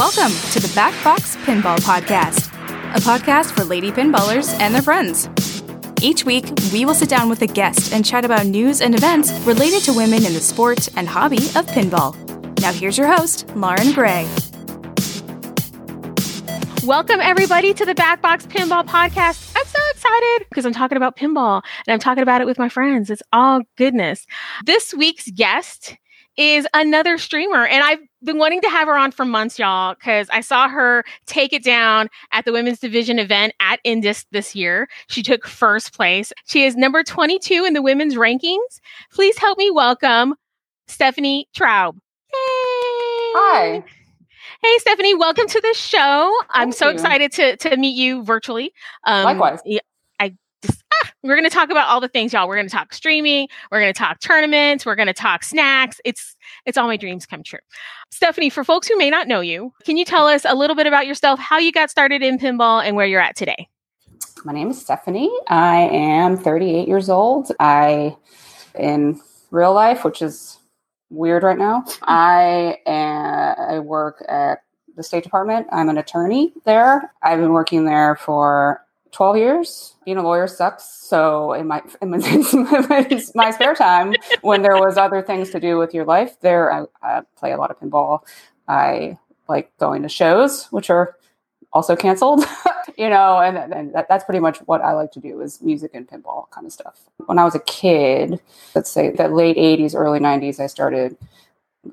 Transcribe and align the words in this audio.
Welcome 0.00 0.32
to 0.52 0.60
the 0.60 0.72
Back 0.74 0.94
Box 1.04 1.36
Pinball 1.44 1.76
Podcast, 1.80 2.48
a 2.96 3.00
podcast 3.00 3.54
for 3.54 3.64
lady 3.64 3.92
pinballers 3.92 4.58
and 4.58 4.74
their 4.74 4.80
friends. 4.80 5.28
Each 6.00 6.24
week, 6.24 6.46
we 6.72 6.86
will 6.86 6.94
sit 6.94 7.10
down 7.10 7.28
with 7.28 7.42
a 7.42 7.46
guest 7.46 7.92
and 7.92 8.02
chat 8.02 8.24
about 8.24 8.46
news 8.46 8.80
and 8.80 8.94
events 8.94 9.30
related 9.40 9.82
to 9.82 9.92
women 9.92 10.24
in 10.24 10.32
the 10.32 10.40
sport 10.40 10.88
and 10.96 11.06
hobby 11.06 11.36
of 11.36 11.66
pinball. 11.66 12.16
Now, 12.62 12.72
here's 12.72 12.96
your 12.96 13.08
host, 13.08 13.46
Lauren 13.54 13.92
Gray. 13.92 14.26
Welcome, 16.82 17.20
everybody, 17.20 17.74
to 17.74 17.84
the 17.84 17.94
Back 17.94 18.22
Box 18.22 18.46
Pinball 18.46 18.86
Podcast. 18.86 19.52
I'm 19.54 19.66
so 19.66 19.80
excited 19.90 20.46
because 20.48 20.64
I'm 20.64 20.72
talking 20.72 20.96
about 20.96 21.18
pinball 21.18 21.60
and 21.86 21.92
I'm 21.92 22.00
talking 22.00 22.22
about 22.22 22.40
it 22.40 22.46
with 22.46 22.58
my 22.58 22.70
friends. 22.70 23.10
It's 23.10 23.22
all 23.34 23.60
goodness. 23.76 24.24
This 24.64 24.94
week's 24.94 25.30
guest 25.30 25.94
is 26.38 26.66
another 26.72 27.18
streamer, 27.18 27.66
and 27.66 27.84
I've 27.84 27.98
been 28.22 28.38
wanting 28.38 28.60
to 28.62 28.68
have 28.68 28.88
her 28.88 28.96
on 28.96 29.12
for 29.12 29.24
months, 29.24 29.58
y'all, 29.58 29.94
because 29.94 30.28
I 30.30 30.40
saw 30.40 30.68
her 30.68 31.04
take 31.26 31.52
it 31.52 31.64
down 31.64 32.08
at 32.32 32.44
the 32.44 32.52
women's 32.52 32.78
division 32.78 33.18
event 33.18 33.54
at 33.60 33.82
Indisc 33.84 34.26
this 34.30 34.54
year. 34.54 34.88
She 35.08 35.22
took 35.22 35.46
first 35.46 35.94
place. 35.94 36.32
She 36.46 36.64
is 36.64 36.76
number 36.76 37.02
22 37.02 37.64
in 37.64 37.72
the 37.72 37.82
women's 37.82 38.14
rankings. 38.14 38.80
Please 39.12 39.38
help 39.38 39.58
me 39.58 39.70
welcome 39.70 40.34
Stephanie 40.86 41.48
Traub. 41.56 41.94
Yay! 41.94 42.38
Hi. 43.32 43.84
Hey, 44.62 44.78
Stephanie, 44.78 45.14
welcome 45.14 45.46
to 45.48 45.60
the 45.60 45.74
show. 45.74 46.32
I'm 46.50 46.72
so 46.72 46.88
you. 46.88 46.94
excited 46.94 47.32
to, 47.32 47.56
to 47.56 47.76
meet 47.78 47.96
you 47.96 48.22
virtually. 48.22 48.74
Um, 49.04 49.24
Likewise. 49.24 49.60
I 50.18 50.36
just, 50.62 50.82
ah, 50.92 51.10
we're 51.22 51.36
going 51.36 51.48
to 51.48 51.54
talk 51.54 51.70
about 51.70 51.88
all 51.88 52.00
the 52.00 52.08
things, 52.08 52.34
y'all. 52.34 52.46
We're 52.46 52.56
going 52.56 52.68
to 52.68 52.74
talk 52.74 52.92
streaming. 52.92 53.48
We're 53.70 53.80
going 53.80 53.92
to 53.92 53.98
talk 53.98 54.20
tournaments. 54.20 54.84
We're 54.84 54.96
going 54.96 55.06
to 55.06 55.14
talk 55.14 55.44
snacks. 55.44 55.98
It's 56.04 56.36
it's 56.66 56.78
all 56.78 56.86
my 56.86 56.96
dreams 56.96 57.26
come 57.26 57.42
true. 57.42 57.58
Stephanie, 58.10 58.50
for 58.50 58.64
folks 58.64 58.88
who 58.88 58.96
may 58.96 59.10
not 59.10 59.28
know 59.28 59.40
you, 59.40 59.72
can 59.84 59.96
you 59.96 60.04
tell 60.04 60.26
us 60.26 60.44
a 60.46 60.54
little 60.54 60.76
bit 60.76 60.86
about 60.86 61.06
yourself, 61.06 61.38
how 61.38 61.58
you 61.58 61.72
got 61.72 61.90
started 61.90 62.22
in 62.22 62.38
pinball, 62.38 62.84
and 62.84 62.96
where 62.96 63.06
you're 63.06 63.20
at 63.20 63.36
today? 63.36 63.68
My 64.44 64.52
name 64.52 64.70
is 64.70 64.80
Stephanie. 64.80 65.30
I 65.48 65.80
am 65.92 66.36
38 66.36 66.88
years 66.88 67.10
old. 67.10 67.52
I, 67.60 68.16
in 68.78 69.20
real 69.50 69.74
life, 69.74 70.04
which 70.04 70.22
is 70.22 70.58
weird 71.10 71.42
right 71.42 71.58
now, 71.58 71.84
I, 72.02 72.78
uh, 72.86 73.74
I 73.74 73.78
work 73.80 74.24
at 74.28 74.62
the 74.96 75.02
State 75.02 75.24
Department. 75.24 75.66
I'm 75.72 75.88
an 75.88 75.98
attorney 75.98 76.52
there. 76.64 77.12
I've 77.22 77.40
been 77.40 77.52
working 77.52 77.84
there 77.84 78.16
for 78.16 78.84
12 79.12 79.36
years. 79.36 79.96
Being 80.04 80.16
a 80.16 80.22
lawyer 80.22 80.46
sucks. 80.46 80.84
So 80.84 81.52
in 81.54 81.66
my 81.66 81.82
in 82.02 82.10
my, 82.10 83.50
spare 83.50 83.74
time, 83.74 84.14
when 84.42 84.62
there 84.62 84.76
was 84.76 84.96
other 84.96 85.22
things 85.22 85.50
to 85.50 85.60
do 85.60 85.78
with 85.78 85.94
your 85.94 86.04
life, 86.04 86.40
there 86.40 86.72
I, 86.72 86.84
I 87.02 87.22
play 87.36 87.52
a 87.52 87.56
lot 87.56 87.70
of 87.70 87.78
pinball. 87.78 88.20
I 88.68 89.18
like 89.48 89.76
going 89.78 90.02
to 90.02 90.08
shows, 90.08 90.66
which 90.66 90.90
are 90.90 91.16
also 91.72 91.96
canceled. 91.96 92.44
you 92.96 93.08
know, 93.08 93.40
and, 93.40 93.56
and 93.72 93.94
that, 93.94 94.08
that's 94.08 94.24
pretty 94.24 94.40
much 94.40 94.58
what 94.58 94.80
I 94.80 94.92
like 94.92 95.12
to 95.12 95.20
do 95.20 95.40
is 95.40 95.60
music 95.60 95.92
and 95.94 96.08
pinball 96.08 96.50
kind 96.50 96.66
of 96.66 96.72
stuff. 96.72 97.00
When 97.26 97.38
I 97.38 97.44
was 97.44 97.54
a 97.54 97.60
kid, 97.60 98.40
let's 98.74 98.90
say 98.90 99.10
the 99.10 99.28
late 99.28 99.56
80s, 99.56 99.94
early 99.94 100.20
90s, 100.20 100.60
I 100.60 100.66
started 100.66 101.16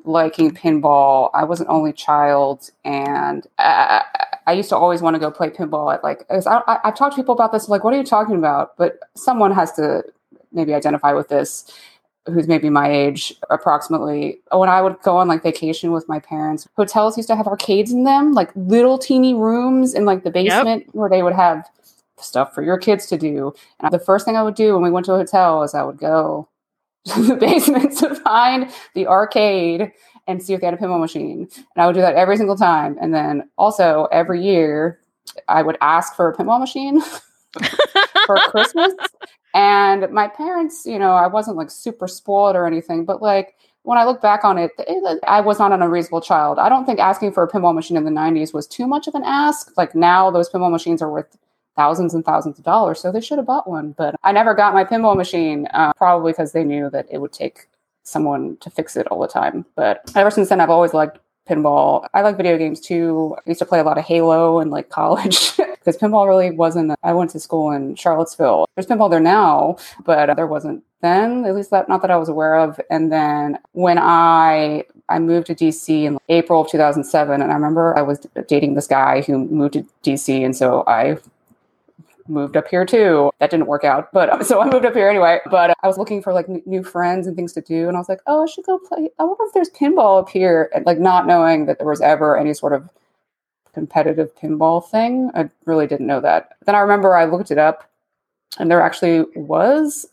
liking 0.03 0.51
pinball. 0.51 1.29
I 1.33 1.43
was 1.43 1.61
an 1.61 1.67
only 1.69 1.93
child, 1.93 2.69
and 2.83 3.45
I, 3.57 4.03
I 4.45 4.53
used 4.53 4.69
to 4.69 4.77
always 4.77 5.01
want 5.01 5.15
to 5.15 5.19
go 5.19 5.31
play 5.31 5.49
pinball 5.49 5.93
at 5.93 6.03
like. 6.03 6.25
I, 6.29 6.39
I, 6.45 6.79
I've 6.85 6.95
talked 6.95 7.15
to 7.15 7.21
people 7.21 7.33
about 7.33 7.51
this, 7.51 7.69
like, 7.69 7.83
what 7.83 7.93
are 7.93 7.97
you 7.97 8.03
talking 8.03 8.35
about? 8.35 8.77
But 8.77 8.99
someone 9.15 9.51
has 9.51 9.71
to 9.73 10.03
maybe 10.51 10.73
identify 10.73 11.13
with 11.13 11.29
this 11.29 11.71
who's 12.27 12.47
maybe 12.47 12.69
my 12.69 12.91
age 12.91 13.33
approximately 13.49 14.39
when 14.51 14.69
i 14.69 14.81
would 14.81 14.99
go 15.01 15.17
on 15.17 15.27
like 15.27 15.41
vacation 15.43 15.91
with 15.91 16.07
my 16.09 16.19
parents 16.19 16.67
hotels 16.75 17.17
used 17.17 17.29
to 17.29 17.35
have 17.35 17.47
arcades 17.47 17.91
in 17.91 18.03
them 18.03 18.33
like 18.33 18.51
little 18.55 18.97
teeny 18.97 19.33
rooms 19.33 19.93
in 19.93 20.05
like 20.05 20.23
the 20.23 20.31
basement 20.31 20.83
where 20.93 21.09
they 21.09 21.23
would 21.23 21.33
have 21.33 21.65
stuff 22.19 22.53
for 22.53 22.63
your 22.63 22.77
kids 22.77 23.05
to 23.05 23.17
do 23.17 23.53
and 23.79 23.93
the 23.93 23.99
first 23.99 24.25
thing 24.25 24.35
i 24.35 24.43
would 24.43 24.55
do 24.55 24.73
when 24.73 24.83
we 24.83 24.91
went 24.91 25.05
to 25.05 25.13
a 25.13 25.17
hotel 25.17 25.63
is 25.63 25.73
i 25.73 25.83
would 25.83 25.97
go 25.97 26.47
the 27.27 27.35
basement 27.35 27.97
to 27.97 28.15
find 28.15 28.71
the 28.93 29.07
arcade 29.07 29.91
and 30.27 30.43
see 30.43 30.53
if 30.53 30.59
they 30.59 30.67
had 30.67 30.73
a 30.73 30.77
pinball 30.77 30.99
machine 30.99 31.47
and 31.53 31.83
i 31.83 31.85
would 31.85 31.93
do 31.93 32.01
that 32.01 32.15
every 32.15 32.37
single 32.37 32.55
time 32.55 32.97
and 32.99 33.13
then 33.13 33.49
also 33.57 34.07
every 34.11 34.43
year 34.43 34.99
i 35.47 35.61
would 35.61 35.77
ask 35.81 36.15
for 36.15 36.29
a 36.29 36.35
pinball 36.35 36.59
machine 36.59 37.01
for 38.25 38.37
christmas 38.49 38.93
and 39.57 40.11
my 40.11 40.27
parents, 40.27 40.85
you 40.85 40.99
know, 40.99 41.13
I 41.13 41.25
wasn't 41.25 41.57
like 41.57 41.71
super 41.71 42.07
spoiled 42.07 42.55
or 42.55 42.67
anything, 42.67 43.05
but 43.05 43.23
like 43.23 43.55
when 43.81 43.97
I 43.97 44.05
look 44.05 44.21
back 44.21 44.43
on 44.43 44.59
it, 44.59 44.71
I 45.25 45.41
was 45.41 45.57
not 45.57 45.71
an 45.71 45.81
unreasonable 45.81 46.21
child. 46.21 46.59
I 46.59 46.69
don't 46.69 46.85
think 46.85 46.99
asking 46.99 47.31
for 47.31 47.41
a 47.41 47.49
pinball 47.49 47.73
machine 47.73 47.97
in 47.97 48.03
the 48.03 48.11
90s 48.11 48.53
was 48.53 48.67
too 48.67 48.85
much 48.85 49.07
of 49.07 49.15
an 49.15 49.23
ask. 49.25 49.75
Like 49.75 49.95
now, 49.95 50.29
those 50.29 50.47
pinball 50.47 50.69
machines 50.69 51.01
are 51.01 51.09
worth 51.09 51.35
thousands 51.77 52.13
and 52.13 52.25
thousands 52.25 52.59
of 52.59 52.65
dollars, 52.65 52.99
so 52.99 53.11
they 53.11 53.21
should 53.21 53.37
have 53.37 53.47
bought 53.47 53.69
one. 53.69 53.93
But 53.97 54.15
I 54.23 54.33
never 54.33 54.53
got 54.53 54.73
my 54.73 54.83
pinball 54.83 55.15
machine, 55.15 55.67
uh, 55.73 55.93
probably 55.93 56.33
because 56.33 56.51
they 56.51 56.65
knew 56.65 56.89
that 56.89 57.07
it 57.09 57.19
would 57.19 57.31
take 57.31 57.67
someone 58.03 58.57
to 58.57 58.69
fix 58.69 58.97
it 58.97 59.07
all 59.07 59.21
the 59.21 59.27
time. 59.27 59.65
But 59.75 60.11
ever 60.15 60.31
since 60.31 60.49
then, 60.49 60.59
I've 60.59 60.69
always 60.69 60.93
liked 60.93 61.19
pinball. 61.47 62.07
I 62.13 62.21
like 62.21 62.37
video 62.37 62.57
games 62.57 62.79
too. 62.79 63.35
I 63.37 63.49
used 63.49 63.59
to 63.59 63.65
play 63.65 63.79
a 63.79 63.83
lot 63.83 63.97
of 63.97 64.03
Halo 64.05 64.59
in 64.59 64.69
like 64.69 64.89
college 64.99 65.55
because 65.57 65.97
pinball 65.97 66.27
really 66.27 66.51
wasn't. 66.51 66.93
I 67.03 67.13
went 67.13 67.31
to 67.31 67.39
school 67.39 67.71
in 67.71 67.95
Charlottesville. 67.95 68.67
There's 68.75 68.87
pinball 68.87 69.09
there 69.09 69.19
now, 69.19 69.77
but 70.05 70.35
there 70.35 70.47
wasn't 70.47 70.83
then. 71.01 71.45
At 71.45 71.55
least 71.55 71.71
that 71.71 71.87
not 71.87 72.01
that 72.01 72.11
I 72.11 72.17
was 72.17 72.29
aware 72.29 72.55
of. 72.55 72.79
And 72.89 73.11
then 73.11 73.59
when 73.73 73.97
I 73.97 74.83
I 75.09 75.19
moved 75.19 75.47
to 75.47 75.55
DC 75.55 76.03
in 76.03 76.17
April 76.29 76.61
of 76.61 76.69
2007, 76.69 77.41
and 77.41 77.51
I 77.51 77.55
remember 77.55 77.97
I 77.97 78.01
was 78.01 78.19
dating 78.47 78.73
this 78.73 78.87
guy 78.87 79.21
who 79.21 79.45
moved 79.45 79.73
to 79.73 79.85
DC, 80.03 80.43
and 80.43 80.55
so 80.55 80.83
I 80.87 81.17
moved 82.29 82.57
up 82.57 82.67
here 82.67 82.85
too. 82.85 83.31
That 83.39 83.51
didn't 83.51 83.67
work 83.67 83.83
out, 83.83 84.11
but 84.11 84.45
so 84.45 84.61
I 84.61 84.69
moved 84.69 84.85
up 84.85 84.93
here 84.93 85.09
anyway. 85.09 85.39
But 85.49 85.75
I 85.81 85.87
was 85.87 85.97
looking 85.97 86.21
for 86.21 86.33
like 86.33 86.47
n- 86.49 86.63
new 86.65 86.83
friends 86.83 87.27
and 87.27 87.35
things 87.35 87.53
to 87.53 87.61
do, 87.61 87.87
and 87.87 87.97
I 87.97 87.99
was 87.99 88.09
like, 88.09 88.21
oh, 88.27 88.43
I 88.43 88.45
should 88.47 88.65
go 88.65 88.79
play. 88.79 89.09
I 89.19 89.23
wonder 89.23 89.43
if 89.43 89.53
there's 89.53 89.69
pinball 89.69 90.21
up 90.21 90.29
here, 90.29 90.69
and 90.73 90.85
like 90.85 90.99
not 90.99 91.27
knowing 91.27 91.65
that 91.65 91.77
there 91.77 91.87
was 91.87 92.01
ever 92.01 92.37
any 92.37 92.53
sort 92.53 92.73
of 92.73 92.89
competitive 93.73 94.35
pinball 94.35 94.87
thing. 94.87 95.31
I 95.35 95.49
really 95.65 95.87
didn't 95.87 96.07
know 96.07 96.21
that. 96.21 96.57
Then 96.65 96.75
I 96.75 96.79
remember 96.79 97.15
I 97.15 97.25
looked 97.25 97.51
it 97.51 97.57
up, 97.57 97.89
and 98.57 98.71
there 98.71 98.81
actually 98.81 99.25
was 99.35 100.07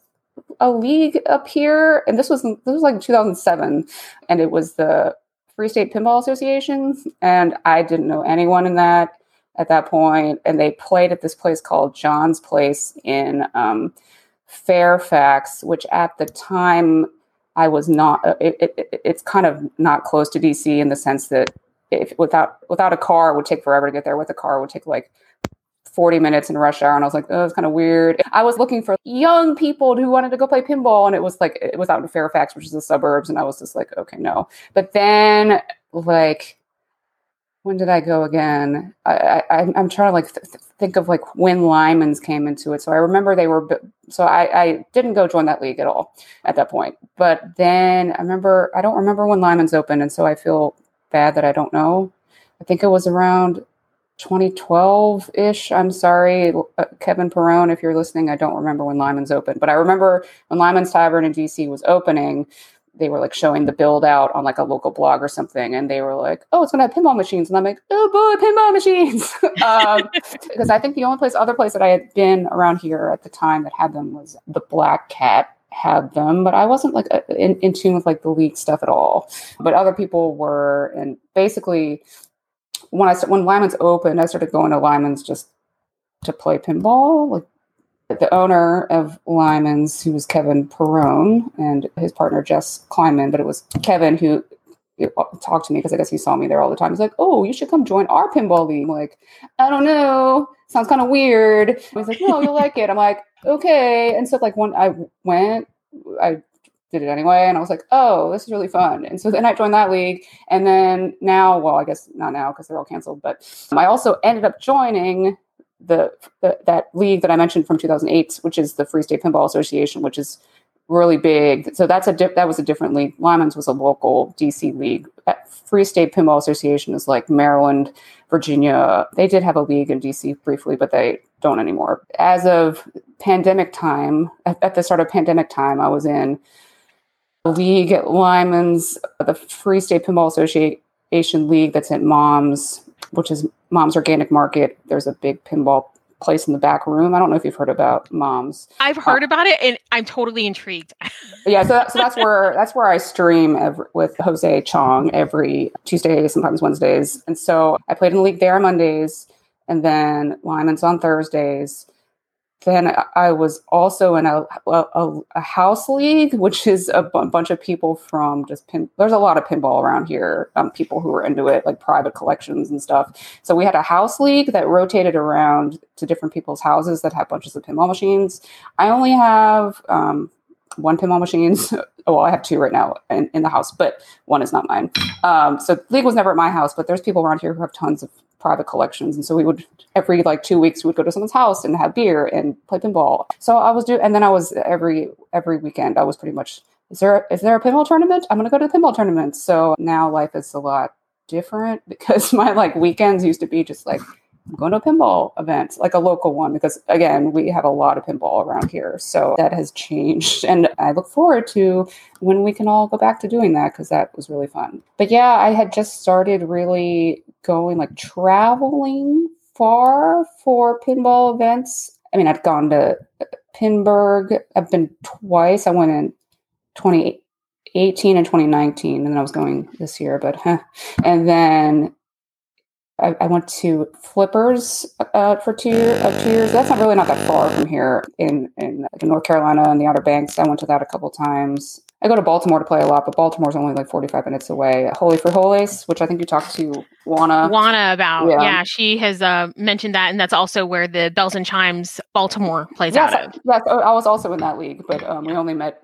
a 0.60 0.70
league 0.70 1.20
up 1.26 1.48
here, 1.48 2.02
and 2.06 2.18
this 2.18 2.30
was 2.30 2.42
this 2.42 2.58
was 2.66 2.82
like 2.82 3.00
2007, 3.00 3.86
and 4.28 4.40
it 4.40 4.50
was 4.50 4.74
the 4.74 5.16
Free 5.56 5.68
State 5.68 5.92
Pinball 5.92 6.20
Association, 6.20 6.96
and 7.22 7.56
I 7.64 7.82
didn't 7.82 8.08
know 8.08 8.22
anyone 8.22 8.66
in 8.66 8.74
that 8.76 9.18
at 9.56 9.68
that 9.68 9.86
point, 9.86 10.40
and 10.44 10.58
they 10.58 10.72
played 10.72 11.12
at 11.12 11.20
this 11.20 11.34
place 11.34 11.60
called 11.60 11.94
John's 11.94 12.40
Place 12.40 12.96
in 13.04 13.44
um, 13.54 13.92
Fairfax, 14.46 15.62
which 15.62 15.86
at 15.92 16.16
the 16.18 16.26
time 16.26 17.06
I 17.56 17.68
was 17.68 17.88
not. 17.88 18.26
uh, 18.26 18.34
It, 18.40 18.56
it, 18.60 19.00
it's 19.04 19.22
kind 19.22 19.46
of 19.46 19.62
not 19.78 20.04
close 20.04 20.28
to 20.30 20.40
DC 20.40 20.66
in 20.66 20.88
the 20.88 20.96
sense 20.96 21.28
that 21.28 21.50
if 21.90 22.12
without 22.18 22.58
without 22.68 22.92
a 22.92 22.96
car, 22.96 23.30
it 23.32 23.36
would 23.36 23.46
take 23.46 23.62
forever 23.62 23.86
to 23.86 23.92
get 23.92 24.04
there. 24.04 24.16
With 24.16 24.30
a 24.30 24.34
car, 24.34 24.60
would 24.60 24.70
take 24.70 24.86
like 24.86 25.10
40 25.94 26.18
minutes 26.18 26.50
in 26.50 26.58
rush 26.58 26.82
hour 26.82 26.96
and 26.96 27.04
I 27.04 27.06
was 27.06 27.14
like, 27.14 27.26
oh, 27.30 27.44
it's 27.44 27.54
kind 27.54 27.66
of 27.66 27.72
weird. 27.72 28.20
I 28.32 28.42
was 28.42 28.58
looking 28.58 28.82
for 28.82 28.96
young 29.04 29.54
people 29.54 29.96
who 29.96 30.10
wanted 30.10 30.30
to 30.30 30.36
go 30.36 30.48
play 30.48 30.60
pinball 30.60 31.06
and 31.06 31.14
it 31.14 31.22
was 31.22 31.40
like 31.40 31.58
it 31.62 31.78
was 31.78 31.88
out 31.88 32.02
in 32.02 32.08
Fairfax, 32.08 32.56
which 32.56 32.64
is 32.64 32.72
the 32.72 32.80
suburbs, 32.80 33.28
and 33.28 33.38
I 33.38 33.44
was 33.44 33.60
just 33.60 33.76
like, 33.76 33.96
okay, 33.96 34.16
no. 34.18 34.48
But 34.72 34.92
then 34.92 35.60
like 35.92 36.58
when 37.64 37.78
did 37.78 37.88
I 37.88 38.00
go 38.00 38.24
again? 38.24 38.94
I, 39.06 39.42
I'm 39.50 39.88
trying 39.88 40.08
to 40.08 40.12
like 40.12 40.32
th- 40.32 40.62
think 40.78 40.96
of 40.96 41.08
like 41.08 41.34
when 41.34 41.62
Lyman's 41.62 42.20
came 42.20 42.46
into 42.46 42.74
it. 42.74 42.82
So 42.82 42.92
I 42.92 42.96
remember 42.96 43.34
they 43.34 43.46
were 43.46 43.66
so 44.10 44.24
I, 44.24 44.62
I 44.62 44.86
didn't 44.92 45.14
go 45.14 45.26
join 45.26 45.46
that 45.46 45.62
league 45.62 45.80
at 45.80 45.86
all 45.86 46.14
at 46.44 46.56
that 46.56 46.68
point. 46.68 46.96
But 47.16 47.56
then 47.56 48.12
I 48.12 48.20
remember 48.20 48.70
I 48.76 48.82
don't 48.82 48.96
remember 48.96 49.26
when 49.26 49.40
Lyman's 49.40 49.72
opened, 49.72 50.02
and 50.02 50.12
so 50.12 50.26
I 50.26 50.34
feel 50.34 50.76
bad 51.10 51.34
that 51.36 51.44
I 51.44 51.52
don't 51.52 51.72
know. 51.72 52.12
I 52.60 52.64
think 52.64 52.82
it 52.82 52.88
was 52.88 53.06
around 53.06 53.64
2012 54.18 55.30
ish. 55.32 55.72
I'm 55.72 55.90
sorry, 55.90 56.52
uh, 56.76 56.84
Kevin 57.00 57.30
Perone, 57.30 57.72
if 57.72 57.82
you're 57.82 57.96
listening. 57.96 58.28
I 58.28 58.36
don't 58.36 58.54
remember 58.54 58.84
when 58.84 58.98
Lyman's 58.98 59.30
opened, 59.32 59.58
but 59.58 59.70
I 59.70 59.72
remember 59.72 60.26
when 60.48 60.58
Lyman's 60.58 60.92
Tavern 60.92 61.24
in 61.24 61.32
DC 61.32 61.66
was 61.68 61.82
opening. 61.86 62.46
They 62.98 63.08
were 63.08 63.20
like 63.20 63.34
showing 63.34 63.66
the 63.66 63.72
build 63.72 64.04
out 64.04 64.32
on 64.34 64.44
like 64.44 64.58
a 64.58 64.62
local 64.62 64.90
blog 64.90 65.22
or 65.22 65.28
something, 65.28 65.74
and 65.74 65.90
they 65.90 66.00
were 66.00 66.14
like, 66.14 66.44
"Oh, 66.52 66.62
it's 66.62 66.72
gonna 66.72 66.84
have 66.84 66.92
pinball 66.92 67.16
machines," 67.16 67.48
and 67.48 67.56
I'm 67.56 67.64
like, 67.64 67.80
"Oh 67.90 68.10
boy, 68.12 68.46
pinball 68.46 68.72
machines!" 68.72 69.34
um, 69.64 70.08
because 70.48 70.70
I 70.70 70.78
think 70.78 70.94
the 70.94 71.04
only 71.04 71.18
place, 71.18 71.34
other 71.34 71.54
place 71.54 71.72
that 71.72 71.82
I 71.82 71.88
had 71.88 72.12
been 72.14 72.46
around 72.48 72.78
here 72.78 73.10
at 73.12 73.22
the 73.22 73.28
time 73.28 73.64
that 73.64 73.72
had 73.76 73.92
them 73.92 74.12
was 74.12 74.36
the 74.46 74.60
Black 74.60 75.08
Cat 75.08 75.56
had 75.70 76.14
them, 76.14 76.44
but 76.44 76.54
I 76.54 76.64
wasn't 76.66 76.94
like 76.94 77.06
uh, 77.10 77.20
in, 77.30 77.58
in 77.60 77.72
tune 77.72 77.94
with 77.94 78.06
like 78.06 78.22
the 78.22 78.30
league 78.30 78.56
stuff 78.56 78.82
at 78.82 78.88
all. 78.88 79.30
But 79.58 79.74
other 79.74 79.92
people 79.92 80.36
were, 80.36 80.92
and 80.96 81.16
basically 81.34 82.02
when 82.90 83.08
I 83.08 83.14
when 83.26 83.44
Lyman's 83.44 83.76
opened, 83.80 84.20
I 84.20 84.26
started 84.26 84.52
going 84.52 84.70
to 84.70 84.78
Lyman's 84.78 85.22
just 85.22 85.48
to 86.24 86.32
play 86.32 86.58
pinball. 86.58 87.28
Like 87.28 87.44
the 88.08 88.32
owner 88.32 88.84
of 88.84 89.18
Lyman's, 89.26 90.02
who 90.02 90.12
was 90.12 90.26
Kevin 90.26 90.68
Perone, 90.68 91.50
and 91.58 91.88
his 91.96 92.12
partner 92.12 92.42
Jess 92.42 92.84
Kleinman, 92.90 93.30
but 93.30 93.40
it 93.40 93.46
was 93.46 93.64
Kevin 93.82 94.16
who 94.16 94.44
talked 95.42 95.66
to 95.66 95.72
me 95.72 95.80
because 95.80 95.92
I 95.92 95.96
guess 95.96 96.10
he 96.10 96.18
saw 96.18 96.36
me 96.36 96.46
there 96.46 96.60
all 96.60 96.70
the 96.70 96.76
time. 96.76 96.92
He's 96.92 97.00
like, 97.00 97.14
"Oh, 97.18 97.44
you 97.44 97.52
should 97.52 97.70
come 97.70 97.84
join 97.84 98.06
our 98.06 98.30
pinball 98.30 98.68
league." 98.68 98.84
I'm 98.84 98.90
like, 98.90 99.18
I 99.58 99.70
don't 99.70 99.84
know, 99.84 100.48
sounds 100.68 100.88
kind 100.88 101.00
of 101.00 101.08
weird. 101.08 101.80
He's 101.94 102.08
like, 102.08 102.20
"No, 102.20 102.40
you'll 102.40 102.54
like 102.54 102.78
it." 102.78 102.90
I'm 102.90 102.96
like, 102.96 103.20
"Okay." 103.44 104.14
And 104.16 104.28
so 104.28 104.38
like 104.40 104.56
when 104.56 104.74
I 104.74 104.94
went, 105.24 105.66
I 106.20 106.42
did 106.92 107.02
it 107.02 107.08
anyway, 107.08 107.46
and 107.48 107.56
I 107.56 107.60
was 107.60 107.70
like, 107.70 107.82
"Oh, 107.90 108.30
this 108.30 108.44
is 108.44 108.50
really 108.50 108.68
fun." 108.68 109.04
And 109.04 109.20
so 109.20 109.30
then 109.30 109.44
I 109.44 109.54
joined 109.54 109.74
that 109.74 109.90
league, 109.90 110.24
and 110.48 110.66
then 110.66 111.16
now, 111.20 111.58
well, 111.58 111.76
I 111.76 111.84
guess 111.84 112.08
not 112.14 112.32
now 112.32 112.52
because 112.52 112.68
they're 112.68 112.78
all 112.78 112.84
canceled, 112.84 113.22
but 113.22 113.42
I 113.72 113.86
also 113.86 114.16
ended 114.22 114.44
up 114.44 114.60
joining 114.60 115.36
the, 115.86 116.12
the 116.40 116.58
that 116.66 116.86
league 116.94 117.22
that 117.22 117.30
I 117.30 117.36
mentioned 117.36 117.66
from 117.66 117.78
2008, 117.78 118.38
which 118.42 118.58
is 118.58 118.74
the 118.74 118.86
Free 118.86 119.02
State 119.02 119.22
Pinball 119.22 119.46
Association, 119.46 120.02
which 120.02 120.18
is 120.18 120.38
really 120.88 121.16
big. 121.16 121.74
So 121.74 121.86
that's 121.86 122.06
a 122.06 122.12
di- 122.12 122.34
that 122.34 122.48
was 122.48 122.58
a 122.58 122.62
different 122.62 122.94
league. 122.94 123.14
Lyman's 123.18 123.56
was 123.56 123.66
a 123.66 123.72
local 123.72 124.34
DC 124.38 124.76
league. 124.76 125.08
Free 125.64 125.84
State 125.84 126.14
Pinball 126.14 126.38
Association 126.38 126.94
is 126.94 127.08
like 127.08 127.30
Maryland, 127.30 127.92
Virginia. 128.30 129.06
They 129.16 129.26
did 129.26 129.42
have 129.42 129.56
a 129.56 129.62
league 129.62 129.90
in 129.90 130.00
DC 130.00 130.42
briefly, 130.44 130.76
but 130.76 130.90
they 130.90 131.20
don't 131.40 131.58
anymore. 131.58 132.02
As 132.18 132.46
of 132.46 132.86
pandemic 133.18 133.72
time, 133.72 134.30
at, 134.46 134.62
at 134.62 134.74
the 134.74 134.82
start 134.82 135.00
of 135.00 135.08
pandemic 135.08 135.48
time, 135.48 135.80
I 135.80 135.88
was 135.88 136.04
in 136.04 136.38
a 137.44 137.50
league 137.50 137.92
at 137.92 138.10
Lyman's, 138.10 138.98
the 139.24 139.34
Free 139.34 139.80
State 139.80 140.04
Pinball 140.04 140.28
Association 140.28 141.48
league 141.48 141.72
that's 141.72 141.90
at 141.90 142.02
Mom's, 142.02 142.82
which 143.14 143.30
is 143.30 143.46
Mom's 143.70 143.96
Organic 143.96 144.30
Market. 144.30 144.78
There's 144.86 145.06
a 145.06 145.12
big 145.12 145.42
pinball 145.44 145.86
place 146.20 146.46
in 146.46 146.52
the 146.52 146.58
back 146.58 146.86
room. 146.86 147.14
I 147.14 147.18
don't 147.18 147.30
know 147.30 147.36
if 147.36 147.44
you've 147.44 147.54
heard 147.54 147.68
about 147.68 148.10
Moms. 148.10 148.68
I've 148.80 148.96
heard 148.96 149.22
uh, 149.22 149.26
about 149.26 149.46
it, 149.46 149.58
and 149.62 149.78
I'm 149.92 150.04
totally 150.04 150.46
intrigued. 150.46 150.92
yeah, 151.46 151.62
so, 151.62 151.68
that, 151.68 151.92
so 151.92 151.98
that's 151.98 152.16
where 152.16 152.52
that's 152.54 152.74
where 152.74 152.86
I 152.86 152.96
stream 152.98 153.56
every, 153.56 153.86
with 153.94 154.16
Jose 154.18 154.62
Chong 154.62 155.10
every 155.14 155.70
Tuesday, 155.84 156.26
sometimes 156.28 156.62
Wednesdays, 156.62 157.22
and 157.26 157.38
so 157.38 157.78
I 157.88 157.94
played 157.94 158.12
in 158.12 158.16
the 158.16 158.22
league 158.22 158.40
there 158.40 158.56
on 158.56 158.62
Mondays, 158.62 159.28
and 159.68 159.84
then 159.84 160.38
Lyman's 160.42 160.82
on 160.82 160.98
Thursdays, 160.98 161.86
then 162.64 162.94
I 163.14 163.32
was 163.32 163.62
also 163.68 164.14
in 164.16 164.26
a, 164.26 164.46
a, 164.66 165.20
a 165.34 165.40
house 165.40 165.88
league, 165.88 166.34
which 166.34 166.66
is 166.66 166.88
a 166.90 167.04
b- 167.04 167.26
bunch 167.30 167.50
of 167.50 167.60
people 167.60 167.96
from 167.96 168.46
just 168.46 168.66
pin. 168.68 168.88
There's 168.98 169.12
a 169.12 169.18
lot 169.18 169.36
of 169.36 169.44
pinball 169.44 169.82
around 169.82 170.06
here, 170.06 170.50
um, 170.56 170.70
people 170.70 171.00
who 171.00 171.12
are 171.14 171.24
into 171.24 171.48
it, 171.48 171.64
like 171.66 171.80
private 171.80 172.14
collections 172.14 172.70
and 172.70 172.82
stuff. 172.82 173.16
So 173.42 173.54
we 173.54 173.64
had 173.64 173.74
a 173.74 173.82
house 173.82 174.20
league 174.20 174.52
that 174.52 174.66
rotated 174.66 175.14
around 175.14 175.78
to 175.96 176.06
different 176.06 176.34
people's 176.34 176.60
houses 176.60 177.02
that 177.02 177.12
had 177.12 177.28
bunches 177.28 177.54
of 177.56 177.62
pinball 177.62 177.88
machines. 177.88 178.40
I 178.78 178.88
only 178.88 179.12
have 179.12 179.82
um, 179.88 180.30
one 180.76 180.96
pinball 180.96 181.20
machine. 181.20 181.56
well, 182.06 182.20
I 182.20 182.30
have 182.30 182.42
two 182.42 182.58
right 182.58 182.72
now 182.72 182.96
in, 183.10 183.30
in 183.34 183.42
the 183.42 183.48
house, 183.48 183.72
but 183.72 184.02
one 184.26 184.42
is 184.42 184.52
not 184.52 184.66
mine. 184.68 184.90
Um, 185.22 185.60
so 185.60 185.78
league 185.90 186.04
was 186.04 186.14
never 186.14 186.30
at 186.30 186.36
my 186.36 186.50
house, 186.50 186.74
but 186.74 186.86
there's 186.86 187.00
people 187.00 187.22
around 187.22 187.40
here 187.40 187.54
who 187.54 187.60
have 187.60 187.72
tons 187.72 188.02
of 188.02 188.10
private 188.40 188.64
collections. 188.64 189.16
And 189.16 189.24
so 189.24 189.34
we 189.34 189.44
would 189.44 189.64
every 189.96 190.22
like 190.22 190.42
two 190.42 190.58
weeks 190.58 190.84
we 190.84 190.88
would 190.88 190.96
go 190.96 191.02
to 191.02 191.10
someone's 191.10 191.32
house 191.32 191.64
and 191.64 191.76
have 191.76 191.94
beer 191.94 192.26
and 192.26 192.54
play 192.66 192.78
pinball. 192.78 193.26
So 193.38 193.56
I 193.56 193.70
was 193.70 193.84
doing, 193.84 194.00
and 194.02 194.14
then 194.14 194.22
I 194.22 194.28
was 194.28 194.52
every 194.52 195.08
every 195.32 195.56
weekend 195.56 195.98
I 195.98 196.04
was 196.04 196.16
pretty 196.16 196.34
much 196.34 196.60
is 196.90 197.00
there 197.00 197.26
is 197.30 197.40
there 197.40 197.56
a 197.56 197.60
pinball 197.60 197.86
tournament? 197.86 198.26
I'm 198.30 198.38
going 198.38 198.48
to 198.48 198.50
go 198.50 198.58
to 198.58 198.68
the 198.68 198.78
pinball 198.78 198.94
tournament. 198.94 199.34
So 199.34 199.74
now 199.78 200.10
life 200.10 200.34
is 200.34 200.52
a 200.54 200.58
lot 200.58 200.94
different 201.26 201.82
because 201.88 202.32
my 202.32 202.52
like 202.52 202.74
weekends 202.74 203.24
used 203.24 203.40
to 203.40 203.46
be 203.46 203.64
just 203.64 203.86
like 203.86 204.00
I'm 204.46 204.56
going 204.56 204.72
to 204.72 204.76
a 204.76 204.80
pinball 204.80 205.32
event, 205.38 205.76
like 205.78 205.94
a 205.94 205.98
local 205.98 206.34
one, 206.34 206.52
because 206.52 206.78
again, 206.88 207.32
we 207.32 207.48
have 207.48 207.64
a 207.64 207.70
lot 207.70 207.96
of 207.96 208.04
pinball 208.04 208.44
around 208.44 208.70
here. 208.70 208.96
So 208.98 209.34
that 209.38 209.52
has 209.52 209.70
changed. 209.72 210.44
And 210.44 210.68
I 210.78 210.92
look 210.92 211.08
forward 211.08 211.46
to 211.48 211.88
when 212.20 212.42
we 212.42 212.52
can 212.52 212.68
all 212.68 212.86
go 212.86 212.98
back 212.98 213.20
to 213.20 213.28
doing 213.28 213.54
that 213.54 213.72
because 213.72 213.88
that 213.88 214.14
was 214.14 214.28
really 214.28 214.46
fun. 214.46 214.82
But 214.98 215.10
yeah, 215.10 215.32
I 215.32 215.50
had 215.50 215.72
just 215.72 216.02
started 216.02 216.42
really 216.42 217.24
going 217.42 217.78
like 217.78 217.96
traveling 217.96 219.28
far 219.54 220.26
for 220.42 220.78
pinball 220.80 221.34
events. 221.34 221.98
I 222.12 222.16
mean, 222.16 222.28
I've 222.28 222.42
gone 222.42 222.70
to 222.70 222.96
uh, 223.20 223.24
Pinburgh, 223.56 224.40
I've 224.56 224.70
been 224.70 224.90
twice. 225.04 225.66
I 225.66 225.70
went 225.70 225.90
in 225.90 226.12
2018 226.76 228.16
and 228.16 228.26
2019, 228.26 228.96
and 228.96 229.06
then 229.06 229.18
I 229.18 229.22
was 229.22 229.32
going 229.32 229.68
this 229.78 230.00
year, 230.00 230.18
but 230.18 230.36
huh. 230.36 230.58
And 231.04 231.28
then 231.28 231.94
I, 233.00 233.16
I 233.20 233.26
went 233.26 233.48
to 233.48 233.88
Flippers 234.00 234.86
uh, 235.14 235.36
for 235.36 235.52
two 235.52 235.70
uh, 235.70 236.22
two 236.22 236.30
years. 236.30 236.52
That's 236.52 236.70
not 236.70 236.78
really 236.78 236.94
not 236.94 237.08
that 237.08 237.26
far 237.26 237.50
from 237.50 237.66
here 237.66 238.04
in 238.18 238.50
in, 238.56 238.86
North 239.02 239.24
Carolina 239.24 239.68
and 239.68 239.80
the 239.80 239.86
Outer 239.86 240.00
Banks. 240.00 240.38
I 240.38 240.46
went 240.46 240.60
to 240.60 240.66
that 240.66 240.80
a 240.80 240.86
couple 240.86 241.10
times. 241.10 241.80
I 242.02 242.08
go 242.08 242.16
to 242.16 242.22
Baltimore 242.22 242.58
to 242.58 242.64
play 242.64 242.80
a 242.80 242.86
lot, 242.86 243.06
but 243.06 243.16
Baltimore's 243.16 243.56
only 243.56 243.72
like 243.72 243.88
45 243.88 244.26
minutes 244.26 244.50
away. 244.50 244.90
Holy 244.94 245.16
Frijoles, 245.16 245.88
which 245.88 246.02
I 246.02 246.06
think 246.06 246.20
you 246.20 246.26
talked 246.26 246.54
to 246.56 246.84
Juana. 247.06 247.48
Juana 247.48 247.94
about. 247.94 248.28
Yeah, 248.28 248.42
yeah 248.42 248.62
she 248.64 248.98
has 248.98 249.22
uh, 249.22 249.50
mentioned 249.56 249.94
that, 249.94 250.10
and 250.10 250.20
that's 250.20 250.34
also 250.34 250.66
where 250.66 250.86
the 250.86 251.10
Bells 251.14 251.34
and 251.34 251.46
Chimes 251.46 252.00
Baltimore 252.12 252.68
plays 252.76 252.94
yes, 252.94 253.12
out 253.12 253.34
of. 253.34 253.40
Yes, 253.44 253.62
I 253.66 253.92
was 253.92 254.06
also 254.06 254.32
in 254.34 254.40
that 254.40 254.58
league, 254.58 254.82
but 254.86 255.02
um, 255.02 255.24
we 255.24 255.32
only 255.32 255.54
met 255.54 255.83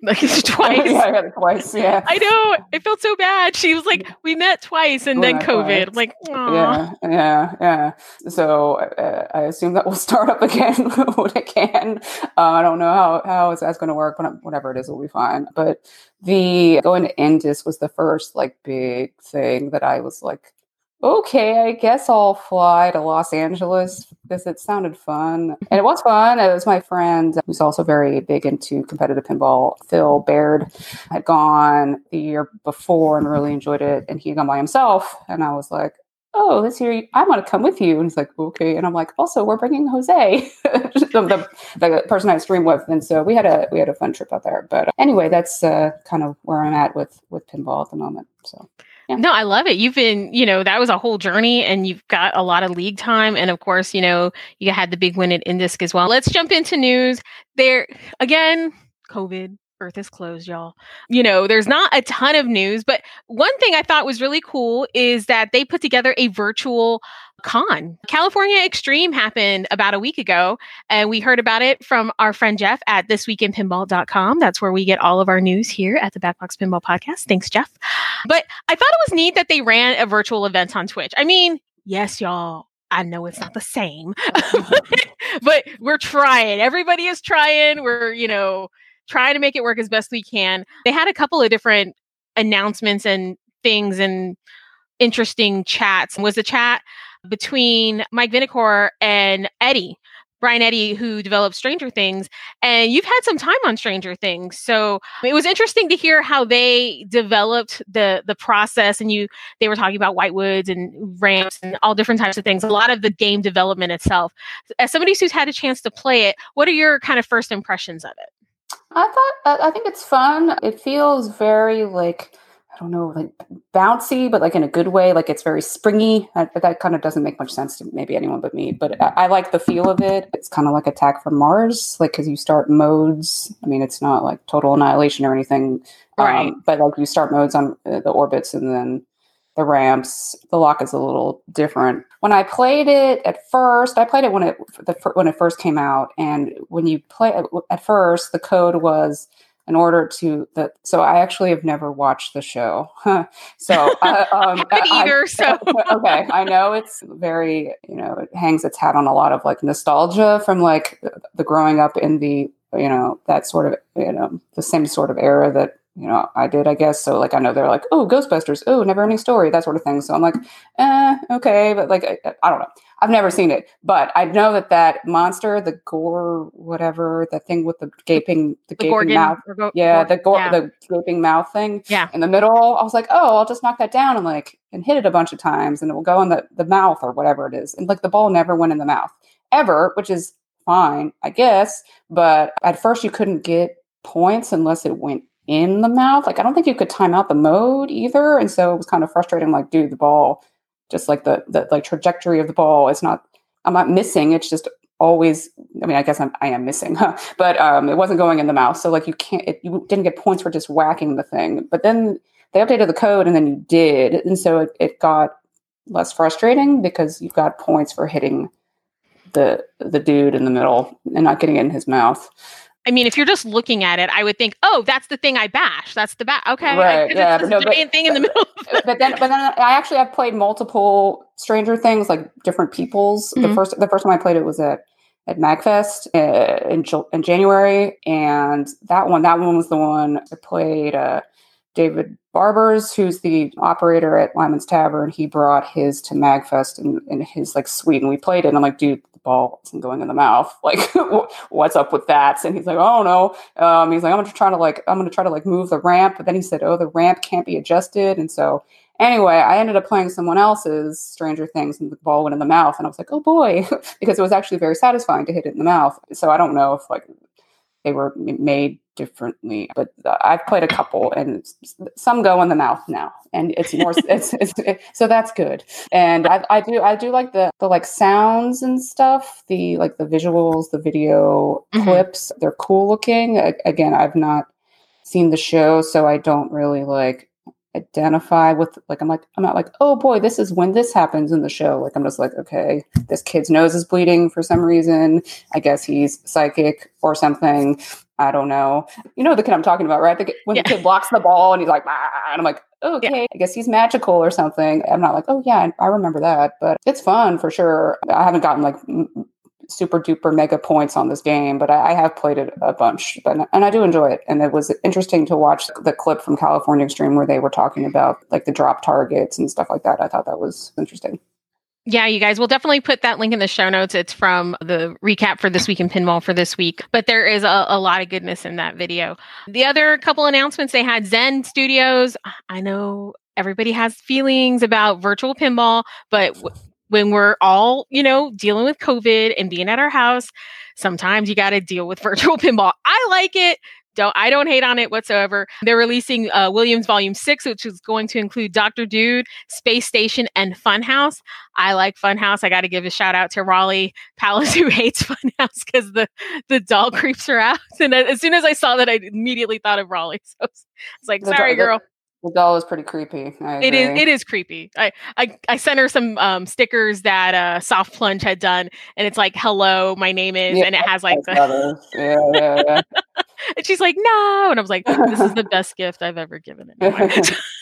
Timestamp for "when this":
290.52-290.92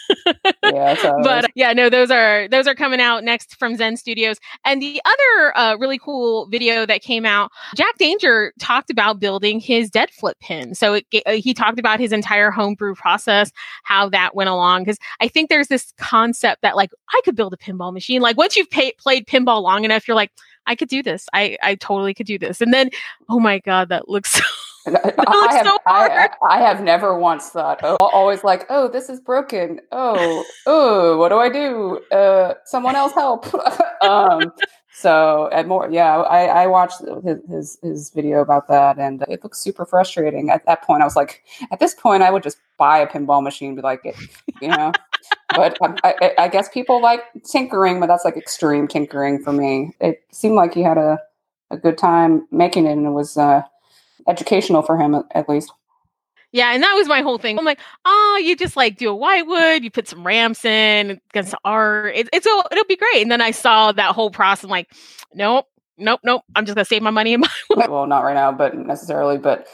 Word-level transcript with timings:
yeah, 0.65 0.95
but 1.23 1.43
those. 1.43 1.51
yeah, 1.55 1.73
no, 1.73 1.89
those 1.89 2.11
are 2.11 2.49
those 2.49 2.67
are 2.67 2.75
coming 2.75 3.01
out 3.01 3.25
next 3.25 3.57
from 3.57 3.77
Zen 3.77 3.97
Studios. 3.97 4.39
And 4.65 4.81
the 4.83 5.01
other 5.05 5.59
uh, 5.59 5.77
really 5.77 5.99
cool 5.99 6.47
video 6.47 6.87
that 6.87 7.03
came 7.03 7.25
out, 7.27 7.51
Jack 7.75 7.99
Danger 7.99 8.53
talked 8.59 8.91
about 8.91 9.21
building 9.21 9.61
his 9.61 9.91
dead 9.91 10.11
flip 10.11 10.39
pin. 10.41 10.75
So 10.75 10.95
it, 10.95 11.07
uh, 11.27 11.33
he 11.33 11.55
talked 11.55 11.79
about 11.79 12.01
his 12.01 12.13
entire 12.13 12.51
homebrew 12.51 12.95
process, 12.95 13.51
how 13.85 14.09
that 14.11 14.35
went 14.35 14.51
along. 14.51 14.83
Because 14.83 14.99
I 15.21 15.29
think 15.29 15.49
there's 15.49 15.69
this 15.69 15.93
concept 15.99 16.63
that 16.63 16.77
like 16.77 16.91
I 17.13 17.21
could 17.25 17.37
build 17.37 17.53
a 17.55 17.57
pinball 17.57 17.93
machine. 17.93 18.21
Like 18.21 18.37
once 18.37 18.57
you've 18.57 18.71
pay- 18.71 18.93
played 18.99 19.27
pinball 19.27 19.63
long 19.63 19.85
enough, 19.85 20.07
you're 20.07 20.15
like, 20.15 20.33
I 20.67 20.75
could 20.75 20.89
do 20.89 21.03
this. 21.03 21.27
I 21.33 21.57
I 21.63 21.75
totally 21.77 22.15
could 22.15 22.27
do 22.27 22.39
this. 22.39 22.61
And 22.61 22.73
then, 22.73 22.91
oh 23.29 23.41
my 23.41 23.59
god, 23.59 23.89
that 23.89 24.09
looks 24.09 24.31
so 24.35 24.43
And 24.95 24.97
I, 24.97 25.13
I 25.27 25.55
have, 25.55 25.67
so 25.67 25.79
I. 25.87 26.29
I 26.49 26.59
have 26.61 26.83
never 26.83 27.19
once 27.19 27.51
thought, 27.51 27.81
oh, 27.83 27.97
always 28.01 28.43
like, 28.45 28.67
oh, 28.71 28.89
this 28.89 29.09
is 29.09 29.21
broken. 29.21 29.81
Oh, 29.93 30.45
oh, 30.67 31.19
what 31.19 31.29
do 31.29 31.39
I 31.39 31.49
do? 31.49 32.01
Uh, 32.11 32.55
someone 32.65 32.97
else 32.97 33.13
help. 33.13 33.47
um, 34.03 34.53
So 34.99 35.49
at 35.53 35.69
more, 35.69 35.89
yeah, 35.93 36.17
I, 36.23 36.65
I 36.65 36.67
watched 36.67 37.03
his, 37.25 37.39
his, 37.49 37.79
his 37.83 38.11
video 38.11 38.41
about 38.41 38.67
that, 38.67 38.99
and 38.99 39.23
it 39.29 39.45
looks 39.45 39.61
super 39.61 39.87
frustrating. 39.87 40.51
At 40.51 40.67
that 40.67 40.83
point, 40.83 41.03
I 41.03 41.05
was 41.05 41.15
like, 41.15 41.45
at 41.71 41.79
this 41.79 41.95
point, 41.95 42.25
I 42.25 42.33
would 42.33 42.43
just 42.43 42.59
buy 42.79 42.99
a 42.99 43.07
pinball 43.07 43.41
machine, 43.41 43.77
be 43.77 43.83
like, 43.83 44.01
it, 44.05 44.17
you 44.61 44.67
know. 44.67 44.91
but 45.55 45.79
I, 46.03 46.33
I, 46.37 46.49
guess 46.49 46.69
people 46.69 47.01
like 47.01 47.21
tinkering, 47.45 48.01
but 48.01 48.07
that's 48.07 48.25
like 48.25 48.37
extreme 48.37 48.89
tinkering 48.89 49.41
for 49.41 49.53
me. 49.53 49.93
It 50.01 50.25
seemed 50.33 50.57
like 50.57 50.75
he 50.75 50.83
had 50.83 50.99
a 50.99 51.21
a 51.71 51.77
good 51.77 51.99
time 51.99 52.49
making 52.51 52.87
it, 52.87 52.93
and 52.93 53.07
it 53.07 53.11
was 53.11 53.37
uh, 53.37 53.63
educational 54.29 54.83
for 54.83 54.99
him 54.99 55.15
at, 55.33 55.49
least. 55.49 55.73
Yeah, 56.53 56.73
and 56.73 56.83
that 56.83 56.95
was 56.95 57.09
my 57.09 57.21
whole 57.21 57.39
thing. 57.39 57.59
I'm 57.59 57.65
like, 57.65 57.81
oh, 58.05 58.41
you 58.43 58.57
just 58.57 58.77
like 58.77 58.97
do 58.97 59.11
a 59.11 59.15
whitewood, 59.15 59.85
you 59.85 59.91
put 59.91 60.09
some 60.09 60.27
ramps 60.27 60.65
in 60.65 61.21
against 61.31 61.51
the 61.51 61.59
art. 61.65 62.15
It, 62.15 62.29
it's 62.33 62.47
all, 62.47 62.65
it'll 62.71 62.85
be 62.85 62.97
great. 62.97 63.23
And 63.23 63.31
then 63.31 63.43
I 63.43 63.51
saw 63.51 63.93
that 63.93 64.15
whole 64.15 64.31
process. 64.31 64.65
I'm 64.65 64.71
like, 64.71 64.91
nope, 65.35 65.67
nope, 65.99 66.21
nope. 66.25 66.43
I'm 66.55 66.65
just 66.65 66.75
gonna 66.75 66.85
save 66.85 67.03
my 67.03 67.11
money 67.11 67.35
in 67.35 67.41
my. 67.41 67.51
well, 67.89 68.07
not 68.07 68.25
right 68.25 68.35
now, 68.35 68.53
but 68.53 68.75
necessarily, 68.75 69.37
but 69.37 69.67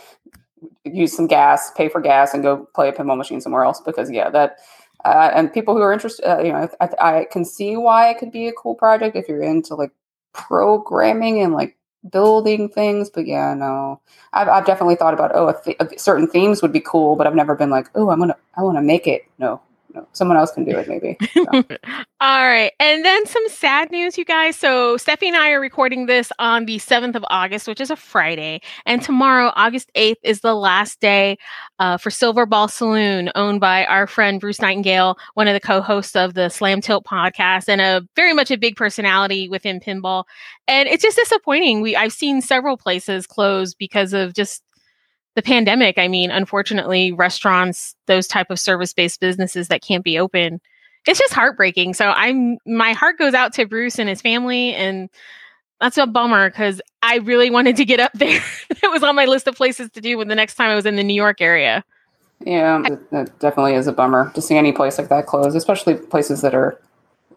use 0.85 1.15
some 1.15 1.27
gas, 1.27 1.71
pay 1.77 1.89
for 1.89 2.01
gas, 2.01 2.35
and 2.35 2.43
go 2.43 2.69
play 2.75 2.89
a 2.89 2.93
pinball 2.93 3.17
machine 3.17 3.41
somewhere 3.41 3.65
else. 3.65 3.81
Because 3.81 4.11
yeah, 4.11 4.31
that 4.31 4.59
uh, 5.05 5.31
and 5.35 5.53
people 5.53 5.75
who 5.75 5.81
are 5.83 5.93
interested, 5.93 6.29
uh, 6.29 6.43
you 6.43 6.53
know, 6.53 6.69
I, 6.81 6.89
I 6.99 7.27
can 7.31 7.45
see 7.45 7.77
why 7.77 8.11
it 8.11 8.19
could 8.19 8.33
be 8.33 8.49
a 8.49 8.53
cool 8.53 8.75
project 8.75 9.17
if 9.17 9.29
you're 9.29 9.43
into 9.43 9.75
like 9.75 9.93
programming 10.33 11.41
and 11.41 11.53
like 11.53 11.77
building 12.11 12.69
things. 12.69 13.11
But 13.11 13.27
yeah, 13.27 13.55
no, 13.55 14.01
I've, 14.33 14.49
I've 14.49 14.67
definitely 14.67 14.97
thought 14.97 15.15
about 15.15 15.33
oh, 15.35 15.53
th- 15.65 15.79
certain 15.99 16.27
themes 16.29 16.63
would 16.63 16.73
be 16.73 16.81
cool, 16.81 17.17
but 17.17 17.27
I've 17.27 17.35
never 17.35 17.55
been 17.55 17.71
like, 17.71 17.89
oh, 17.95 18.11
I'm 18.11 18.19
gonna, 18.19 18.37
I 18.57 18.63
want 18.63 18.79
to 18.79 18.83
make 18.83 19.07
it. 19.07 19.25
No, 19.39 19.61
someone 20.13 20.37
else 20.37 20.53
can 20.53 20.65
do 20.65 20.77
it 20.77 20.89
maybe. 20.89 21.17
So. 21.33 21.45
All 22.21 22.45
right. 22.45 22.73
And 22.81 23.05
then 23.05 23.27
some 23.27 23.49
sad 23.49 23.91
news, 23.91 24.17
you 24.17 24.25
guys. 24.25 24.57
So 24.57 24.97
Steffi 24.97 25.27
and 25.27 25.37
I 25.37 25.51
are 25.51 25.61
recording 25.61 26.07
this 26.07 26.33
on 26.39 26.67
the 26.67 26.79
7th 26.79 27.15
of 27.15 27.25
August, 27.29 27.69
which 27.69 27.81
is 27.81 27.91
a 27.91 27.97
Friday. 27.97 28.61
And 28.87 29.03
tomorrow, 29.03 29.53
August 29.57 29.91
8th, 29.95 30.17
is 30.23 30.41
the 30.41 30.55
last 30.55 31.01
day 31.01 31.39
uh, 31.79 31.97
for 31.97 32.11
Silver 32.11 32.47
Ball 32.47 32.69
Saloon, 32.69 33.31
owned 33.35 33.61
by 33.61 33.85
our 33.87 34.07
friend 34.07 34.41
Bruce 34.41 34.61
Nightingale, 34.61 35.17
one 35.35 35.49
of 35.49 35.55
the 35.55 35.61
co-hosts 35.61 36.17
of 36.17 36.35
the 36.35 36.49
Slam 36.49 36.81
Tilt 36.81 37.05
podcast 37.05 37.69
and 37.69 37.81
a 37.81 38.07
very 38.17 38.33
much 38.33 38.51
a 38.51 38.57
big 38.57 38.77
personality 38.77 39.49
within 39.49 39.81
pinball. 39.81 40.25
And 40.67 40.89
it's 40.89 41.03
just 41.03 41.17
disappointing. 41.17 41.81
We 41.81 41.97
I've 41.97 42.13
seen 42.13 42.41
several 42.41 42.77
places 42.77 43.27
close 43.27 43.75
because 43.75 44.13
of 44.13 44.35
just 44.35 44.63
the 45.35 45.43
pandemic 45.43 45.99
i 45.99 46.09
mean 46.09 46.31
unfortunately 46.31 47.13
restaurants 47.13 47.95
those 48.07 48.27
type 48.27 48.51
of 48.51 48.59
service-based 48.59 49.21
businesses 49.21 49.69
that 49.69 49.83
can't 49.83 50.05
be 50.05 50.19
open 50.19 50.61
it's 51.07 51.19
just 51.19 51.35
heartbreaking. 51.35 51.95
So 51.95 52.07
i'm 52.07 52.59
my 52.67 52.93
heart 52.93 53.19
goes 53.19 53.35
out 53.35 53.53
to 53.55 53.67
bruce 53.67 53.99
and 53.99 54.09
his 54.09 54.21
family 54.21 54.75
and 54.75 55.11
that's 55.81 55.99
a 55.99 56.07
bummer 56.07 56.51
because 56.51 56.81
i 57.03 57.17
really 57.19 57.51
wanted 57.51 57.77
to 57.77 57.85
get 57.85 58.01
up 58.01 58.13
there. 58.15 58.43
It 58.71 58.91
was 58.91 59.03
on 59.03 59.15
my 59.15 59.27
list 59.27 59.47
of 59.47 59.57
places 59.57 59.91
to 59.91 60.01
do 60.01 60.19
when 60.19 60.29
the 60.29 60.35
next 60.35 60.55
time 60.55 60.71
i 60.71 60.75
was 60.75 60.87
in 60.87 60.97
the 60.97 61.05
new 61.05 61.15
york 61.15 61.41
area. 61.41 61.85
Yeah 62.41 62.83
it 62.87 63.39
definitely 63.39 63.75
is 63.75 63.87
a 63.87 63.93
bummer 63.93 64.31
to 64.35 64.43
see 64.43 64.57
any 64.57 64.73
place 64.73 64.99
like 64.99 65.09
that 65.09 65.27
close 65.27 65.55
especially 65.55 65.95
places 65.95 66.41
that 66.43 66.55
are 66.55 66.81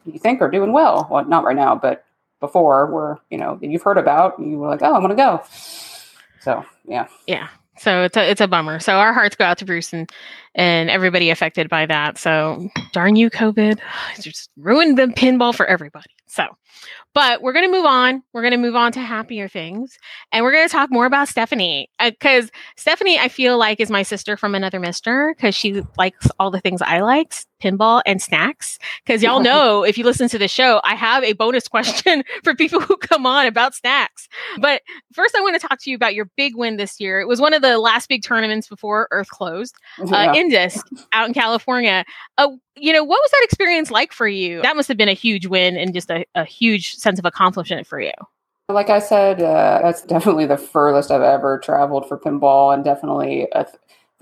you 0.06 0.20
think 0.20 0.42
are 0.42 0.50
doing 0.50 0.72
well. 0.72 1.08
Well 1.10 1.26
not 1.26 1.44
right 1.44 1.56
now 1.56 1.76
but 1.76 2.06
before 2.40 2.86
were 2.86 3.20
you 3.30 3.38
know 3.38 3.58
you've 3.62 3.82
heard 3.82 3.98
about 3.98 4.40
you 4.40 4.58
were 4.58 4.68
like 4.68 4.82
oh 4.82 4.94
i'm 4.94 5.02
gonna 5.02 5.16
go. 5.16 5.44
So 6.40 6.66
yeah. 6.86 7.08
Yeah 7.26 7.50
so 7.78 8.04
it's 8.04 8.18
a 8.18 8.30
it's 8.30 8.42
a 8.42 8.48
bummer. 8.48 8.80
So 8.80 8.94
our 8.94 9.14
hearts 9.14 9.36
go 9.36 9.46
out 9.46 9.58
to 9.60 9.66
Bruce 9.66 9.94
and 9.94 10.12
and 10.56 10.90
everybody 10.90 11.30
affected 11.30 11.70
by 11.70 11.86
that. 11.86 12.18
So 12.18 12.70
darn 12.92 13.16
you, 13.16 13.30
COVID, 13.30 13.80
just 14.20 14.50
ruined 14.58 14.98
the 14.98 15.08
pinball 15.08 15.56
for 15.56 15.66
everybody. 15.66 16.10
So, 16.28 16.46
but 17.14 17.42
we're 17.42 17.54
gonna 17.54 17.70
move 17.70 17.86
on. 17.86 18.24
We're 18.34 18.44
gonna 18.44 18.58
move 18.58 18.76
on 18.76 18.92
to 18.94 19.00
happier 19.00 19.48
things, 19.48 19.98
and 20.32 20.44
we're 20.44 20.52
gonna 20.52 20.70
talk 20.70 20.92
more 20.92 21.06
about 21.06 21.28
Stephanie 21.28 21.90
because 22.00 22.46
uh, 22.46 22.58
Stephanie, 22.76 23.20
I 23.20 23.30
feel 23.30 23.58
like, 23.58 23.80
is 23.80 23.90
my 23.90 24.04
sister 24.04 24.38
from 24.38 24.56
another 24.56 24.80
Mister 24.80 25.34
because 25.36 25.56
she 25.56 25.84
likes 25.98 26.28
all 26.40 26.52
the 26.52 26.62
things 26.62 26.82
I 26.82 27.02
like, 27.02 27.34
pinball 27.62 28.02
and 28.06 28.22
snacks. 28.22 28.80
Because 29.06 29.22
y'all 29.22 29.40
know 29.42 29.84
if 29.84 29.98
you 29.98 30.04
listen 30.04 30.30
to 30.30 30.38
the 30.38 30.48
show, 30.48 30.82
I 30.84 30.96
have 30.96 31.24
a 31.24 31.34
bonus 31.34 31.68
question 31.68 32.24
for 32.44 32.56
people 32.56 32.80
who 32.80 32.98
come 32.98 33.26
on 33.26 33.48
about 33.48 33.76
snacks. 33.76 34.28
But 34.60 34.82
first, 35.14 35.36
I 35.36 35.42
want 35.42 35.60
to 35.60 35.68
talk 35.68 35.82
to 35.82 35.90
you 35.90 35.96
about 35.96 36.16
your 36.16 36.26
big 36.38 36.56
win 36.56 36.78
this 36.78 37.00
year. 37.00 37.20
It 37.20 37.28
was 37.28 37.42
one 37.42 37.54
of 37.54 37.62
the 37.62 37.78
last 37.78 38.10
big 38.10 38.24
tournaments 38.24 38.68
before 38.68 39.08
Earth 39.12 39.30
closed. 39.30 39.76
Uh, 40.00 40.06
yeah 40.10 40.34
Indisc 40.38 40.82
out 41.14 41.28
in 41.28 41.34
California. 41.34 42.06
Uh, 42.38 42.50
you 42.76 42.94
know, 42.94 43.04
what 43.04 43.20
was 43.20 43.32
that 43.32 43.42
experience 43.44 43.92
like 43.92 44.12
for 44.12 44.28
you? 44.28 44.62
That 44.62 44.76
must 44.76 44.88
have 44.88 44.98
been 44.98 45.10
a 45.10 45.14
huge 45.14 45.48
win 45.48 45.78
and 45.78 45.94
just 45.94 46.10
a, 46.10 46.26
a 46.36 46.46
huge 46.46 46.96
sense 46.96 47.20
of 47.20 47.26
accomplishment 47.26 47.88
for 47.88 48.00
you. 48.00 48.12
Like 48.70 48.90
I 48.90 49.00
said, 49.00 49.42
uh, 49.42 49.80
that's 49.82 50.02
definitely 50.02 50.46
the 50.46 50.58
furthest 50.58 51.10
I've 51.10 51.22
ever 51.22 51.58
traveled 51.58 52.08
for 52.08 52.20
pinball, 52.20 52.74
and 52.74 52.84
definitely 52.84 53.48
a, 53.54 53.66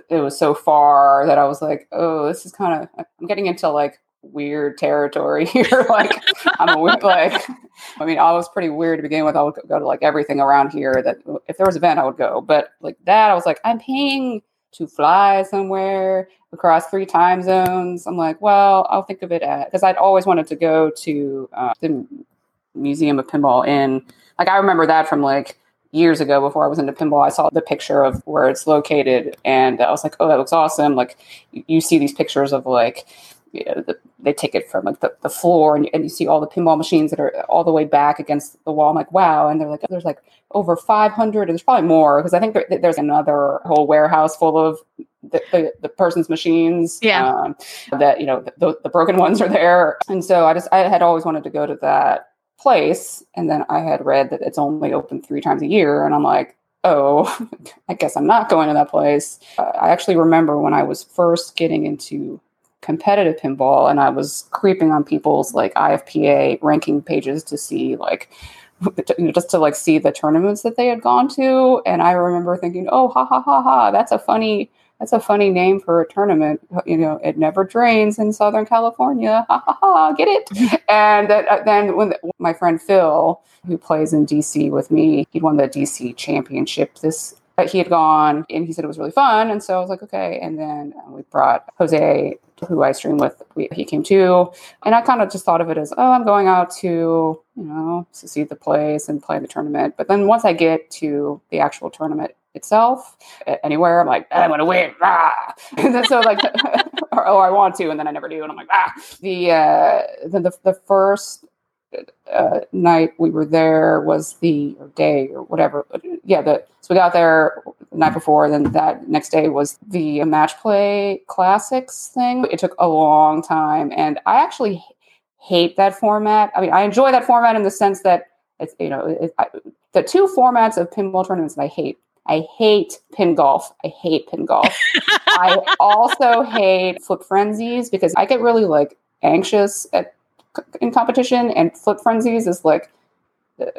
it 0.10 0.20
was 0.20 0.38
so 0.38 0.54
far 0.54 1.26
that 1.26 1.38
I 1.38 1.46
was 1.46 1.62
like, 1.62 1.88
oh, 1.92 2.28
this 2.28 2.46
is 2.46 2.52
kind 2.52 2.84
of 2.84 3.06
I'm 3.20 3.28
getting 3.28 3.48
into 3.48 3.70
like 3.70 4.00
weird 4.22 4.78
territory 4.78 5.46
here. 5.54 5.86
like 5.90 6.12
I'm 6.60 6.78
a 6.78 6.80
weird, 6.80 7.04
like 7.04 7.42
I 8.00 8.06
mean, 8.06 8.20
I 8.20 8.32
was 8.32 8.50
pretty 8.50 8.70
weird 8.70 9.00
to 9.00 9.04
begin 9.04 9.26
with. 9.26 9.36
I 9.36 9.42
would 9.42 9.56
go 9.68 9.80
to 9.80 9.86
like 9.86 10.04
everything 10.04 10.40
around 10.40 10.72
here 10.72 11.02
that 11.04 11.18
if 11.48 11.58
there 11.58 11.66
was 11.66 11.76
an 11.76 11.80
event, 11.80 12.00
I 12.00 12.06
would 12.06 12.18
go. 12.18 12.42
But 12.42 12.70
like 12.82 12.98
that, 13.06 13.30
I 13.30 13.34
was 13.34 13.46
like, 13.46 13.60
I'm 13.64 13.80
paying 13.80 14.42
to 14.74 14.88
fly 14.88 15.44
somewhere 15.44 16.30
across 16.52 16.88
three 16.88 17.06
time 17.06 17.42
zones. 17.42 18.08
I'm 18.08 18.18
like, 18.18 18.42
well, 18.42 18.88
I'll 18.90 19.04
think 19.04 19.22
of 19.22 19.32
it 19.32 19.42
as 19.42 19.66
because 19.66 19.84
I'd 19.84 19.98
always 19.98 20.26
wanted 20.26 20.48
to 20.48 20.56
go 20.56 20.90
to 20.90 21.50
uh, 21.54 21.74
the 21.82 22.06
Museum 22.74 23.20
of 23.20 23.28
Pinball 23.28 23.66
in 23.68 24.06
like 24.38 24.50
I 24.50 24.58
remember 24.58 24.86
that 24.86 25.08
from 25.08 25.22
like 25.22 25.58
years 25.96 26.22
ago 26.22 26.42
before 26.42 26.66
I 26.66 26.68
was 26.68 26.80
into 26.80 26.94
pinball. 26.94 27.26
I 27.26 27.30
saw 27.30 27.50
the 27.50 27.62
picture 27.62 28.04
of 28.04 28.22
where 28.26 28.50
it's 28.50 28.68
located, 28.68 29.36
and 29.46 29.82
I 29.82 29.90
was 29.90 30.04
like, 30.04 30.16
oh, 30.20 30.28
that 30.28 30.38
looks 30.38 30.54
awesome. 30.54 30.96
Like 30.96 31.18
you, 31.52 31.82
see 31.82 31.98
these 31.98 32.14
pictures 32.14 32.52
of 32.52 32.66
like 32.66 33.06
you 33.54 33.64
know, 33.66 33.82
the, 33.88 33.98
they 34.20 34.34
take 34.34 34.54
it 34.54 34.70
from 34.70 34.84
like 34.84 35.00
the, 35.00 35.16
the 35.22 35.30
floor 35.30 35.78
and, 35.78 35.90
and 35.94 36.04
you 36.04 36.10
see 36.10 36.28
all 36.28 36.42
the 36.42 36.48
pinball 36.48 36.78
machines 36.78 37.12
that 37.12 37.20
are 37.20 37.34
all 37.44 37.64
the 37.64 37.72
way 37.72 37.86
back 37.86 38.20
against 38.20 38.62
the 38.66 38.72
wall. 38.72 38.90
I'm 38.90 38.96
like, 38.96 39.12
wow. 39.12 39.48
And 39.48 39.62
they're 39.62 39.70
like, 39.70 39.82
there's 39.90 40.04
like 40.04 40.20
over 40.52 40.76
500 40.76 41.42
and 41.44 41.50
there's 41.50 41.64
probably 41.64 41.88
more 41.88 42.20
because 42.20 42.34
I 42.34 42.40
think 42.40 42.54
there, 42.54 42.66
there's 42.70 42.98
another 42.98 43.60
whole 43.64 43.88
warehouse 43.88 44.36
full 44.36 44.58
of 44.58 44.78
the, 45.24 45.42
the, 45.52 45.74
the 45.82 45.90
person's 45.90 46.28
machines. 46.28 47.00
Yeah. 47.02 47.34
Um, 47.34 47.56
that, 47.98 48.20
you 48.20 48.26
know, 48.26 48.42
the, 48.58 48.78
the 48.84 48.90
broken 48.90 49.16
ones 49.16 49.40
are 49.42 49.50
there. 49.50 50.00
And 50.10 50.26
so 50.26 50.46
I 50.46 50.54
just, 50.54 50.68
I 50.74 50.80
had 50.80 51.02
always 51.02 51.24
wanted 51.24 51.46
to 51.46 51.50
go 51.50 51.66
to 51.66 51.76
that 51.82 52.32
place. 52.60 53.24
And 53.36 53.50
then 53.50 53.66
I 53.70 53.80
had 53.80 54.06
read 54.06 54.30
that 54.30 54.42
it's 54.42 54.58
only 54.58 54.94
open 54.94 55.22
three 55.22 55.42
times 55.42 55.62
a 55.62 55.68
year. 55.68 56.06
And 56.06 56.16
I'm 56.16 56.24
like, 56.24 56.56
oh, 56.84 57.48
I 57.90 57.94
guess 57.94 58.16
I'm 58.16 58.28
not 58.28 58.50
going 58.50 58.68
to 58.68 58.74
that 58.74 58.90
place. 58.90 59.40
Uh, 59.58 59.72
I 59.82 59.90
actually 59.90 60.16
remember 60.16 60.60
when 60.60 60.74
I 60.74 60.84
was 60.84 61.04
first 61.04 61.56
getting 61.56 61.86
into 61.86 62.40
competitive 62.86 63.42
pinball 63.42 63.90
and 63.90 64.00
I 64.00 64.10
was 64.10 64.48
creeping 64.52 64.92
on 64.92 65.04
people's 65.04 65.56
like 65.56 65.74
IFPA 65.74 66.60
ranking 66.62 67.02
pages 67.02 67.44
to 67.46 67.58
see 67.58 67.96
like 67.96 68.30
just 69.34 69.50
to 69.50 69.58
like 69.58 69.74
see 69.74 69.98
the 69.98 70.12
tournaments 70.12 70.62
that 70.62 70.78
they 70.78 70.86
had 70.86 71.02
gone 71.02 71.28
to 71.30 71.82
and 71.88 72.04
I 72.04 72.12
remember 72.12 72.56
thinking 72.58 72.88
oh 72.92 73.08
ha 73.08 73.26
ha 73.26 73.42
ha 73.42 73.64
ha 73.64 73.90
that's 73.90 74.12
a 74.12 74.20
funny 74.20 74.70
that's 75.00 75.14
a 75.14 75.20
funny 75.20 75.50
name 75.50 75.80
for 75.80 76.02
a 76.02 76.08
tournament 76.08 76.60
you 76.86 76.98
know 76.98 77.20
it 77.24 77.38
never 77.38 77.64
drains 77.64 78.20
in 78.20 78.32
southern 78.32 78.66
california 78.66 79.46
ha 79.50 79.64
ha 79.66 79.78
ha 79.82 80.12
get 80.14 80.28
it 80.28 80.82
and 80.90 81.32
uh, 81.32 81.62
then 81.66 81.96
when 81.96 82.10
the, 82.10 82.20
my 82.40 82.54
friend 82.54 82.82
phil 82.82 83.42
who 83.66 83.78
plays 83.78 84.14
in 84.14 84.26
dc 84.26 84.70
with 84.72 84.92
me 84.92 85.28
he 85.32 85.40
won 85.40 85.58
the 85.58 85.68
dc 85.68 86.16
championship 86.18 87.00
this 87.00 87.36
he 87.64 87.78
had 87.78 87.90
gone 87.90 88.46
and 88.50 88.66
he 88.66 88.74
said 88.74 88.84
it 88.84 88.88
was 88.88 88.98
really 88.98 89.12
fun. 89.12 89.50
And 89.50 89.64
so 89.64 89.78
I 89.78 89.80
was 89.80 89.90
like, 89.90 90.04
okay. 90.04 90.40
And 90.42 90.60
then 90.60 90.94
we 91.08 91.22
brought 91.24 91.70
Jose, 91.78 92.38
who 92.68 92.84
I 92.84 92.92
stream 92.92 93.18
with, 93.18 93.42
we, 93.56 93.70
he 93.72 93.86
came 93.86 94.04
too. 94.04 94.52
And 94.84 94.94
I 94.94 95.02
kind 95.02 95.22
of 95.22 95.32
just 95.32 95.46
thought 95.46 95.62
of 95.62 95.70
it 95.70 95.78
as, 95.78 95.94
oh, 95.98 96.12
I'm 96.12 96.26
going 96.26 96.48
out 96.48 96.70
to, 96.78 96.88
you 96.88 97.64
know, 97.64 98.06
to 98.20 98.28
see 98.28 98.44
the 98.44 98.56
place 98.56 99.08
and 99.08 99.24
play 99.24 99.40
the 99.40 99.48
tournament. 99.48 99.96
But 99.98 100.08
then 100.08 100.28
once 100.28 100.44
I 100.44 100.54
get 100.54 100.90
to 100.92 101.42
the 101.50 101.60
actual 101.60 101.90
tournament 101.90 102.32
itself, 102.56 103.18
anywhere, 103.64 104.02
I'm 104.02 104.08
like, 104.08 104.28
I'm 104.32 104.50
going 104.50 104.60
to 104.60 104.66
win. 104.66 104.94
Ah. 105.02 105.54
Then 105.76 106.06
so 106.06 106.20
like, 106.22 106.40
or, 107.12 107.28
oh, 107.28 107.38
I 107.38 107.50
want 107.50 107.76
to. 107.76 107.90
And 107.90 108.00
then 108.00 108.08
I 108.08 108.12
never 108.12 108.30
do. 108.30 108.42
And 108.44 108.52
I'm 108.52 108.58
like, 108.58 108.68
ah. 108.72 108.92
The, 109.22 109.52
uh, 109.52 110.02
the, 110.28 110.40
the, 110.40 110.52
the 110.64 110.74
first 110.86 111.46
uh, 112.32 112.62
night 112.72 113.14
we 113.18 113.30
were 113.30 113.46
there 113.46 114.02
was 114.02 114.36
the 114.38 114.76
or 114.80 114.88
day 114.90 115.30
or 115.30 115.44
whatever. 115.44 115.86
Yeah, 116.24 116.42
the 116.42 116.64
so 116.82 116.94
we 116.94 116.98
got 116.98 117.14
there 117.14 117.64
the 117.92 117.98
night 117.98 118.14
before. 118.14 118.46
And 118.46 118.54
then 118.54 118.72
that 118.74 119.08
next 119.08 119.30
day 119.30 119.50
was 119.50 119.78
the 119.88 120.24
match 120.24 120.58
play 120.60 121.22
classics 121.28 122.12
thing. 122.14 122.46
It 122.52 122.60
took 122.60 122.76
a 122.80 122.88
long 122.88 123.42
time, 123.42 123.92
and 123.96 124.20
I 124.26 124.42
actually 124.42 124.84
hate 125.40 125.78
that 125.78 125.98
format. 125.98 126.52
I 126.56 126.62
mean, 126.62 126.72
I 126.72 126.82
enjoy 126.82 127.12
that 127.12 127.26
format 127.26 127.56
in 127.56 127.64
the 127.64 127.72
sense 127.72 128.02
that 128.02 128.28
it's 128.60 128.76
you 128.80 128.90
know 128.90 129.06
it, 129.06 129.34
I, 129.38 129.48
the 129.94 130.04
two 130.04 130.28
formats 130.28 130.78
of 130.78 130.90
pinball 130.92 131.26
tournaments 131.28 131.56
that 131.56 131.62
I 131.62 131.68
hate. 131.68 131.98
I 132.28 132.46
hate 132.58 133.00
pin 133.14 133.36
golf. 133.36 133.72
I 133.84 133.90
hate 133.90 134.28
pin 134.30 134.46
golf. 134.46 134.76
I 135.28 135.60
also 135.80 136.42
hate 136.42 137.04
flip 137.04 137.24
frenzies 137.24 137.90
because 137.90 138.14
I 138.16 138.26
get 138.26 138.42
really 138.42 138.66
like 138.66 138.98
anxious 139.22 139.88
at 139.94 140.14
in 140.82 140.92
competition 140.92 141.52
and 141.52 141.78
flip 141.78 142.00
frenzies 142.02 142.48
is 142.48 142.64
like 142.64 142.90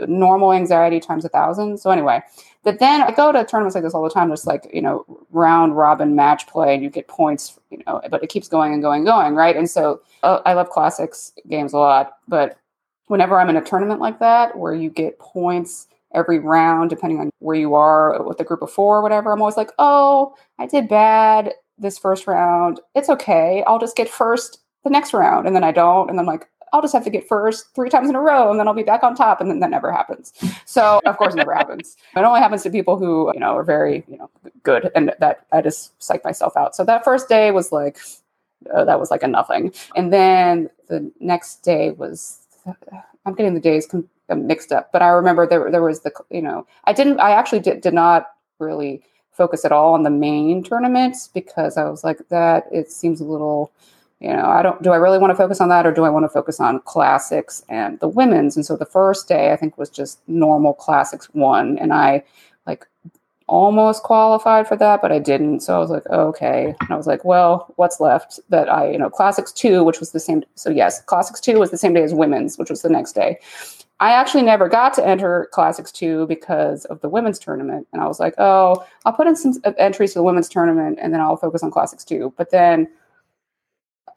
normal 0.07 0.53
anxiety 0.53 1.01
times 1.01 1.25
a 1.25 1.29
thousand. 1.29 1.79
So 1.79 1.91
anyway, 1.91 2.23
but 2.63 2.79
then 2.79 3.03
I 3.03 3.13
go 3.13 3.33
to 3.33 3.45
tournaments 3.45 3.75
like 3.75 3.85
this 3.85 3.95
all 3.95 4.03
the 4.03 4.11
time, 4.11 4.31
just 4.31 4.47
like 4.47 4.69
you 4.73 4.83
know 4.83 5.05
round 5.31 5.77
robin 5.77 6.15
match 6.15 6.47
play, 6.47 6.75
and 6.75 6.83
you 6.83 6.91
get 6.91 7.09
points, 7.09 7.59
you 7.71 7.83
know, 7.87 8.01
but 8.11 8.23
it 8.23 8.29
keeps 8.29 8.49
going 8.49 8.73
and 8.73 8.83
going 8.83 8.99
and 8.99 9.07
going, 9.07 9.35
right? 9.35 9.57
And 9.57 9.69
so 9.69 10.01
uh, 10.23 10.41
I 10.47 10.55
love 10.55 10.71
classics 10.71 11.33
games 11.49 11.73
a 11.73 11.79
lot, 11.79 12.19
but 12.29 12.59
whenever 13.07 13.39
I'm 13.39 13.49
in 13.51 13.57
a 13.57 13.65
tournament 13.65 14.01
like 14.01 14.19
that 14.19 14.57
where 14.59 14.75
you 14.75 14.91
get 14.91 15.19
points 15.19 15.89
every 16.17 16.39
round, 16.41 16.91
depending 16.91 17.21
on 17.21 17.31
where 17.39 17.57
you 17.57 17.75
are 17.75 18.23
with 18.25 18.39
the 18.39 18.45
group 18.45 18.63
of 18.63 18.73
four 18.73 18.99
or 18.99 19.03
whatever, 19.03 19.31
I'm 19.33 19.41
always 19.41 19.57
like, 19.57 19.71
oh, 19.79 20.35
I 20.59 20.67
did 20.67 20.89
bad 20.89 21.53
this 21.79 21.99
first 21.99 22.27
round. 22.27 22.81
It's 22.95 23.09
okay. 23.11 23.63
I'll 23.67 23.79
just 23.79 23.97
get 23.97 24.09
first 24.09 24.59
the 24.83 24.91
next 24.91 25.13
round. 25.13 25.47
And 25.47 25.55
then 25.55 25.63
I 25.63 25.73
don't. 25.73 26.09
And 26.09 26.19
then 26.19 26.25
I'm 26.25 26.27
like, 26.27 26.49
I'll 26.73 26.83
just 26.83 26.95
have 26.95 27.05
to 27.05 27.11
get 27.11 27.29
first 27.29 27.75
three 27.75 27.89
times 27.89 28.09
in 28.09 28.17
a 28.17 28.21
row 28.21 28.51
and 28.51 28.59
then 28.59 28.67
I'll 28.67 28.75
be 28.75 28.83
back 28.83 29.03
on 29.03 29.15
top. 29.15 29.41
And 29.41 29.49
then 29.49 29.61
that 29.61 29.71
never 29.71 29.93
happens. 29.93 30.33
So 30.65 31.01
of 31.07 31.17
course 31.17 31.35
it 31.35 31.37
never 31.37 31.55
happens. 31.55 31.97
It 32.17 32.21
only 32.21 32.41
happens 32.41 32.63
to 32.65 32.71
people 32.71 32.99
who, 32.99 33.31
you 33.35 33.41
know, 33.41 33.57
are 33.57 33.63
very, 33.63 34.05
you 34.09 34.19
know, 34.19 34.31
good. 34.63 34.91
And 34.95 35.15
that 35.21 35.47
I 35.53 35.63
just 35.63 36.01
psych 36.03 36.25
myself 36.25 36.57
out. 36.57 36.75
So 36.75 36.85
that 36.85 37.05
first 37.05 37.29
day 37.29 37.51
was 37.51 37.73
like, 37.73 37.99
uh, 38.75 38.85
that 38.85 38.99
was 38.99 39.11
like 39.11 39.23
a 39.23 39.29
nothing. 39.29 39.73
And 39.95 40.13
then 40.13 40.69
the 40.89 41.11
next 41.21 41.63
day 41.63 41.91
was, 41.91 42.39
I'm 43.25 43.35
getting 43.35 43.55
the 43.55 43.61
days 43.61 43.87
com- 43.87 44.09
mixed 44.35 44.73
up, 44.73 44.91
but 44.93 45.03
I 45.03 45.09
remember 45.09 45.47
there, 45.47 45.71
there 45.71 45.83
was 45.83 46.01
the, 46.01 46.13
you 46.31 46.43
know, 46.43 46.67
I 46.85 46.93
didn't, 46.93 47.21
I 47.21 47.31
actually 47.31 47.61
did, 47.61 47.81
did 47.81 47.95
not 47.95 48.27
really 48.59 49.03
focus 49.33 49.65
at 49.65 49.73
all 49.73 49.95
on 49.95 50.03
the 50.03 50.11
main 50.11 50.65
tournaments 50.65 51.29
because 51.29 51.77
I 51.77 51.85
was 51.85 52.03
like, 52.03 52.29
that 52.31 52.67
it 52.73 52.91
seems 52.91 53.21
a 53.21 53.25
little, 53.25 53.71
you 54.19 54.33
know, 54.33 54.47
I 54.47 54.63
don't, 54.63 54.83
do 54.83 54.91
I 54.93 54.97
really 54.97 55.19
want 55.19 55.31
to 55.31 55.37
focus 55.37 55.61
on 55.61 55.69
that 55.69 55.87
or 55.87 55.93
do 55.93 56.05
I 56.05 56.09
want 56.09 56.25
to 56.25 56.29
focus 56.29 56.59
on 56.59 56.81
classics 56.81 57.63
and 57.69 58.01
the 58.01 58.09
women's? 58.09 58.57
And 58.57 58.65
so 58.65 58.77
the 58.77 58.87
first 58.87 59.29
day 59.29 59.53
I 59.53 59.57
think 59.57 59.77
was 59.77 59.91
just 59.91 60.21
normal 60.27 60.73
classics 60.73 61.27
one. 61.35 61.79
And 61.79 61.93
I 61.93 62.25
like 62.67 62.87
almost 63.49 64.03
qualified 64.03 64.67
for 64.67 64.77
that, 64.77 65.01
but 65.01 65.13
I 65.13 65.19
didn't. 65.19 65.61
So 65.61 65.77
I 65.77 65.79
was 65.79 65.91
like, 65.91 66.03
oh, 66.11 66.29
okay. 66.29 66.75
And 66.81 66.91
I 66.91 66.97
was 66.97 67.07
like, 67.07 67.25
well, 67.25 67.73
what's 67.77 68.01
left 68.01 68.41
that 68.49 68.69
I, 68.69 68.91
you 68.91 68.99
know, 68.99 69.11
classics 69.11 69.53
two, 69.53 69.85
which 69.85 70.01
was 70.01 70.11
the 70.11 70.21
same. 70.21 70.43
So 70.57 70.71
yes, 70.71 71.01
classics 71.03 71.41
two 71.41 71.59
was 71.59 71.71
the 71.71 71.79
same 71.79 71.95
day 71.95 72.03
as 72.03 72.13
women's, 72.13 72.59
which 72.59 72.71
was 72.71 72.83
the 72.83 72.89
next 72.89 73.13
day. 73.13 73.39
I 73.99 74.13
actually 74.13 74.43
never 74.43 74.69
got 74.69 74.93
to 74.95 75.07
enter 75.07 75.49
Classics 75.53 75.91
2 75.91 76.27
because 76.27 76.85
of 76.87 77.01
the 77.01 77.09
women's 77.09 77.39
tournament. 77.39 77.89
And 77.93 78.03
I 78.03 78.07
was 78.07 78.21
like, 78.21 78.35
oh, 78.37 78.85
I'll 79.07 79.13
put 79.15 79.27
in 79.27 79.37
some 79.37 79.55
uh, 79.65 79.73
entries 79.79 80.13
to 80.13 80.19
the 80.19 80.23
women's 80.23 80.51
tournament 80.51 80.99
and 81.01 81.15
then 81.15 81.21
I'll 81.21 81.37
focus 81.37 81.63
on 81.63 81.71
Classics 81.71 82.05
2. 82.05 82.35
But 82.37 82.51
then 82.51 82.89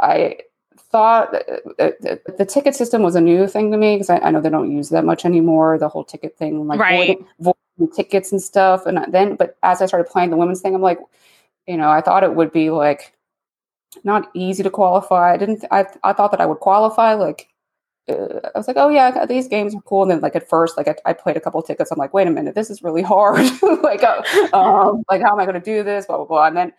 I 0.01 0.39
thought 0.77 1.31
the, 1.31 1.61
uh, 1.79 2.11
uh, 2.11 2.33
the 2.37 2.45
ticket 2.45 2.75
system 2.75 3.03
was 3.03 3.15
a 3.15 3.21
new 3.21 3.47
thing 3.47 3.71
to 3.71 3.77
me 3.77 3.95
because 3.95 4.09
I, 4.09 4.17
I, 4.17 4.31
know 4.31 4.41
they 4.41 4.49
don't 4.49 4.71
use 4.71 4.89
that 4.89 5.05
much 5.05 5.23
anymore. 5.23 5.77
The 5.77 5.87
whole 5.87 6.03
ticket 6.03 6.37
thing, 6.37 6.67
like 6.67 6.79
right. 6.79 6.97
voiding, 6.97 7.27
tickets 7.87 8.31
and 8.31 8.41
stuff. 8.41 8.85
And 8.85 9.05
then, 9.13 9.35
but 9.35 9.57
as 9.63 9.81
I 9.81 9.85
started 9.85 10.09
playing 10.09 10.29
the 10.29 10.37
women's 10.37 10.61
thing, 10.61 10.75
I'm 10.75 10.81
like, 10.81 10.99
you 11.67 11.77
know, 11.77 11.89
I 11.89 12.01
thought 12.01 12.23
it 12.23 12.35
would 12.35 12.51
be 12.51 12.69
like 12.69 13.13
not 14.03 14.29
easy 14.33 14.63
to 14.63 14.69
qualify. 14.69 15.33
I 15.33 15.37
didn't, 15.37 15.65
I, 15.71 15.85
I 16.03 16.13
thought 16.13 16.31
that 16.31 16.41
I 16.41 16.45
would 16.45 16.59
qualify 16.59 17.13
like 17.13 17.49
uh, 18.09 18.39
I 18.55 18.57
was 18.57 18.67
like, 18.67 18.77
oh 18.77 18.89
yeah, 18.89 19.25
these 19.25 19.47
games 19.47 19.75
are 19.75 19.81
cool. 19.81 20.03
And 20.03 20.11
then 20.11 20.21
like 20.21 20.35
at 20.35 20.49
first, 20.49 20.77
like 20.77 20.87
I, 20.87 20.95
I 21.05 21.13
played 21.13 21.37
a 21.37 21.39
couple 21.39 21.61
tickets. 21.61 21.91
I'm 21.91 21.97
like, 21.97 22.13
wait 22.13 22.27
a 22.27 22.31
minute, 22.31 22.55
this 22.55 22.69
is 22.69 22.83
really 22.83 23.01
hard. 23.01 23.45
like, 23.83 24.03
uh, 24.03 24.21
um, 24.53 25.03
like 25.09 25.21
how 25.21 25.33
am 25.33 25.39
I 25.39 25.45
going 25.45 25.55
to 25.55 25.61
do 25.61 25.83
this? 25.83 26.05
Blah 26.05 26.17
blah 26.17 26.25
blah. 26.25 26.47
And 26.47 26.57
then 26.57 26.73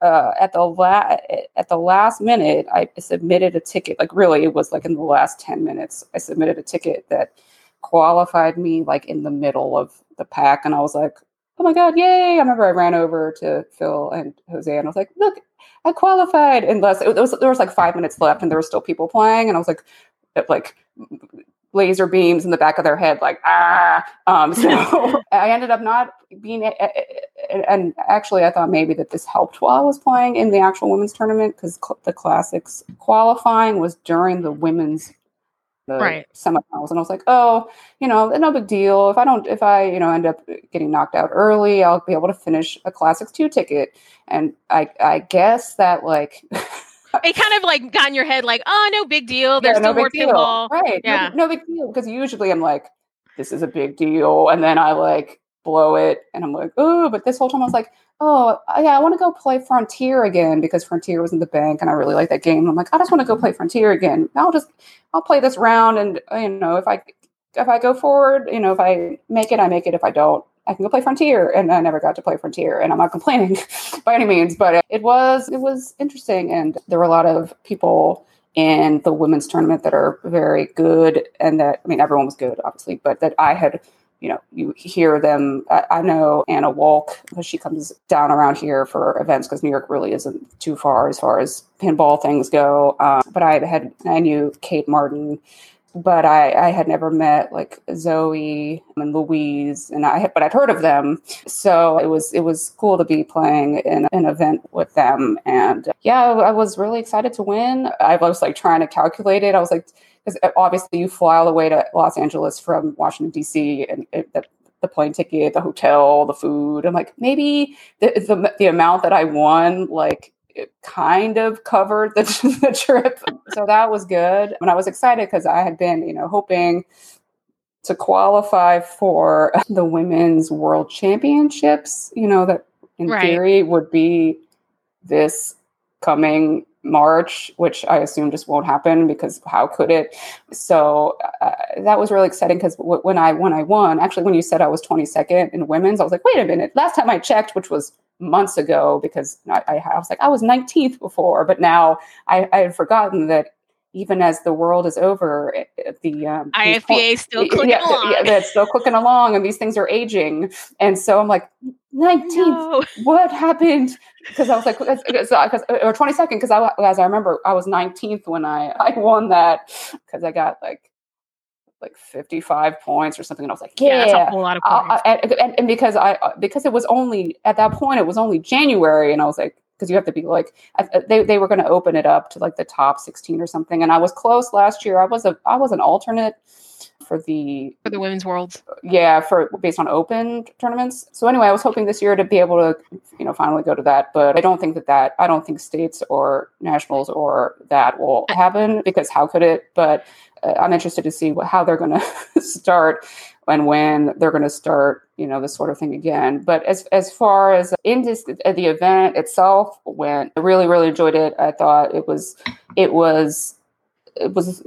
uh, 0.00 0.32
at 0.40 0.52
the 0.52 0.62
la- 0.62 1.16
at 1.56 1.68
the 1.68 1.78
last 1.78 2.20
minute, 2.20 2.66
I 2.72 2.88
submitted 2.98 3.54
a 3.56 3.60
ticket. 3.60 3.98
Like 3.98 4.14
really, 4.14 4.44
it 4.44 4.54
was 4.54 4.72
like 4.72 4.84
in 4.84 4.94
the 4.94 5.02
last 5.02 5.40
ten 5.40 5.64
minutes, 5.64 6.04
I 6.14 6.18
submitted 6.18 6.58
a 6.58 6.62
ticket 6.62 7.06
that 7.08 7.32
qualified 7.82 8.56
me 8.56 8.82
like 8.82 9.04
in 9.06 9.22
the 9.22 9.30
middle 9.30 9.76
of 9.76 9.92
the 10.18 10.24
pack, 10.24 10.64
and 10.64 10.74
I 10.74 10.80
was 10.80 10.94
like, 10.94 11.18
oh 11.58 11.64
my 11.64 11.72
god, 11.72 11.96
yay! 11.96 12.36
I 12.36 12.38
remember 12.38 12.64
I 12.64 12.70
ran 12.70 12.94
over 12.94 13.34
to 13.40 13.64
Phil 13.72 14.10
and 14.10 14.34
Jose, 14.50 14.76
and 14.76 14.86
I 14.86 14.88
was 14.88 14.96
like, 14.96 15.10
look. 15.16 15.34
I 15.86 15.92
qualified 15.92 16.64
unless 16.64 17.02
it 17.02 17.14
was 17.14 17.32
there 17.40 17.50
was 17.50 17.58
like 17.58 17.70
five 17.70 17.94
minutes 17.94 18.18
left 18.18 18.40
and 18.40 18.50
there 18.50 18.56
were 18.56 18.62
still 18.62 18.80
people 18.80 19.06
playing 19.06 19.48
and 19.48 19.56
I 19.56 19.58
was 19.58 19.68
like, 19.68 19.84
like 20.48 20.74
laser 21.74 22.06
beams 22.06 22.44
in 22.44 22.50
the 22.50 22.56
back 22.56 22.78
of 22.78 22.84
their 22.84 22.96
head, 22.96 23.18
like 23.20 23.40
ah. 23.44 24.04
Um, 24.26 24.54
so 24.54 24.68
I 25.32 25.50
ended 25.50 25.70
up 25.70 25.82
not 25.82 26.14
being, 26.40 26.64
and 27.68 27.94
actually, 28.08 28.44
I 28.44 28.50
thought 28.50 28.70
maybe 28.70 28.94
that 28.94 29.10
this 29.10 29.26
helped 29.26 29.60
while 29.60 29.76
I 29.76 29.80
was 29.80 29.98
playing 29.98 30.36
in 30.36 30.50
the 30.50 30.60
actual 30.60 30.90
women's 30.90 31.12
tournament 31.12 31.56
because 31.56 31.78
the 32.04 32.12
classics 32.12 32.82
qualifying 32.98 33.78
was 33.78 33.96
during 33.96 34.42
the 34.42 34.52
women's 34.52 35.12
the 35.86 35.98
right. 35.98 36.26
semifinals, 36.34 36.90
and 36.90 36.98
I 36.98 37.02
was 37.02 37.10
like, 37.10 37.22
oh, 37.26 37.70
you 38.00 38.08
know, 38.08 38.28
no 38.30 38.52
big 38.52 38.66
deal. 38.66 39.10
If 39.10 39.18
I 39.18 39.24
don't, 39.24 39.46
if 39.46 39.62
I, 39.62 39.84
you 39.84 40.00
know, 40.00 40.10
end 40.10 40.26
up 40.26 40.40
getting 40.72 40.90
knocked 40.90 41.14
out 41.14 41.30
early, 41.32 41.84
I'll 41.84 42.02
be 42.06 42.12
able 42.12 42.28
to 42.28 42.34
finish 42.34 42.78
a 42.84 42.90
classics 42.90 43.32
two 43.32 43.48
ticket. 43.48 43.96
And 44.28 44.54
I, 44.70 44.88
I 45.00 45.18
guess 45.20 45.74
that 45.76 46.04
like. 46.04 46.44
it 47.22 47.36
kind 47.36 47.54
of 47.56 47.62
like 47.62 47.92
got 47.92 48.08
in 48.08 48.14
your 48.14 48.24
head, 48.24 48.44
like, 48.44 48.62
oh, 48.66 48.90
no 48.92 49.04
big 49.04 49.26
deal. 49.26 49.60
There's 49.60 49.76
yeah, 49.76 49.92
no 49.92 49.92
still 49.92 49.94
more 49.94 50.10
pinball. 50.10 50.68
Right. 50.70 51.00
Yeah. 51.04 51.28
No, 51.34 51.44
no 51.44 51.48
big 51.48 51.66
deal. 51.66 51.88
Because 51.88 52.08
usually 52.08 52.50
I'm 52.50 52.60
like, 52.60 52.86
this 53.36 53.52
is 53.52 53.62
a 53.62 53.66
big 53.66 53.96
deal. 53.96 54.48
And 54.48 54.62
then 54.62 54.78
I 54.78 54.92
like 54.92 55.40
blow 55.64 55.96
it 55.96 56.24
and 56.34 56.44
I'm 56.44 56.52
like, 56.52 56.72
oh, 56.76 57.08
but 57.08 57.24
this 57.24 57.38
whole 57.38 57.48
time 57.48 57.62
I 57.62 57.64
was 57.64 57.72
like, 57.72 57.90
oh, 58.20 58.60
uh, 58.68 58.80
yeah, 58.82 58.96
I 58.96 59.00
want 59.00 59.14
to 59.14 59.18
go 59.18 59.32
play 59.32 59.58
Frontier 59.58 60.24
again 60.24 60.60
because 60.60 60.84
Frontier 60.84 61.20
was 61.20 61.32
in 61.32 61.40
the 61.40 61.46
bank 61.46 61.80
and 61.80 61.90
I 61.90 61.94
really 61.94 62.14
like 62.14 62.28
that 62.28 62.42
game. 62.42 62.68
I'm 62.68 62.76
like, 62.76 62.88
I 62.92 62.98
just 62.98 63.10
want 63.10 63.20
to 63.20 63.26
go 63.26 63.36
play 63.36 63.52
Frontier 63.52 63.90
again. 63.90 64.28
I'll 64.36 64.52
just, 64.52 64.68
I'll 65.12 65.22
play 65.22 65.40
this 65.40 65.56
round 65.56 65.98
and, 65.98 66.20
uh, 66.30 66.36
you 66.36 66.48
know, 66.48 66.76
if 66.76 66.86
I, 66.86 67.02
if 67.56 67.68
I 67.68 67.78
go 67.78 67.94
forward, 67.94 68.48
you 68.52 68.60
know, 68.60 68.72
if 68.72 68.80
I 68.80 69.18
make 69.28 69.52
it, 69.52 69.60
I 69.60 69.68
make 69.68 69.86
it. 69.86 69.94
If 69.94 70.04
I 70.04 70.10
don't, 70.10 70.44
I 70.66 70.74
can 70.74 70.84
go 70.84 70.88
play 70.88 71.00
Frontier, 71.00 71.50
and 71.50 71.70
I 71.72 71.80
never 71.80 72.00
got 72.00 72.16
to 72.16 72.22
play 72.22 72.36
Frontier, 72.36 72.80
and 72.80 72.92
I'm 72.92 72.98
not 72.98 73.12
complaining 73.12 73.58
by 74.04 74.14
any 74.14 74.24
means, 74.24 74.56
but 74.56 74.84
it 74.88 75.02
was 75.02 75.48
it 75.48 75.58
was 75.58 75.94
interesting, 75.98 76.52
and 76.52 76.78
there 76.88 76.98
were 76.98 77.04
a 77.04 77.08
lot 77.08 77.26
of 77.26 77.54
people 77.64 78.26
in 78.54 79.02
the 79.02 79.12
women's 79.12 79.46
tournament 79.46 79.82
that 79.82 79.94
are 79.94 80.18
very 80.24 80.66
good, 80.66 81.28
and 81.40 81.60
that 81.60 81.80
I 81.84 81.88
mean 81.88 82.00
everyone 82.00 82.26
was 82.26 82.36
good, 82.36 82.60
obviously, 82.64 82.96
but 82.96 83.20
that 83.20 83.34
I 83.38 83.54
had. 83.54 83.80
You 84.24 84.30
know, 84.30 84.40
you 84.52 84.72
hear 84.74 85.20
them. 85.20 85.66
I, 85.70 85.84
I 85.90 86.00
know 86.00 86.44
Anna 86.48 86.70
Walk 86.70 87.20
because 87.28 87.44
she 87.44 87.58
comes 87.58 87.92
down 88.08 88.30
around 88.30 88.56
here 88.56 88.86
for 88.86 89.20
events 89.20 89.46
because 89.46 89.62
New 89.62 89.68
York 89.68 89.84
really 89.90 90.12
isn't 90.12 90.58
too 90.60 90.76
far 90.76 91.10
as 91.10 91.20
far 91.20 91.40
as 91.40 91.62
pinball 91.78 92.22
things 92.22 92.48
go. 92.48 92.96
Um, 93.00 93.22
but 93.32 93.42
I 93.42 93.58
had 93.58 93.92
I 94.06 94.20
knew 94.20 94.50
Kate 94.62 94.88
Martin 94.88 95.38
but 95.94 96.24
I, 96.24 96.52
I 96.52 96.70
had 96.70 96.88
never 96.88 97.10
met 97.10 97.52
like 97.52 97.78
Zoe 97.94 98.82
and 98.96 99.12
Louise, 99.12 99.90
and 99.90 100.04
I 100.04 100.18
had, 100.18 100.34
but 100.34 100.42
I'd 100.42 100.52
heard 100.52 100.70
of 100.70 100.82
them. 100.82 101.22
So 101.46 101.98
it 101.98 102.06
was 102.06 102.32
it 102.34 102.40
was 102.40 102.74
cool 102.76 102.98
to 102.98 103.04
be 103.04 103.22
playing 103.22 103.78
in 103.78 104.08
an 104.12 104.24
event 104.26 104.62
with 104.72 104.92
them, 104.94 105.38
and 105.46 105.88
yeah, 106.02 106.22
I 106.22 106.50
was 106.50 106.78
really 106.78 106.98
excited 106.98 107.32
to 107.34 107.42
win. 107.42 107.90
I 108.00 108.16
was 108.16 108.42
like 108.42 108.56
trying 108.56 108.80
to 108.80 108.88
calculate 108.88 109.44
it. 109.44 109.54
I 109.54 109.60
was 109.60 109.70
like, 109.70 109.86
because 110.24 110.38
uh, 110.42 110.50
obviously 110.56 110.98
you 110.98 111.08
fly 111.08 111.36
all 111.36 111.44
the 111.44 111.52
way 111.52 111.68
to 111.68 111.84
Los 111.94 112.16
Angeles 112.16 112.58
from 112.58 112.94
Washington 112.96 113.30
D.C. 113.30 113.86
and 113.86 114.06
it, 114.12 114.32
the, 114.32 114.42
the 114.80 114.88
plane 114.88 115.12
ticket, 115.12 115.52
the 115.52 115.60
hotel, 115.60 116.26
the 116.26 116.34
food. 116.34 116.86
I'm 116.86 116.94
like, 116.94 117.12
maybe 117.18 117.76
the, 118.00 118.12
the 118.16 118.54
the 118.58 118.66
amount 118.66 119.02
that 119.02 119.12
I 119.12 119.24
won, 119.24 119.86
like 119.86 120.32
kind 120.82 121.36
of 121.36 121.64
covered 121.64 122.14
the, 122.14 122.22
the 122.60 122.72
trip. 122.72 123.20
So 123.50 123.66
that 123.66 123.90
was 123.90 124.04
good. 124.04 124.54
And 124.60 124.70
I 124.70 124.74
was 124.74 124.86
excited 124.86 125.26
because 125.26 125.46
I 125.46 125.60
had 125.60 125.78
been, 125.78 126.06
you 126.06 126.14
know, 126.14 126.28
hoping 126.28 126.84
to 127.84 127.94
qualify 127.94 128.80
for 128.80 129.52
the 129.68 129.84
women's 129.84 130.50
world 130.50 130.90
championships, 130.90 132.12
you 132.14 132.26
know, 132.26 132.46
that 132.46 132.66
in 132.98 133.08
right. 133.08 133.22
theory 133.22 133.62
would 133.62 133.90
be 133.90 134.38
this 135.02 135.56
coming 136.00 136.64
March, 136.84 137.50
which 137.56 137.84
I 137.86 137.98
assume 137.98 138.30
just 138.30 138.46
won't 138.46 138.66
happen 138.66 139.06
because 139.06 139.40
how 139.46 139.66
could 139.66 139.90
it? 139.90 140.14
So 140.52 141.16
uh, 141.40 141.52
that 141.78 141.98
was 141.98 142.10
really 142.10 142.26
exciting 142.26 142.58
because 142.58 142.76
w- 142.76 143.00
when 143.02 143.18
I 143.18 143.32
when 143.32 143.52
I 143.52 143.62
won, 143.62 143.98
actually 143.98 144.24
when 144.24 144.34
you 144.34 144.42
said 144.42 144.60
I 144.60 144.68
was 144.68 144.82
22nd 144.82 145.52
in 145.52 145.66
women's, 145.66 146.00
I 146.00 146.04
was 146.04 146.12
like, 146.12 146.24
wait 146.24 146.38
a 146.38 146.44
minute. 146.44 146.72
Last 146.74 146.94
time 146.96 147.10
I 147.10 147.18
checked, 147.18 147.54
which 147.54 147.70
was 147.70 147.92
months 148.20 148.56
ago, 148.56 149.00
because 149.02 149.38
I, 149.50 149.62
I 149.68 149.98
was 149.98 150.10
like 150.10 150.20
I 150.20 150.28
was 150.28 150.42
19th 150.42 150.98
before, 151.00 151.44
but 151.44 151.60
now 151.60 151.98
I, 152.28 152.48
I 152.52 152.58
had 152.58 152.76
forgotten 152.76 153.26
that 153.28 153.53
even 153.94 154.20
as 154.20 154.42
the 154.42 154.52
world 154.52 154.86
is 154.86 154.98
over, 154.98 155.54
eh, 155.56 155.64
eh, 155.78 155.92
the 156.02 156.26
um, 156.26 156.50
IFPA 156.50 157.12
is 157.12 157.20
still 157.20 157.48
clicking 157.48 157.70
yeah, 157.70 157.88
along. 157.88 158.12
Yeah, 158.12 158.32
it's 158.32 158.50
still 158.50 158.66
clicking 158.66 158.94
along, 158.94 159.36
and 159.36 159.44
these 159.44 159.56
things 159.56 159.76
are 159.76 159.88
aging. 159.88 160.52
And 160.80 160.98
so 160.98 161.20
I'm 161.20 161.28
like, 161.28 161.48
19th, 161.94 162.28
no. 162.34 162.82
what 163.04 163.30
happened? 163.30 163.96
Because 164.28 164.50
I 164.50 164.56
was 164.56 164.66
like, 164.66 164.78
because 164.78 165.32
uh, 165.32 165.36
uh, 165.36 165.78
or 165.82 165.92
22nd, 165.92 166.30
because 166.30 166.50
I, 166.50 166.70
as 166.82 166.98
I 166.98 167.04
remember, 167.04 167.38
I 167.46 167.52
was 167.52 167.66
19th 167.66 168.26
when 168.26 168.44
I 168.44 168.74
I 168.78 168.98
won 168.98 169.28
that 169.28 169.70
because 170.06 170.24
I 170.24 170.32
got 170.32 170.58
like 170.60 170.90
like 171.80 171.96
55 171.96 172.80
points 172.80 173.18
or 173.18 173.22
something 173.22 173.44
and 173.44 173.50
i 173.50 173.52
was 173.52 173.60
like 173.60 173.78
yeah, 173.78 173.88
yeah 173.88 173.98
that's 173.98 174.12
a 174.12 174.30
whole 174.30 174.40
lot 174.40 174.56
of 174.56 174.62
points. 174.62 175.02
and, 175.04 175.32
and, 175.32 175.54
and, 175.58 175.68
because 175.68 175.96
i 175.96 176.14
uh, 176.14 176.30
because 176.38 176.64
it 176.64 176.72
was 176.72 176.86
only 176.86 177.36
at 177.44 177.58
that 177.58 177.72
point 177.72 178.00
it 178.00 178.06
was 178.06 178.16
only 178.16 178.38
january 178.38 179.12
and 179.12 179.20
i 179.20 179.26
was 179.26 179.36
like 179.36 179.54
because 179.76 179.90
you 179.90 179.96
have 179.96 180.04
to 180.04 180.12
be 180.12 180.22
like 180.22 180.54
they, 181.08 181.24
they 181.24 181.38
were 181.38 181.48
going 181.48 181.60
to 181.60 181.68
open 181.68 181.96
it 181.96 182.06
up 182.06 182.30
to 182.30 182.38
like 182.38 182.56
the 182.56 182.64
top 182.64 182.98
16 182.98 183.40
or 183.40 183.46
something 183.46 183.82
and 183.82 183.92
i 183.92 183.98
was 183.98 184.12
close 184.12 184.52
last 184.52 184.84
year 184.84 185.00
i 185.00 185.04
was 185.04 185.24
a 185.24 185.36
i 185.46 185.56
was 185.56 185.72
an 185.72 185.80
alternate 185.80 186.36
for 187.04 187.20
the 187.20 187.76
for 187.82 187.90
the 187.90 188.00
women's 188.00 188.24
worlds. 188.24 188.62
Yeah, 188.82 189.20
for 189.20 189.50
based 189.60 189.78
on 189.78 189.86
open 189.86 190.44
tournaments. 190.58 191.06
So 191.12 191.28
anyway, 191.28 191.46
I 191.46 191.52
was 191.52 191.62
hoping 191.62 191.86
this 191.86 192.02
year 192.02 192.16
to 192.16 192.24
be 192.24 192.38
able 192.38 192.58
to, 192.58 192.76
you 193.18 193.24
know, 193.24 193.32
finally 193.32 193.62
go 193.62 193.74
to 193.74 193.82
that, 193.82 194.12
but 194.12 194.36
I 194.36 194.40
don't 194.40 194.60
think 194.60 194.74
that 194.74 194.86
that 194.86 195.14
I 195.18 195.26
don't 195.26 195.46
think 195.46 195.60
states 195.60 196.02
or 196.08 196.50
nationals 196.60 197.08
or 197.08 197.56
that 197.68 198.00
will 198.00 198.26
happen 198.30 198.82
because 198.84 199.10
how 199.10 199.26
could 199.26 199.42
it? 199.42 199.70
But 199.74 200.06
uh, 200.42 200.54
I'm 200.58 200.72
interested 200.72 201.02
to 201.04 201.10
see 201.10 201.32
what, 201.32 201.46
how 201.46 201.64
they're 201.64 201.76
going 201.76 202.00
to 202.34 202.40
start 202.40 203.06
and 203.48 203.66
when 203.66 204.14
they're 204.18 204.30
going 204.30 204.42
to 204.42 204.50
start, 204.50 205.08
you 205.16 205.26
know, 205.26 205.40
this 205.40 205.54
sort 205.54 205.70
of 205.70 205.78
thing 205.78 205.94
again. 205.94 206.42
But 206.42 206.64
as 206.64 206.86
as 206.92 207.12
far 207.12 207.54
as 207.54 207.74
in 207.84 208.02
this, 208.02 208.24
the 208.24 208.66
event 208.66 209.16
itself 209.16 209.78
went, 209.84 210.32
I 210.36 210.40
really 210.40 210.66
really 210.66 210.88
enjoyed 210.88 211.14
it. 211.14 211.34
I 211.38 211.52
thought 211.52 211.94
it 211.94 212.08
was 212.08 212.36
it 212.76 212.92
was 212.92 213.54
it 214.16 214.34
was 214.34 214.62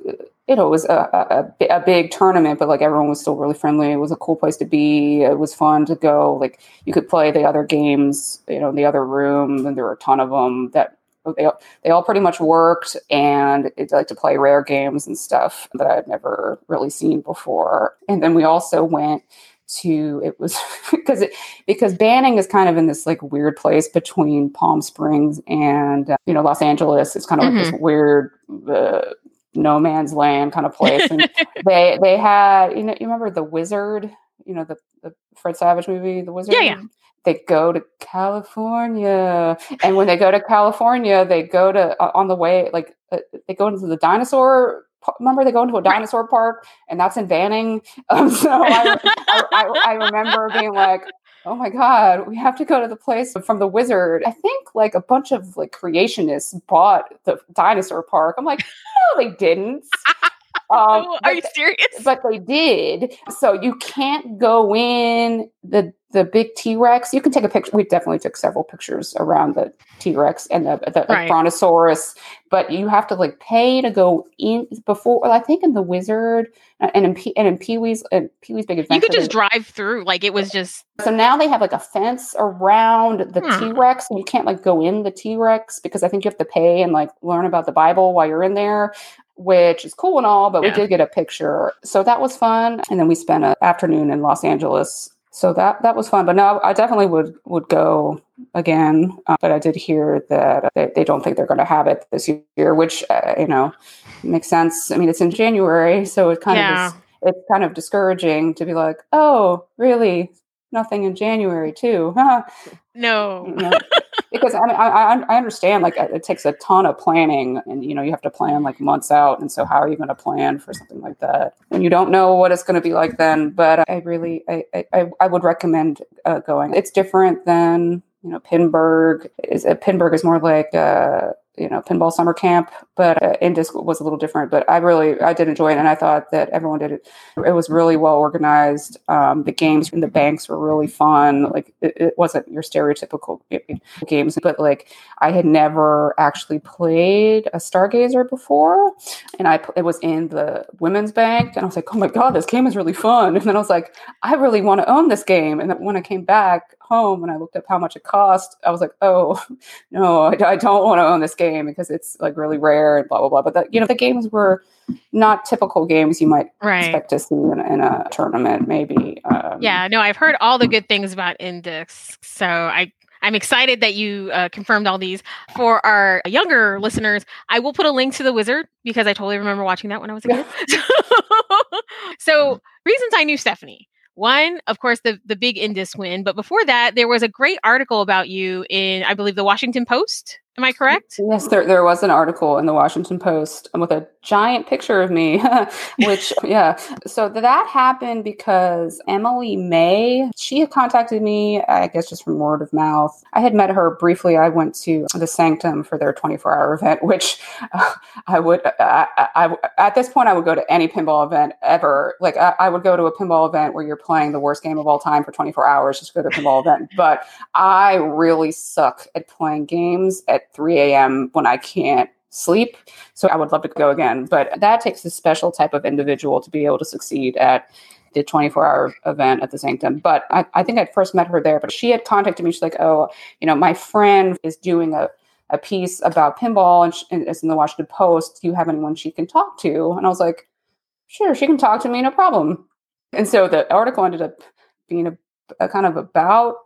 you 0.47 0.55
know 0.55 0.65
it 0.65 0.69
was 0.69 0.85
a, 0.85 1.53
a, 1.59 1.65
a, 1.75 1.79
big 1.79 2.11
tournament 2.11 2.59
but 2.59 2.67
like 2.67 2.81
everyone 2.81 3.09
was 3.09 3.19
still 3.19 3.35
really 3.35 3.53
friendly 3.53 3.91
it 3.91 3.97
was 3.97 4.11
a 4.11 4.15
cool 4.17 4.35
place 4.35 4.57
to 4.57 4.65
be 4.65 5.21
it 5.21 5.39
was 5.39 5.53
fun 5.53 5.85
to 5.85 5.95
go 5.95 6.35
like 6.35 6.59
you 6.85 6.93
could 6.93 7.07
play 7.07 7.31
the 7.31 7.43
other 7.43 7.63
games 7.63 8.41
you 8.47 8.59
know 8.59 8.69
in 8.69 8.75
the 8.75 8.85
other 8.85 9.05
room 9.05 9.65
and 9.65 9.77
there 9.77 9.83
were 9.83 9.93
a 9.93 9.97
ton 9.97 10.19
of 10.19 10.29
them 10.29 10.69
that 10.71 10.96
they 11.35 11.45
all, 11.45 11.59
they 11.83 11.89
all 11.89 12.03
pretty 12.03 12.19
much 12.19 12.39
worked 12.39 12.95
and 13.09 13.71
it's 13.77 13.93
like 13.93 14.07
to 14.07 14.15
play 14.15 14.37
rare 14.37 14.63
games 14.63 15.07
and 15.07 15.17
stuff 15.17 15.67
that 15.73 15.87
I'd 15.87 16.07
never 16.07 16.59
really 16.67 16.89
seen 16.89 17.21
before. 17.21 17.95
And 18.07 18.23
then 18.23 18.33
we 18.33 18.43
also 18.43 18.83
went 18.83 19.23
to 19.67 20.21
it 20.23 20.39
was 20.39 20.57
because 20.91 21.21
it 21.21 21.33
because 21.65 21.93
Banning 21.93 22.37
is 22.37 22.47
kind 22.47 22.69
of 22.69 22.77
in 22.77 22.87
this 22.87 23.05
like 23.05 23.21
weird 23.21 23.57
place 23.57 23.87
between 23.87 24.49
Palm 24.49 24.81
Springs 24.81 25.41
and 25.47 26.09
uh, 26.09 26.17
you 26.25 26.33
know 26.33 26.41
Los 26.41 26.61
Angeles. 26.61 27.15
It's 27.15 27.25
kind 27.25 27.41
of 27.41 27.47
mm-hmm. 27.47 27.57
like 27.57 27.65
this 27.65 27.73
mm-hmm. 27.73 27.83
weird 27.83 28.31
uh, 28.69 29.13
no 29.53 29.79
man's 29.79 30.13
land 30.13 30.53
kind 30.53 30.65
of 30.65 30.73
place. 30.73 31.09
And 31.09 31.29
they 31.65 31.97
they 32.01 32.17
had 32.17 32.71
you 32.77 32.83
know 32.83 32.95
you 32.99 33.07
remember 33.07 33.29
the 33.29 33.43
Wizard, 33.43 34.09
you 34.45 34.53
know 34.53 34.63
the, 34.63 34.77
the 35.03 35.13
Fred 35.35 35.57
Savage 35.57 35.87
movie, 35.87 36.21
The 36.21 36.33
Wizard. 36.33 36.53
Yeah, 36.53 36.61
yeah. 36.61 36.81
They 37.27 37.43
go 37.45 37.73
to 37.73 37.83
California, 37.99 39.57
and 39.83 39.97
when 39.97 40.07
they 40.07 40.15
go 40.15 40.31
to 40.31 40.39
California, 40.39 41.25
they 41.25 41.43
go 41.43 41.73
to 41.73 42.01
uh, 42.01 42.11
on 42.15 42.29
the 42.29 42.35
way 42.35 42.69
like 42.71 42.95
uh, 43.11 43.17
they 43.49 43.53
go 43.53 43.67
into 43.67 43.85
the 43.85 43.97
dinosaur 43.97 44.85
remember 45.19 45.43
they 45.43 45.51
go 45.51 45.63
into 45.63 45.75
a 45.75 45.81
dinosaur 45.81 46.21
right. 46.21 46.29
park 46.29 46.65
and 46.87 46.97
that's 46.97 47.17
in 47.17 47.27
Banning. 47.27 47.81
Um, 48.09 48.29
so 48.29 48.49
I, 48.49 48.97
I, 49.03 49.43
I, 49.51 49.81
I, 49.85 49.93
remember 49.93 50.49
being 50.53 50.73
like, 50.73 51.03
oh 51.45 51.55
my 51.55 51.69
god 51.69 52.27
we 52.27 52.37
have 52.37 52.57
to 52.57 52.65
go 52.65 52.81
to 52.81 52.87
the 52.87 52.95
place 52.95 53.33
from 53.45 53.59
the 53.59 53.67
wizard 53.67 54.21
i 54.25 54.31
think 54.31 54.75
like 54.75 54.95
a 54.95 54.99
bunch 54.99 55.31
of 55.31 55.55
like 55.55 55.71
creationists 55.71 56.59
bought 56.67 57.05
the 57.23 57.39
dinosaur 57.53 58.03
park 58.03 58.35
i'm 58.37 58.43
like 58.43 58.59
no 58.59 59.23
they 59.23 59.33
didn't 59.35 59.85
um, 60.69 61.08
are 61.23 61.34
you 61.34 61.41
serious 61.53 61.88
but 62.03 62.21
they 62.30 62.39
did 62.39 63.13
so 63.30 63.53
you 63.62 63.75
can't 63.75 64.38
go 64.38 64.75
in 64.75 65.49
the 65.63 65.93
the 66.12 66.23
big 66.23 66.56
T-Rex. 66.56 67.13
You 67.13 67.21
can 67.21 67.32
take 67.32 67.43
a 67.43 67.49
picture. 67.49 67.71
We 67.73 67.84
definitely 67.84 68.19
took 68.19 68.38
several 68.38 68.63
pictures 68.63 69.13
around 69.19 69.56
the 69.56 69.73
T-Rex 69.99 70.47
and 70.47 70.65
the, 70.65 70.77
the 70.93 71.06
right. 71.10 71.27
Brontosaurus, 71.27 72.15
but 72.49 72.71
you 72.71 72.88
have 72.88 73.08
to 73.08 73.15
like 73.15 73.39
pay 73.39 73.82
to 73.82 73.91
go 73.91 74.25
in 74.38 74.67
before. 74.86 75.25
I 75.27 75.39
think 75.39 75.63
in 75.63 75.73
the 75.73 75.82
Wizard 75.82 76.47
uh, 76.80 76.89
and 76.93 77.06
in 77.06 77.13
P, 77.13 77.36
and 77.36 77.47
in 77.47 77.58
Pee 77.58 77.77
Wee's 77.77 78.03
and 78.12 78.30
Pee 78.41 78.53
Wee's 78.53 78.65
Big 78.65 78.80
Adventure, 78.80 78.95
you 79.06 79.10
could 79.10 79.19
just 79.19 79.32
drive 79.32 79.65
through. 79.65 80.06
Like 80.06 80.23
it 80.23 80.34
was 80.34 80.49
just. 80.49 80.86
So 81.03 81.12
now 81.12 81.36
they 81.36 81.47
have 81.49 81.60
like 81.60 81.73
a 81.73 81.80
fence 81.80 82.34
around 82.39 83.34
the 83.34 83.41
hmm. 83.41 83.60
T-Rex, 83.60 84.08
and 84.10 84.17
you 84.17 84.25
can't 84.25 84.45
like 84.45 84.63
go 84.63 84.82
in 84.82 85.03
the 85.03 85.12
T-Rex 85.12 85.82
because 85.82 86.03
I 86.03 86.08
think 86.08 86.23
you 86.23 86.30
have 86.30 86.38
to 86.38 86.45
pay 86.45 86.82
and 86.82 86.93
like 86.93 87.10
learn 87.21 87.45
about 87.45 87.65
the 87.65 87.73
Bible 87.73 88.13
while 88.13 88.27
you're 88.27 88.43
in 88.43 88.53
there 88.53 88.93
which 89.38 89.86
is 89.86 89.93
cool 89.93 90.17
and 90.17 90.26
all, 90.26 90.50
but 90.50 90.63
yeah. 90.63 90.69
we 90.69 90.76
did 90.76 90.89
get 90.89 91.02
a 91.02 91.08
picture. 91.08 91.73
So 91.84 92.04
that 92.04 92.19
was 92.19 92.36
fun. 92.36 92.82
And 92.89 93.00
then 93.00 93.08
we 93.08 93.15
spent 93.15 93.43
an 93.43 93.56
afternoon 93.62 94.12
in 94.12 94.21
Los 94.21 94.43
Angeles 94.43 95.10
so 95.38 95.54
that 95.54 95.84
that 95.84 95.95
was 95.95 96.10
fun. 96.10 96.26
But 96.26 96.36
no, 96.36 96.60
I 96.63 96.73
definitely 96.73 97.06
would 97.06 97.36
would 97.45 97.69
go 97.69 98.19
again. 98.56 99.15
Uh, 99.28 99.36
but 99.39 99.52
I 99.52 99.60
did 99.60 99.76
hear 99.76 100.26
that 100.30 100.71
they, 100.73 100.91
they 100.95 101.04
don't 101.04 101.23
think 101.23 101.38
they're 101.38 101.45
going 101.45 101.60
to 101.60 101.65
have 101.65 101.86
it 101.86 102.08
this 102.12 102.28
year, 102.28 102.73
which 102.73 103.04
uh, 103.12 103.36
you 103.38 103.45
know 103.45 103.71
makes 104.23 104.47
sense. 104.47 104.89
I 104.89 104.97
mean, 104.97 105.10
it's 105.10 105.21
in 105.21 105.30
January, 105.30 106.06
so 106.06 106.32
it 106.32 106.41
kind 106.41 106.58
yeah. 106.58 106.88
of 106.88 106.93
is, 106.93 107.00
it's 107.21 107.47
kind 107.52 107.63
of 107.63 107.76
discouraging 107.76 108.56
to 108.56 108.65
be 108.65 108.73
like, 108.73 108.97
oh, 109.13 109.67
really, 109.78 110.32
nothing 110.71 111.03
in 111.03 111.15
January 111.15 111.71
too, 111.71 112.13
huh? 112.15 112.43
No. 112.99 113.45
You 113.45 113.53
know, 113.53 113.71
because 114.32 114.56
I 114.56 114.60
mean, 114.62 114.75
I, 114.75 115.23
I 115.30 115.38
understand 115.38 115.84
like 115.84 115.93
it 115.97 116.23
takes 116.23 116.45
a 116.45 116.53
ton 116.53 116.88
of 116.88 116.97
planning 116.97 117.62
and, 117.67 117.86
you 117.86 117.93
know, 117.93 118.01
you 118.01 118.10
have 118.10 118.23
to 118.23 118.32
plan 118.32 118.63
like 118.63 118.80
months 118.80 119.12
out. 119.12 119.39
And 119.39 119.51
so 119.51 119.65
how 119.65 119.75
are 119.75 119.88
you 119.88 119.95
going 119.95 120.08
to 120.08 120.15
plan 120.15 120.58
for 120.58 120.73
something 120.73 120.99
like 121.01 121.19
that? 121.19 121.53
And 121.69 121.84
you 121.84 121.91
don't 121.91 122.10
know 122.10 122.34
what 122.34 122.51
it's 122.51 122.63
going 122.63 122.73
to 122.73 122.82
be 122.82 122.95
like 122.95 123.19
then, 123.19 123.51
but 123.51 123.88
I 123.88 124.01
really, 124.03 124.43
I, 124.49 124.63
I, 124.93 125.12
I 125.19 125.27
would 125.27 125.43
recommend 125.43 126.01
uh, 126.25 126.39
going. 126.39 126.73
It's 126.73 126.89
different 126.89 127.45
than, 127.45 128.01
you 128.23 128.32
know, 128.32 128.39
Pinburgh 128.39 129.30
is 129.43 129.63
uh, 129.63 129.75
Pinburgh 129.75 130.15
is 130.15 130.23
more 130.23 130.39
like, 130.39 130.73
uh, 130.73 131.34
you 131.58 131.67
know 131.67 131.82
pinball 131.82 132.12
summer 132.12 132.34
camp 132.34 132.71
but 132.97 133.21
uh, 133.21 133.33
indisc 133.41 133.73
was 133.83 133.99
a 133.99 134.03
little 134.03 134.17
different 134.17 134.51
but 134.51 134.67
i 134.69 134.77
really 134.77 135.19
i 135.21 135.33
did 135.33 135.47
enjoy 135.47 135.71
it 135.71 135.77
and 135.77 135.88
i 135.88 135.95
thought 135.95 136.31
that 136.31 136.49
everyone 136.49 136.79
did 136.79 136.91
it. 136.91 137.07
It 137.45 137.51
was 137.51 137.69
really 137.69 137.97
well 137.97 138.15
organized 138.15 138.97
um, 139.07 139.43
the 139.43 139.51
games 139.51 139.89
in 139.89 139.99
the 139.99 140.07
banks 140.07 140.49
were 140.49 140.57
really 140.57 140.88
fun 140.88 141.43
like 141.51 141.73
it, 141.81 141.93
it, 141.95 142.13
wasn't 142.17 142.47
your 142.47 142.63
stereotypical 142.63 143.41
games 144.07 144.38
but 144.41 144.60
like 144.60 144.89
i 145.19 145.31
had 145.31 145.45
never 145.45 146.15
actually 146.17 146.60
played 146.60 147.47
a 147.53 147.57
stargazer 147.57 148.27
before 148.27 148.93
and 149.38 149.47
i 149.47 149.60
it 149.75 149.83
was 149.83 149.99
in 149.99 150.29
the 150.29 150.65
women's 150.79 151.12
bank 151.12 151.55
and 151.55 151.63
i 151.63 151.65
was 151.65 151.75
like 151.75 151.93
oh 151.93 151.97
my 151.97 152.07
god 152.07 152.31
this 152.31 152.45
game 152.45 152.65
is 152.67 152.75
really 152.75 152.93
fun. 152.93 153.36
And 153.36 153.45
then 153.45 153.55
i 153.55 153.60
was 153.60 153.69
like 153.69 153.95
i 154.23 154.33
really 154.33 154.62
want 154.62 154.81
to 154.81 154.89
own 154.89 155.10
this 155.10 155.23
game. 155.23 155.60
And 155.60 155.69
then 155.69 155.79
when 155.79 155.95
i 155.95 156.01
came 156.01 156.23
back 156.23 156.75
home 156.88 157.21
and 157.21 157.31
I 157.31 157.36
looked 157.36 157.55
up 157.55 157.65
how 157.67 157.77
much 157.77 157.95
it 157.95 158.03
cost, 158.03 158.55
I 158.65 158.71
was 158.71 158.79
like, 158.79 158.91
oh, 159.01 159.43
no, 159.91 160.21
I, 160.21 160.51
I 160.51 160.55
don't 160.55 160.83
want 160.83 160.99
to 160.99 161.05
own 161.05 161.19
this 161.19 161.36
game 161.36 161.65
because 161.65 161.89
it's 161.89 162.17
like 162.19 162.38
really 162.38 162.57
rare 162.57 162.87
and 162.95 163.10
blah, 163.10 163.19
blah, 163.19 163.30
blah. 163.30 163.41
But, 163.41 163.54
the, 163.54 163.67
you 163.71 163.82
know, 163.82 163.88
the 163.88 163.95
games 163.95 164.30
were 164.30 164.63
not 165.12 165.43
typical 165.43 165.86
games 165.86 166.21
you 166.21 166.28
might 166.28 166.47
right. 166.63 166.86
expect 166.86 167.10
to 167.10 167.19
see 167.19 167.36
in, 167.36 167.60
in 167.60 167.82
a 167.82 168.08
tournament, 168.12 168.67
maybe. 168.67 169.21
Um, 169.26 169.58
yeah, 169.60 169.88
no, 169.89 170.00
I've 170.00 170.15
heard 170.15 170.36
all 170.39 170.58
the 170.58 170.67
good 170.67 170.88
things 170.88 171.12
about 171.12 171.38
Indisc, 171.39 172.17
So 172.21 172.45
I 172.45 172.93
I'm 173.21 173.36
excited 173.36 173.82
that 173.82 173.95
you 173.95 174.30
uh, 174.32 174.50
confirmed 174.50 174.88
all 174.88 174.97
these. 174.97 175.23
For 175.56 175.86
our 175.86 176.21
younger 176.26 176.80
listeners, 176.80 177.26
I 177.50 177.60
will 177.60 177.73
put 177.73 177.86
a 177.86 177.91
link 177.91 178.15
to 178.15 178.23
the 178.23 178.34
Wizard 178.34 178.67
because 178.84 179.08
I 179.08 179.13
totally 179.13 179.38
remember 179.38 179.63
watching 179.63 179.89
that 179.89 180.02
when 180.02 180.10
I 180.10 180.13
was 180.13 180.26
a 180.26 180.30
kid. 180.30 180.45
so, 182.19 182.62
reasons 182.86 183.13
I 183.15 183.23
knew 183.23 183.38
Stephanie. 183.38 183.89
One, 184.15 184.60
of 184.67 184.80
course, 184.80 185.02
the 185.04 185.19
the 185.26 185.36
big 185.36 185.58
Indisc 185.58 185.97
win, 185.97 186.23
but 186.23 186.36
before 186.36 186.63
that, 186.65 186.95
there 186.95 187.08
was 187.08 187.21
a 187.21 187.28
great 187.28 187.60
article 187.63 188.02
about 188.02 188.30
you 188.30 188.65
in, 188.69 189.04
I 189.04 189.13
believe, 189.13 189.36
the 189.36 189.43
Washington 189.43 189.86
Post. 189.86 190.39
Am 190.59 190.63
I 190.63 190.71
correct? 190.71 191.19
Yes, 191.19 191.49
there, 191.49 191.67
there 191.67 191.83
was 191.83 192.01
an 192.01 192.09
article 192.09 192.57
in 192.57 192.65
the 192.65 192.73
Washington 192.73 193.19
Post 193.19 193.69
with 193.75 193.91
a 193.91 194.07
giant 194.23 194.65
picture 194.65 195.03
of 195.03 195.11
me, 195.11 195.39
which, 195.99 196.33
yeah. 196.43 196.79
So 197.05 197.29
that 197.29 197.67
happened 197.67 198.23
because 198.23 198.99
Emily 199.07 199.55
May, 199.55 200.31
she 200.35 200.59
had 200.59 200.71
contacted 200.71 201.21
me, 201.21 201.61
I 201.61 201.85
guess 201.85 202.09
just 202.09 202.23
from 202.23 202.39
word 202.39 202.63
of 202.63 202.73
mouth. 202.73 203.23
I 203.33 203.39
had 203.39 203.53
met 203.53 203.69
her 203.69 203.91
briefly. 203.99 204.35
I 204.35 204.49
went 204.49 204.73
to 204.81 205.05
the 205.13 205.27
Sanctum 205.27 205.83
for 205.83 205.95
their 205.95 206.11
24 206.11 206.51
hour 206.51 206.73
event, 206.73 207.03
which 207.03 207.39
uh, 207.73 207.93
I 208.27 208.39
would, 208.39 208.65
I, 208.65 209.07
I, 209.15 209.29
I, 209.35 209.55
at 209.77 209.93
this 209.93 210.09
point, 210.09 210.27
I 210.27 210.33
would 210.33 210.45
go 210.45 210.55
to 210.55 210.73
any 210.73 210.87
pinball 210.87 211.23
event 211.23 211.53
ever. 211.61 212.15
Like, 212.19 212.35
I, 212.35 212.55
I 212.57 212.69
would 212.69 212.81
go 212.81 212.97
to 212.97 213.03
a 213.03 213.15
pinball 213.15 213.47
event 213.47 213.75
where 213.75 213.85
you're 213.85 213.95
playing 213.95 214.31
the 214.31 214.39
worst 214.39 214.63
game 214.63 214.79
of 214.79 214.87
all 214.87 214.97
time 214.97 215.23
for 215.23 215.31
24 215.31 215.67
hours 215.67 215.99
just 215.99 216.15
go 216.15 216.23
to 216.23 216.29
a 216.29 216.31
pinball 216.31 216.61
event. 216.61 216.89
But 216.97 217.27
I 217.53 217.93
really 217.97 218.51
suck 218.51 219.05
at 219.13 219.27
playing 219.27 219.65
games 219.65 220.23
at 220.27 220.46
3 220.53 220.77
a.m. 220.79 221.29
when 221.33 221.45
I 221.45 221.57
can't 221.57 222.10
sleep. 222.29 222.77
So 223.13 223.27
I 223.29 223.36
would 223.36 223.51
love 223.51 223.63
to 223.63 223.67
go 223.69 223.89
again. 223.89 224.25
But 224.25 224.60
that 224.60 224.81
takes 224.81 225.03
a 225.05 225.10
special 225.10 225.51
type 225.51 225.73
of 225.73 225.86
individual 225.86 226.41
to 226.41 226.49
be 226.49 226.65
able 226.65 226.77
to 226.79 226.86
succeed 226.86 227.38
at 227.38 227.69
the 228.13 228.23
24 228.23 228.65
hour 228.65 228.95
event 229.05 229.43
at 229.43 229.51
the 229.51 229.57
Sanctum. 229.57 229.99
But 229.99 230.25
I, 230.29 230.45
I 230.53 230.63
think 230.63 230.79
I 230.79 230.86
first 230.86 231.13
met 231.13 231.27
her 231.27 231.41
there, 231.41 231.60
but 231.60 231.71
she 231.71 231.89
had 231.89 232.05
contacted 232.05 232.45
me. 232.45 232.51
She's 232.51 232.62
like, 232.62 232.79
oh, 232.79 233.10
you 233.41 233.47
know, 233.47 233.55
my 233.55 233.73
friend 233.73 234.38
is 234.43 234.55
doing 234.55 234.93
a, 234.93 235.10
a 235.49 235.57
piece 235.57 236.01
about 236.03 236.39
pinball 236.39 236.83
and, 236.83 236.93
she, 236.93 237.05
and 237.12 237.27
it's 237.27 237.43
in 237.43 237.49
the 237.49 237.55
Washington 237.55 237.88
Post. 237.88 238.41
Do 238.41 238.47
you 238.47 238.53
have 238.53 238.69
anyone 238.69 238.95
she 238.95 239.12
can 239.12 239.27
talk 239.27 239.60
to? 239.60 239.93
And 239.93 240.05
I 240.05 240.10
was 240.10 240.19
like, 240.19 240.47
sure, 241.07 241.36
she 241.36 241.47
can 241.47 241.57
talk 241.57 241.81
to 241.83 241.89
me, 241.89 242.01
no 242.01 242.12
problem. 242.12 242.67
And 243.13 243.27
so 243.27 243.47
the 243.47 243.71
article 243.73 244.03
ended 244.03 244.21
up 244.21 244.41
being 244.89 245.07
a 245.07 245.12
a 245.12 245.17
kind 245.71 245.86
of 245.86 245.97
about 245.97 246.57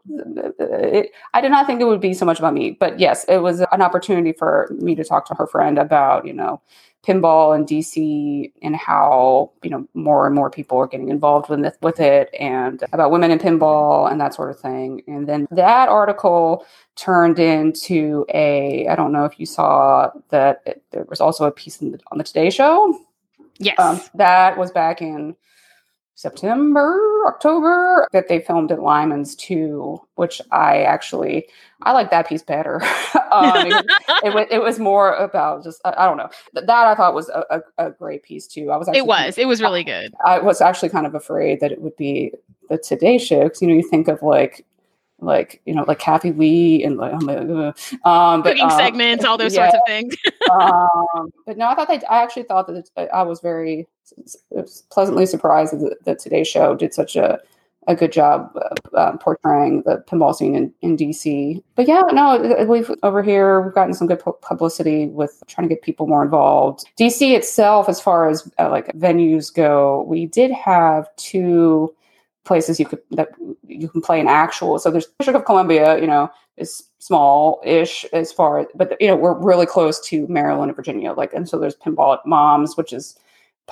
it, 0.60 1.12
i 1.34 1.42
did 1.42 1.52
not 1.52 1.66
think 1.66 1.82
it 1.82 1.86
would 1.86 2.02
be 2.02 2.14
so 2.14 2.26
much 2.26 2.40
about 2.40 2.54
me 2.54 2.72
but 2.72 3.00
yes 3.00 3.24
it 3.26 3.38
was 3.38 3.60
an 3.60 3.82
opportunity 3.82 4.32
for 4.32 4.70
me 4.80 4.96
to 4.96 5.04
talk 5.04 5.26
to 5.26 5.36
her 5.36 5.48
friend 5.48 5.78
about 5.78 6.26
you 6.26 6.34
know 6.34 6.62
pinball 7.06 7.56
in 7.56 7.66
dc 7.66 8.52
and 8.62 8.76
how 8.76 9.52
you 9.64 9.70
know 9.70 9.88
more 9.94 10.28
and 10.28 10.36
more 10.36 10.50
people 10.50 10.78
are 10.78 10.86
getting 10.86 11.10
involved 11.10 11.50
with 11.50 11.64
it, 11.66 11.78
with 11.82 12.00
it 12.00 12.30
and 12.40 12.84
about 12.94 13.10
women 13.10 13.32
in 13.32 13.40
pinball 13.40 14.12
and 14.12 14.22
that 14.22 14.34
sort 14.34 14.52
of 14.52 14.60
thing 14.60 15.02
and 15.08 15.28
then 15.28 15.48
that 15.52 15.90
article 15.90 16.66
turned 16.96 17.40
into 17.40 18.26
a 18.34 18.88
i 18.88 18.96
don't 18.96 19.12
know 19.12 19.26
if 19.26 19.40
you 19.40 19.46
saw 19.46 20.12
that 20.30 20.62
it, 20.66 20.84
there 20.92 21.06
was 21.06 21.20
also 21.20 21.46
a 21.46 21.52
piece 21.52 21.78
the, 21.78 22.00
on 22.12 22.18
the 22.18 22.24
today 22.24 22.50
show 22.50 23.00
Yes. 23.62 23.80
Um, 23.80 24.02
that 24.16 24.58
was 24.58 24.72
back 24.72 25.02
in 25.02 25.36
September, 26.22 27.24
October 27.28 28.08
that 28.12 28.28
they 28.28 28.40
filmed 28.40 28.72
at 28.72 28.80
Lyman's 28.80 29.36
too, 29.36 30.00
which 30.16 30.40
I 30.52 30.84
actually 30.84 31.48
I 31.82 31.94
like 31.94 32.12
that 32.12 32.30
piece 32.30 32.44
better. 32.44 32.76
um, 33.32 33.66
it, 33.66 33.86
it, 34.24 34.48
it, 34.52 34.62
was 34.62 34.78
more 34.78 35.16
about 35.16 35.64
just 35.64 35.82
I, 35.84 35.96
I, 35.98 36.06
don't 36.06 36.18
know 36.18 36.30
that 36.54 36.70
I 36.70 36.94
thought 36.94 37.16
was 37.16 37.30
a, 37.30 37.44
a, 37.50 37.88
a 37.88 37.90
great 37.90 38.22
piece 38.22 38.46
too. 38.46 38.70
I 38.70 38.78
was 38.78 38.88
it 38.94 39.08
was 39.08 39.40
it 39.40 39.48
was 39.48 39.62
really 39.62 39.84
good. 39.84 40.14
I, 40.24 40.36
I 40.36 40.40
was 40.40 40.62
actually 40.62 40.90
kind 40.90 41.08
of 41.08 41.16
afraid 41.16 41.60
that 41.60 41.72
it 41.72 41.82
would 41.82 41.96
be 41.98 42.34
the 42.70 42.78
Today 42.78 43.18
Show 43.18 43.46
because 43.46 43.64
you 43.64 43.68
know 43.68 43.74
you 43.74 43.88
think 43.90 44.08
of 44.08 44.22
like 44.22 44.64
like 45.22 45.62
you 45.66 45.74
know 45.74 45.86
like 45.88 46.00
Kathie 46.00 46.32
Lee 46.32 46.84
and 46.84 46.98
like 46.98 47.14
um, 47.14 47.74
but, 48.04 48.44
cooking 48.44 48.64
um, 48.64 48.72
segments, 48.72 49.24
all 49.24 49.38
those 49.38 49.56
yeah, 49.56 49.70
sorts 49.70 49.76
of 49.76 49.82
things. 49.88 50.16
um, 50.52 51.32
but 51.46 51.58
no, 51.58 51.68
I 51.68 51.76
thought 51.76 51.88
they. 51.88 52.02
I 52.10 52.24
actually 52.24 52.44
thought 52.44 52.68
that 52.68 52.90
it, 52.98 53.10
I 53.14 53.24
was 53.24 53.40
very 53.40 53.88
was 54.50 54.84
pleasantly 54.92 55.26
surprised 55.26 55.74
that 55.74 56.04
the 56.04 56.16
Today 56.16 56.44
Show 56.44 56.76
did 56.76 56.94
such 56.94 57.16
a 57.16 57.40
a 57.88 57.96
good 57.96 58.12
job 58.12 58.52
uh, 58.56 58.98
uh, 58.98 59.18
portraying 59.18 59.82
the 59.84 60.04
pinball 60.08 60.36
scene 60.36 60.54
in, 60.56 60.72
in 60.82 60.96
DC. 60.96 61.62
But 61.76 61.88
yeah, 61.88 62.02
no, 62.12 62.66
we've 62.68 62.92
over 63.04 63.24
here 63.24 63.62
we've 63.62 63.74
gotten 63.74 63.94
some 63.94 64.08
good 64.08 64.22
publicity 64.42 65.08
with 65.08 65.42
trying 65.48 65.68
to 65.68 65.76
get 65.76 65.84
people 65.84 66.08
more 66.08 66.24
involved. 66.24 66.86
DC 67.00 67.36
itself, 67.36 67.90
as 67.90 68.00
far 68.00 68.30
as 68.30 68.50
uh, 68.60 68.70
like 68.70 68.88
venues 68.94 69.54
go, 69.54 70.04
we 70.04 70.28
did 70.28 70.52
have 70.52 71.08
two 71.16 71.94
places 72.44 72.80
you 72.80 72.86
could 72.86 73.00
that 73.12 73.30
you 73.68 73.88
can 73.88 74.02
play 74.02 74.20
an 74.20 74.28
actual. 74.28 74.80
So 74.80 74.92
there's 74.92 75.08
District 75.20 75.38
of 75.38 75.46
Columbia, 75.46 76.00
you 76.00 76.08
know, 76.08 76.30
is 76.58 76.84
small-ish 77.00 78.06
as 78.14 78.32
far 78.32 78.68
but 78.76 78.96
you 79.00 79.08
know 79.08 79.16
we're 79.16 79.38
really 79.38 79.66
close 79.66 80.00
to 80.08 80.28
Maryland 80.28 80.70
and 80.70 80.76
Virginia. 80.76 81.14
Like, 81.14 81.34
and 81.34 81.48
so 81.48 81.58
there's 81.58 81.76
pinball 81.76 82.14
at 82.14 82.26
Moms, 82.26 82.78
which 82.78 82.94
is 82.94 83.18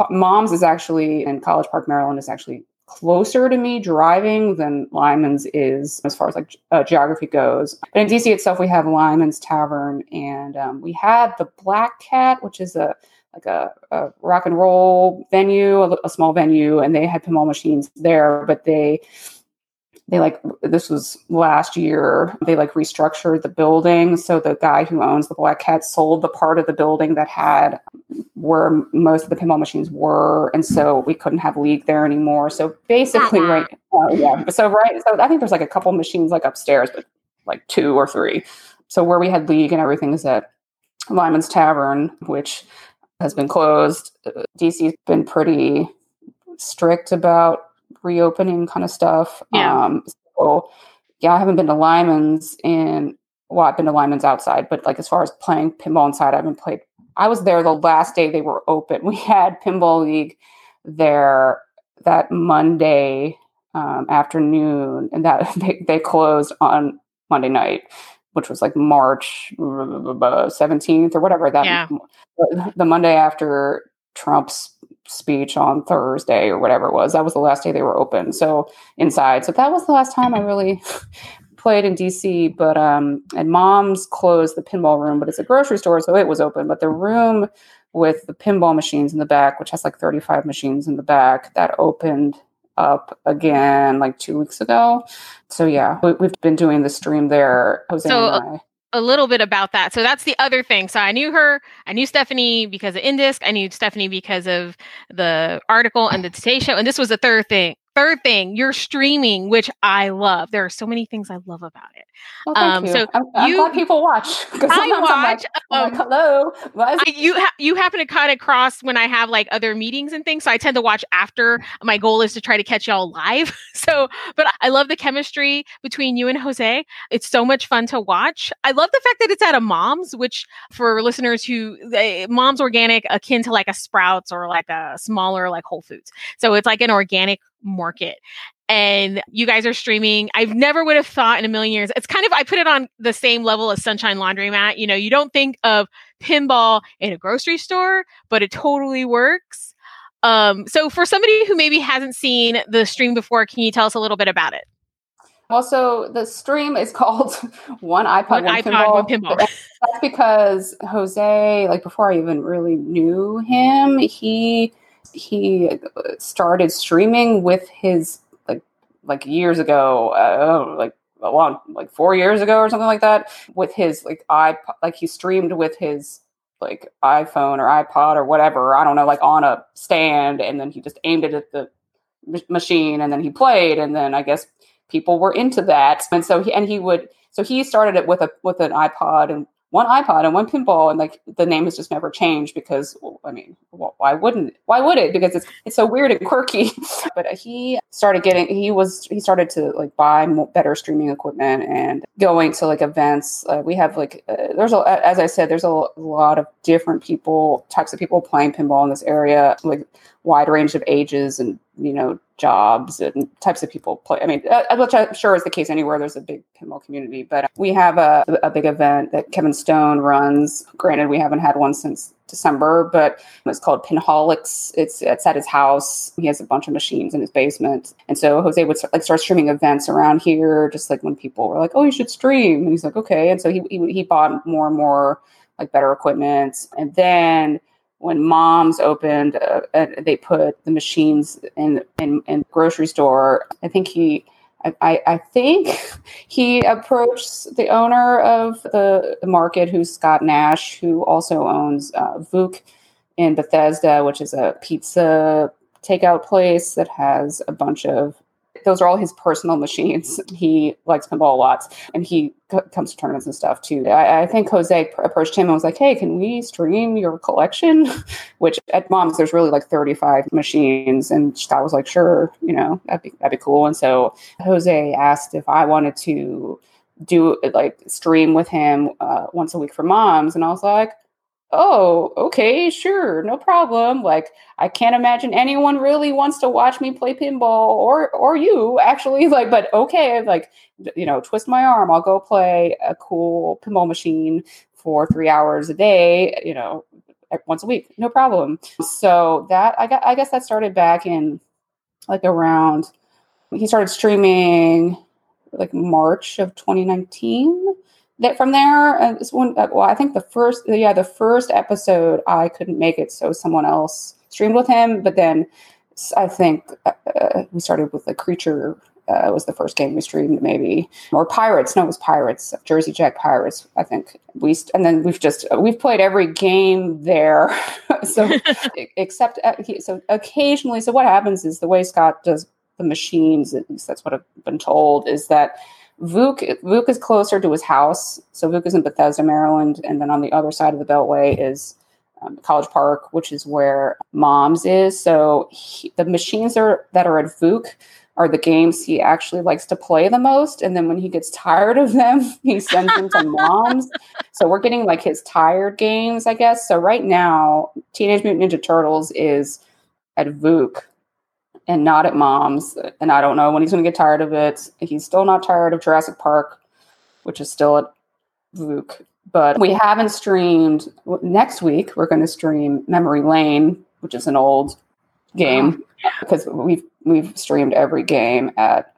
Moms 0.10 0.52
is 0.52 0.64
actually 0.64 1.26
in 1.26 1.42
College 1.42 1.68
Park, 1.70 1.88
Maryland, 1.88 2.20
is 2.20 2.30
actually 2.30 2.64
closer 2.86 3.50
to 3.50 3.58
me 3.58 3.80
driving 3.80 4.56
than 4.56 4.88
Lyman's 4.92 5.46
is 5.54 6.02
as 6.06 6.16
far 6.16 6.28
as 6.28 6.36
like 6.36 6.56
uh, 6.72 6.84
geography 6.84 7.28
goes. 7.28 7.80
But 7.94 8.02
in 8.02 8.08
DC 8.08 8.32
itself, 8.32 8.60
we 8.60 8.68
have 8.68 8.88
Lyman's 8.88 9.40
Tavern, 9.40 10.04
and 10.12 10.58
um, 10.58 10.82
we 10.82 10.92
had 10.94 11.34
the 11.38 11.48
Black 11.64 12.00
Cat, 12.00 12.44
which 12.44 12.60
is 12.60 12.76
a 12.76 12.96
like 13.34 13.46
a, 13.46 13.72
a 13.92 14.12
rock 14.22 14.46
and 14.46 14.58
roll 14.58 15.28
venue, 15.32 15.82
a, 15.82 15.98
a, 16.04 16.10
small 16.10 16.34
venue, 16.34 16.80
and 16.80 16.96
they 16.96 17.06
had 17.06 17.24
pinball 17.24 17.46
machines 17.46 17.92
there, 17.96 18.44
but 18.48 18.66
they 18.66 19.00
they 20.10 20.20
like 20.20 20.42
this 20.64 20.90
was 20.90 21.18
last 21.30 21.78
year 21.78 22.36
they 22.46 22.56
like 22.56 22.74
restructured 22.74 23.42
the 23.44 23.50
building. 23.50 24.18
So 24.18 24.40
the 24.40 24.56
guy 24.56 24.84
who 24.84 25.04
owns 25.04 25.28
the 25.28 25.36
black 25.36 25.60
cat 25.60 25.84
sold 25.84 26.22
the 26.22 26.30
part 26.30 26.58
of 26.58 26.66
the 26.66 26.74
building 26.74 27.14
that 27.16 27.28
had 27.28 27.80
where 28.34 28.72
most 28.92 29.24
of 29.26 29.30
the 29.30 29.36
pinball 29.36 29.60
machines 29.60 29.92
were 29.92 30.50
and 30.54 30.66
so 30.66 31.00
we 31.00 31.14
couldn't 31.14 31.40
have 31.40 31.58
league 31.58 31.86
there 31.86 32.06
anymore. 32.06 32.50
So 32.50 32.76
basically 32.88 33.40
uh-huh. 33.40 33.48
right 33.48 33.68
uh, 33.94 34.14
yeah 34.14 34.50
so 34.50 34.68
right 34.68 35.02
so 35.06 35.20
i 35.20 35.28
think 35.28 35.42
there's 35.42 35.52
like 35.52 35.62
a 35.62 35.68
couple 35.68 35.92
machines 35.92 36.32
like 36.32 36.46
upstairs 36.46 36.90
but 36.94 37.06
like 37.46 37.66
two 37.68 37.96
or 37.96 38.08
three. 38.08 38.44
So 38.88 39.04
where 39.04 39.20
we 39.20 39.30
had 39.30 39.48
league 39.48 39.72
and 39.72 39.82
everything 39.82 40.14
is 40.14 40.26
at 40.26 40.52
lyman's 41.10 41.48
tavern 41.48 42.12
which 42.26 42.64
has 43.20 43.34
been 43.34 43.48
closed 43.48 44.18
dc's 44.58 44.94
been 45.06 45.26
pretty 45.26 45.90
strict 46.58 47.12
about 47.12 47.70
reopening 48.04 48.68
kind 48.68 48.84
of 48.84 48.92
stuff. 48.92 49.42
Yeah. 49.54 49.86
Um, 49.86 50.04
so 50.38 50.70
yeah, 51.20 51.34
I 51.34 51.40
haven't 51.40 51.56
been 51.56 51.68
to 51.68 51.74
Lyman's 51.74 52.56
in 52.64 53.18
well, 53.50 53.66
I've 53.66 53.78
been 53.78 53.88
to 53.88 53.92
Lyman's 53.92 54.24
outside, 54.24 54.70
but 54.70 54.86
like 54.86 55.00
as 55.00 55.08
far 55.08 55.24
as 55.24 55.32
playing 55.42 55.72
pinball 55.74 56.08
inside, 56.08 56.34
I 56.34 56.38
haven't 56.38 56.60
played. 56.60 56.82
I 57.18 57.28
was 57.28 57.44
there 57.44 57.64
the 57.64 57.74
last 57.74 58.16
day 58.16 58.30
they 58.30 58.42
were 58.42 58.64
open. 58.68 59.02
We 59.04 59.16
had 59.16 59.60
pinball 59.62 60.04
league 60.04 60.38
there 60.86 61.62
that 62.06 62.32
Monday 62.32 63.38
um, 63.74 64.06
afternoon, 64.10 65.10
and 65.12 65.26
that 65.26 65.52
they, 65.58 65.84
they 65.88 66.00
closed 66.00 66.54
on 66.62 67.00
Monday 67.30 67.50
night, 67.50 67.84
which 68.40 68.50
was 68.50 68.62
like 68.62 68.76
March 68.76 69.54
seventeenth 70.50 71.16
or 71.16 71.20
whatever. 71.20 71.52
That 71.52 71.66
yeah. 71.66 71.88
the 72.76 72.86
Monday 72.86 73.16
after 73.16 73.84
Trump's 74.16 74.74
speech 75.08 75.58
on 75.58 75.84
Thursday 75.84 76.50
or 76.50 76.60
whatever 76.60 76.88
it 76.88 76.94
was. 76.94 77.14
That 77.14 77.24
was 77.24 77.34
the 77.34 77.40
last 77.40 77.64
day 77.64 77.72
they 77.72 77.82
were 77.82 77.98
open. 77.98 78.32
So 78.32 78.70
inside. 78.98 79.44
So 79.44 79.52
that 79.52 79.72
was 79.72 79.86
the 79.86 79.92
last 79.92 80.14
time 80.14 80.34
I 80.34 80.40
really 80.40 80.82
played 81.58 81.84
in 81.84 81.96
DC. 81.96 82.56
But 82.56 82.78
um 82.78 83.24
and 83.36 83.50
mom's 83.50 84.06
closed 84.06 84.56
the 84.56 84.62
pinball 84.62 85.00
room, 85.00 85.20
but 85.20 85.30
it's 85.30 85.40
a 85.40 85.44
grocery 85.44 85.78
store, 85.78 86.00
so 86.00 86.16
it 86.16 86.28
was 86.28 86.40
open. 86.40 86.68
But 86.68 86.80
the 86.80 86.90
room 86.90 87.48
with 87.94 88.26
the 88.28 88.34
pinball 88.34 88.76
machines 88.76 89.14
in 89.14 89.20
the 89.20 89.26
back, 89.26 89.60
which 89.60 89.72
has 89.72 89.84
like 89.84 89.98
35 89.98 90.46
machines 90.46 90.88
in 90.88 90.96
the 90.96 91.04
back, 91.04 91.54
that 91.56 91.74
opened 91.80 92.36
up 92.80 93.20
again 93.26 94.00
like 94.00 94.18
two 94.18 94.40
weeks 94.40 94.62
ago. 94.62 95.06
So 95.50 95.66
yeah, 95.66 96.00
we, 96.02 96.16
have 96.22 96.42
been 96.42 96.56
doing 96.56 96.82
the 96.82 96.90
stream 96.90 97.28
there, 97.28 97.86
Jose 97.90 98.10
so, 98.10 98.30
and 98.30 98.58
I 98.58 98.62
a 98.94 99.02
little 99.02 99.28
bit 99.28 99.42
about 99.42 99.72
that. 99.74 99.94
So 99.94 100.02
that's 100.02 100.24
the 100.24 100.36
other 100.40 100.64
thing. 100.64 100.88
So 100.88 101.00
I 101.00 101.12
knew 101.12 101.32
her, 101.32 101.62
I 101.86 101.94
knew 101.94 102.06
Stephanie 102.06 102.66
because 102.66 102.96
of 102.96 103.04
Indisc, 103.04 103.40
I 103.46 103.52
knew 103.52 103.70
Stephanie 103.70 104.08
because 104.08 104.48
of 104.48 104.76
the 105.10 105.62
article 105.70 106.10
and 106.10 106.24
the 106.24 106.30
Today 106.30 106.60
Show, 106.60 106.76
and 106.76 106.88
this 106.88 106.98
was 106.98 107.10
the 107.10 107.18
third 107.18 107.48
thing. 107.50 107.76
Third 107.96 108.20
thing, 108.24 108.56
you're 108.56 108.74
streaming, 108.74 109.50
which 109.50 109.70
I 109.84 110.10
love. 110.10 110.52
There 110.52 110.64
are 110.64 110.70
so 110.70 110.86
many 110.86 111.06
things 111.06 111.30
I 111.30 111.40
love 111.46 111.64
about 111.64 111.90
it. 111.96 112.06
Well, 112.46 112.58
um, 112.58 112.86
you. 112.86 112.92
So 112.92 113.08
I'm, 113.14 113.24
I'm 113.36 113.50
you, 113.50 113.58
glad 113.58 113.74
people 113.74 114.02
watch. 114.02 114.46
I 114.54 115.00
watch. 115.02 115.44
Like, 115.70 115.82
um, 115.82 115.92
like, 115.92 115.96
Hello. 115.96 116.52
I, 116.78 117.04
you 117.08 117.34
ha- 117.34 117.54
you 117.58 117.76
happen 117.76 118.00
to 118.00 118.06
cut 118.06 118.30
across 118.30 118.82
when 118.84 118.98
I 118.98 119.08
have 119.08 119.30
like 119.30 119.48
other 119.52 119.76
meetings 119.76 120.14
and 120.14 120.24
things, 120.24 120.44
so 120.44 120.52
I 120.52 120.58
tend 120.58 120.76
to 120.76 120.82
watch 120.82 121.04
after. 121.12 121.60
My 121.84 121.98
goal 121.98 122.22
is 122.22 122.34
to 122.34 122.42
try 122.42 122.58
to 122.58 122.64
catch 122.64 122.88
y'all 122.88 123.12
live. 123.12 123.58
so, 123.74 124.08
but 124.36 124.48
I 124.62 124.70
love 124.70 124.88
the 124.88 124.96
chemistry 124.96 125.66
between 125.82 126.18
you 126.18 126.28
and 126.28 126.38
Jose. 126.38 126.86
It's 127.12 127.28
so 127.28 127.44
much 127.44 127.68
fun 127.68 127.88
to 127.88 128.00
watch. 128.00 128.52
I 128.64 128.72
love 128.72 128.90
the 128.94 129.02
fact 129.04 129.18
that 129.20 129.32
it's 129.32 129.44
at 129.44 129.56
a 129.56 129.62
mom's, 129.62 130.16
which 130.16 130.46
for 130.72 131.02
listeners 131.02 131.44
who 131.44 131.78
they, 131.90 132.28
mom's 132.28 132.62
organic, 132.62 133.06
akin 133.10 133.44
to 133.44 133.52
like 133.52 133.68
a 133.68 133.74
Sprouts 133.74 134.32
or 134.32 134.48
like 134.48 134.70
a 134.70 134.98
smaller 134.98 135.50
like 135.50 135.64
Whole 135.64 135.82
Foods. 135.82 136.12
So 136.38 136.54
it's 136.54 136.66
like 136.66 136.82
an 136.82 136.92
organic 136.92 137.40
market 137.64 138.18
and 138.70 139.22
you 139.32 139.48
guys 139.48 139.66
are 139.66 139.74
streaming. 139.74 140.30
I've 140.36 140.54
never 140.54 140.86
would 140.86 140.96
have 140.96 141.08
thought 141.08 141.40
in 141.40 141.46
a 141.46 141.48
million 141.48 141.74
years. 141.74 141.92
It's 141.96 142.06
kind 142.06 142.26
of 142.26 142.32
I 142.32 142.44
put 142.44 142.60
it 142.60 142.68
on 142.68 142.88
the 143.00 143.14
same 143.14 143.44
level 143.44 143.72
as 143.72 143.84
Sunshine 143.84 144.18
Laundromat. 144.18 144.78
You 144.78 144.86
know, 144.86 144.96
you 144.96 145.10
don't 145.10 145.34
think 145.34 145.58
of 145.64 145.88
pinball 146.22 146.82
in 147.00 147.12
a 147.12 147.18
grocery 147.18 147.58
store, 147.58 148.06
but 148.30 148.44
it 148.44 148.52
totally 148.52 149.06
works. 149.06 149.74
Um, 150.22 150.68
so 150.68 150.90
for 150.90 151.06
somebody 151.06 151.48
who 151.48 151.56
maybe 151.56 151.80
hasn't 151.80 152.16
seen 152.16 152.62
the 152.68 152.86
stream 152.86 153.14
before, 153.14 153.46
can 153.46 153.64
you 153.64 153.72
tell 153.72 153.88
us 153.88 153.96
a 153.96 154.00
little 154.00 154.18
bit 154.18 154.28
about 154.28 154.54
it? 154.54 154.66
Also, 155.50 156.12
the 156.12 156.26
stream 156.26 156.78
is 156.78 156.92
called 156.94 157.34
One 157.80 158.06
iPod, 158.06 158.30
One, 158.30 158.44
one 158.46 158.56
iPod, 158.56 158.64
Pinball. 158.64 158.94
One 158.94 159.06
Pinball. 159.06 159.38
That's 159.38 160.00
because 160.02 160.76
Jose, 160.88 161.68
like 161.68 161.82
before 161.82 162.12
I 162.12 162.20
even 162.20 162.44
really 162.44 162.76
knew 162.76 163.40
him, 163.40 163.98
he 163.98 164.74
he 165.14 165.80
started 166.18 166.72
streaming 166.72 167.44
with 167.44 167.68
his 167.70 168.20
like 168.48 168.62
like 169.04 169.26
years 169.26 169.60
ago, 169.60 170.10
uh, 170.10 170.76
like 170.78 170.94
a 171.22 171.32
long 171.32 171.60
like 171.70 171.92
four 171.92 172.16
years 172.16 172.42
ago 172.42 172.60
or 172.60 172.70
something 172.70 172.88
like 172.88 173.02
that, 173.02 173.30
with 173.56 173.74
his 173.74 174.06
like 174.06 174.24
iPod, 174.30 174.58
like 174.82 174.96
he 174.96 175.08
streamed 175.08 175.54
with 175.54 175.78
his 175.78 176.22
like 176.62 176.92
iPhone 177.04 177.60
or 177.60 177.68
iPod 177.68 178.16
or 178.16 178.26
whatever, 178.26 178.76
I 178.76 178.84
don't 178.84 178.96
know, 178.96 179.06
like 179.06 179.22
on 179.22 179.44
a 179.44 179.66
stand, 179.76 180.42
and 180.42 180.60
then 180.60 180.72
he 180.72 180.82
just 180.82 181.00
aimed 181.04 181.24
it 181.24 181.34
at 181.34 181.52
the 181.52 181.70
machine, 182.50 183.02
and 183.02 183.12
then 183.12 183.24
he 183.24 183.30
played, 183.30 183.80
and 183.80 183.96
then 183.96 184.14
I 184.14 184.22
guess 184.22 184.46
people 184.90 185.20
were 185.20 185.34
into 185.34 185.62
that, 185.64 186.04
and 186.12 186.26
so 186.26 186.44
he 186.44 186.54
and 186.54 186.68
he 186.68 186.80
would 186.80 187.10
so 187.32 187.44
he 187.44 187.64
started 187.64 187.96
it 187.96 188.08
with 188.08 188.22
a 188.22 188.30
with 188.44 188.60
an 188.60 188.72
iPod 188.72 189.32
and 189.32 189.48
one 189.72 189.86
iPod 189.86 190.26
and 190.26 190.34
one 190.34 190.50
pinball, 190.50 190.90
and 190.90 190.98
like 190.98 191.22
the 191.38 191.46
name 191.46 191.66
has 191.66 191.76
just 191.76 191.92
never 191.92 192.10
changed 192.10 192.56
because 192.56 192.98
well, 193.02 193.20
I 193.24 193.32
mean, 193.32 193.56
well, 193.72 193.94
why 193.98 194.14
wouldn't 194.14 194.56
why 194.66 194.82
would 194.82 194.98
it? 194.98 195.14
Because 195.14 195.36
it's 195.36 195.46
it's 195.66 195.76
so 195.76 195.86
weird 195.86 196.12
and 196.12 196.26
quirky. 196.26 196.72
but 197.16 197.28
he 197.34 197.80
started 197.92 198.24
getting 198.24 198.48
he 198.48 198.72
was 198.72 199.06
he 199.06 199.20
started 199.20 199.50
to 199.52 199.72
like 199.72 199.96
buy 199.96 200.26
better 200.54 200.76
streaming 200.76 201.10
equipment 201.10 201.64
and 201.64 202.04
going 202.20 202.52
to 202.54 202.66
like 202.66 202.82
events. 202.82 203.46
Uh, 203.48 203.62
we 203.64 203.76
have 203.76 203.96
like 203.96 204.24
uh, 204.28 204.54
there's 204.56 204.74
a 204.74 204.84
as 205.06 205.20
I 205.20 205.28
said 205.28 205.50
there's 205.50 205.64
a 205.64 205.86
lot 205.98 206.40
of 206.40 206.48
different 206.64 207.04
people 207.04 207.66
types 207.70 207.94
of 207.94 208.00
people 208.00 208.22
playing 208.22 208.54
pinball 208.54 208.84
in 208.84 208.90
this 208.90 209.04
area, 209.04 209.56
like 209.64 209.86
wide 210.24 210.50
range 210.50 210.74
of 210.76 210.84
ages 210.88 211.40
and 211.40 211.60
you 211.78 211.94
know 211.94 212.20
jobs 212.40 213.00
and 213.00 213.28
types 213.42 213.62
of 213.62 213.70
people 213.70 213.98
play. 213.98 214.20
I 214.22 214.26
mean, 214.26 214.42
uh, 214.50 214.76
which 214.78 214.94
I'm 214.94 215.14
sure 215.14 215.36
is 215.36 215.44
the 215.44 215.50
case 215.50 215.70
anywhere 215.70 216.00
there's 216.00 216.16
a 216.16 216.22
big 216.22 216.44
pinball 216.60 216.84
community. 216.84 217.24
But 217.24 217.52
we 217.58 217.74
have 217.74 217.98
a, 217.98 218.26
a 218.42 218.50
big 218.50 218.66
event 218.66 219.12
that 219.12 219.32
Kevin 219.32 219.54
Stone 219.54 220.00
runs. 220.00 220.66
Granted, 220.78 221.10
we 221.10 221.20
haven't 221.20 221.40
had 221.40 221.56
one 221.56 221.74
since 221.74 222.14
December, 222.28 222.90
but 222.94 223.24
it's 223.46 223.60
called 223.60 223.84
Pinholics. 223.84 224.72
It's 224.76 225.02
it's 225.02 225.26
at 225.26 225.36
his 225.36 225.48
house. 225.48 226.14
He 226.16 226.28
has 226.28 226.40
a 226.40 226.46
bunch 226.46 226.68
of 226.68 226.74
machines 226.74 227.14
in 227.14 227.22
his 227.22 227.32
basement, 227.32 227.94
and 228.08 228.18
so 228.18 228.42
Jose 228.42 228.64
would 228.64 228.78
start, 228.78 228.94
like 228.94 229.04
start 229.04 229.20
streaming 229.20 229.50
events 229.50 229.90
around 229.90 230.22
here, 230.22 230.70
just 230.70 230.90
like 230.90 231.04
when 231.04 231.16
people 231.16 231.50
were 231.50 231.60
like, 231.60 231.72
"Oh, 231.76 231.84
you 231.84 231.92
should 231.92 232.10
stream," 232.10 232.64
and 232.64 232.72
he's 232.72 232.84
like, 232.84 232.96
"Okay," 232.96 233.30
and 233.30 233.42
so 233.42 233.50
he 233.52 233.62
he, 233.70 233.92
he 233.92 234.04
bought 234.04 234.46
more 234.46 234.68
and 234.68 234.78
more 234.78 235.20
like 235.58 235.72
better 235.72 235.92
equipment, 235.92 236.68
and 236.78 236.96
then 236.96 237.60
when 238.00 238.24
moms 238.24 238.80
opened, 238.80 239.36
uh, 239.36 239.62
uh, 239.74 239.88
they 240.00 240.18
put 240.18 240.64
the 240.66 240.72
machines 240.72 241.40
in, 241.56 241.84
in 242.00 242.22
in 242.28 242.46
grocery 242.52 242.88
store. 242.88 243.48
I 243.64 243.68
think 243.68 243.88
he. 243.88 244.26
I, 244.82 245.02
I 245.08 245.18
think 245.18 245.70
he 246.28 246.60
approached 246.62 247.56
the 247.56 247.70
owner 247.70 248.20
of 248.20 248.62
the, 248.64 249.18
the 249.22 249.28
market, 249.28 249.70
who's 249.70 249.94
Scott 249.94 250.22
Nash, 250.22 250.80
who 250.80 251.06
also 251.06 251.48
owns 251.48 251.94
uh, 251.94 252.18
Vuk 252.18 252.62
in 253.16 253.36
Bethesda, 253.36 254.04
which 254.04 254.20
is 254.20 254.34
a 254.34 254.58
pizza 254.62 255.50
takeout 255.82 256.26
place 256.26 256.76
that 256.76 256.90
has 256.90 257.42
a 257.48 257.54
bunch 257.54 257.86
of 257.86 258.16
those 258.66 258.82
are 258.82 258.88
all 258.88 258.98
his 258.98 259.14
personal 259.14 259.58
machines. 259.58 260.20
He 260.40 260.76
likes 260.86 261.08
pinball 261.08 261.34
a 261.34 261.36
lot, 261.36 261.74
and 261.94 262.06
he 262.06 262.34
c- 262.52 262.60
comes 262.72 262.92
to 262.92 262.98
tournaments 262.98 263.26
and 263.26 263.36
stuff 263.36 263.62
too. 263.62 263.86
I, 263.88 264.22
I, 264.22 264.28
think 264.28 264.48
Jose 264.50 264.92
approached 264.98 265.36
him 265.36 265.48
and 265.48 265.54
was 265.54 265.64
like, 265.64 265.78
"Hey, 265.78 265.96
can 265.96 266.18
we 266.18 266.42
stream 266.42 266.96
your 266.96 267.20
collection?" 267.20 267.88
Which 268.38 268.60
at 268.74 268.90
Mom's 268.90 269.18
there's 269.18 269.34
really 269.34 269.50
like 269.50 269.66
35 269.66 270.32
machines, 270.32 271.12
and 271.12 271.38
Scott 271.38 271.64
was 271.64 271.74
like, 271.74 271.88
"Sure, 271.88 272.32
you 272.42 272.54
know 272.54 272.80
that'd 272.86 273.02
be 273.02 273.12
that'd 273.20 273.38
be 273.38 273.44
cool." 273.44 273.66
And 273.66 273.76
so 273.76 274.16
Jose 274.40 274.94
asked 274.94 275.34
if 275.34 275.48
I 275.50 275.66
wanted 275.66 275.96
to 275.98 276.60
do 277.04 277.38
like 277.54 277.80
stream 277.88 278.34
with 278.34 278.48
him 278.48 278.92
uh, 279.00 279.28
once 279.34 279.54
a 279.54 279.60
week 279.60 279.74
for 279.74 279.84
Moms, 279.84 280.36
and 280.36 280.46
I 280.46 280.50
was 280.50 280.64
like, 280.64 280.92
oh, 281.52 282.14
okay, 282.18 282.70
sure, 282.70 283.24
no 283.24 283.38
problem. 283.38 284.04
Like, 284.04 284.32
I 284.58 284.68
can't 284.68 284.96
imagine 284.96 285.34
anyone 285.34 285.78
really 285.78 286.12
wants 286.12 286.38
to 286.40 286.50
watch 286.50 286.80
me 286.80 286.92
play 286.92 287.14
pinball 287.14 287.70
or 287.70 288.10
or 288.12 288.36
you 288.38 288.80
actually. 288.80 289.28
Like, 289.40 289.52
but 289.52 289.74
okay, 289.74 290.22
like, 290.22 290.52
you 290.96 291.06
know, 291.06 291.22
twist 291.22 291.48
my 291.48 291.64
arm. 291.64 291.92
I'll 291.92 292.02
go 292.02 292.20
play 292.20 292.76
a 292.86 292.96
cool 292.96 293.60
pinball 293.64 293.88
machine 293.88 294.44
for 294.74 295.08
three 295.08 295.30
hours 295.30 295.70
a 295.70 295.74
day. 295.74 296.42
You 296.44 296.54
know, 296.54 296.86
once 297.46 297.64
a 297.64 297.68
week, 297.68 297.94
no 297.98 298.10
problem. 298.10 298.60
So 298.82 299.46
that 299.50 299.76
I 299.80 299.88
got, 299.88 300.06
I 300.06 300.16
guess 300.16 300.32
that 300.32 300.44
started 300.44 300.74
back 300.74 301.06
in 301.06 301.40
like 302.08 302.24
around. 302.24 302.86
He 303.52 303.68
started 303.68 303.88
streaming 303.88 304.98
like 305.52 305.74
March 305.74 306.40
of 306.40 306.54
2019 306.56 307.76
that 308.20 308.38
from 308.38 308.52
there, 308.52 309.00
uh, 309.00 309.14
uh, 309.14 309.68
well, 309.72 309.82
I 309.82 309.96
think 309.96 310.14
the 310.14 310.22
first, 310.22 310.64
yeah, 310.68 310.94
the 310.94 311.04
first 311.04 311.52
episode 311.52 312.22
I 312.28 312.50
couldn't 312.50 312.78
make 312.78 313.00
it, 313.00 313.12
so 313.12 313.32
someone 313.32 313.66
else 313.66 314.16
streamed 314.30 314.56
with 314.56 314.68
him. 314.68 315.02
But 315.02 315.16
then 315.16 315.48
I 316.16 316.28
think 316.28 316.64
uh, 316.86 316.92
uh 317.20 317.44
we 317.52 317.60
started 317.60 317.92
with 317.94 318.06
the 318.06 318.14
creature. 318.14 318.78
Uh, 319.08 319.32
was 319.34 319.48
the 319.48 319.54
first 319.54 319.76
game 319.76 319.96
we 319.96 320.02
streamed, 320.02 320.40
maybe 320.40 320.88
or 321.12 321.26
Pirates? 321.26 321.76
No, 321.76 321.82
it 321.82 321.88
was 321.88 321.98
Pirates, 321.98 322.54
Jersey 322.64 322.92
Jack 322.92 323.18
Pirates. 323.18 323.68
I 323.76 323.82
think 323.82 324.20
we, 324.36 324.54
st- 324.54 324.70
and 324.76 324.86
then 324.86 325.02
we've 325.02 325.20
just 325.20 325.48
we've 325.58 325.80
played 325.80 326.00
every 326.00 326.32
game 326.32 327.04
there. 327.04 327.50
so 328.04 328.30
except 328.98 329.40
uh, 329.44 329.56
so 329.80 330.00
occasionally. 330.10 330.80
So 330.80 330.92
what 330.92 331.08
happens 331.08 331.44
is 331.44 331.58
the 331.58 331.68
way 331.68 331.82
Scott 331.82 332.24
does 332.24 332.46
the 332.78 332.84
machines, 332.84 333.56
at 333.56 333.68
least 333.70 333.88
that's 333.88 334.06
what 334.06 334.14
I've 334.14 334.44
been 334.46 334.60
told, 334.60 335.08
is 335.08 335.28
that 335.28 335.58
Vuk 336.02 336.40
Vuk 336.62 336.90
is 336.90 336.98
closer 336.98 337.40
to 337.40 337.52
his 337.52 337.62
house. 337.62 338.22
So 338.32 338.50
Vuk 338.50 338.66
is 338.66 338.74
in 338.74 338.82
Bethesda, 338.82 339.24
Maryland, 339.24 339.82
and 339.84 340.02
then 340.02 340.10
on 340.10 340.22
the 340.22 340.32
other 340.32 340.52
side 340.52 340.74
of 340.74 340.80
the 340.80 340.86
Beltway 340.86 341.38
is 341.40 341.76
um, 342.22 342.38
College 342.38 342.70
Park, 342.70 343.14
which 343.14 343.32
is 343.32 343.46
where 343.46 343.98
Moms 344.14 344.66
is. 344.66 345.02
So 345.02 345.50
he, 345.52 345.94
the 345.96 346.06
machines 346.06 346.58
are, 346.58 346.86
that 346.94 347.08
are 347.08 347.20
at 347.20 347.26
Vuk 347.40 347.66
are 348.18 348.28
the 348.28 348.38
games 348.38 348.84
he 348.84 349.00
actually 349.00 349.42
likes 349.42 349.66
to 349.66 349.76
play 349.76 350.10
the 350.10 350.20
most. 350.20 350.62
And 350.62 350.76
then 350.76 350.88
when 350.88 350.98
he 350.98 351.08
gets 351.08 351.30
tired 351.32 351.78
of 351.78 351.94
them, 351.94 352.22
he 352.44 352.60
sends 352.60 352.94
them 352.96 353.10
to 353.10 353.24
Moms. 353.24 353.90
So 354.34 354.48
we're 354.48 354.60
getting 354.60 354.86
like 354.86 355.02
his 355.02 355.22
tired 355.24 355.78
games, 355.78 356.28
I 356.28 356.34
guess. 356.34 356.68
So 356.68 356.78
right 356.78 357.04
now, 357.04 357.72
Teenage 357.94 358.24
Mutant 358.24 358.52
Ninja 358.52 358.62
Turtles 358.62 359.12
is 359.12 359.60
at 360.18 360.28
Vuk 360.28 360.84
and 361.70 361.84
not 361.84 362.06
at 362.06 362.16
mom's. 362.16 362.78
And 363.00 363.12
I 363.12 363.22
don't 363.22 363.38
know 363.38 363.52
when 363.52 363.62
he's 363.62 363.72
going 363.72 363.84
to 363.84 363.88
get 363.88 363.96
tired 363.96 364.22
of 364.22 364.34
it. 364.34 364.70
He's 364.80 365.06
still 365.06 365.24
not 365.24 365.44
tired 365.44 365.72
of 365.72 365.82
Jurassic 365.82 366.18
Park, 366.18 366.60
which 367.24 367.40
is 367.40 367.50
still 367.50 367.78
at 367.78 367.86
Vuk. 368.56 369.02
But 369.32 369.60
we 369.60 369.72
haven't 369.72 370.10
streamed. 370.10 370.92
Next 371.22 371.62
week, 371.62 371.96
we're 371.96 372.08
going 372.08 372.22
to 372.22 372.28
stream 372.28 372.84
Memory 372.88 373.22
Lane, 373.22 373.86
which 374.00 374.16
is 374.16 374.26
an 374.26 374.36
old 374.36 374.76
game 375.36 375.84
because 376.20 376.48
we've 376.48 376.84
we've 377.04 377.38
streamed 377.38 377.74
every 377.74 378.02
game 378.02 378.52
at 378.58 378.96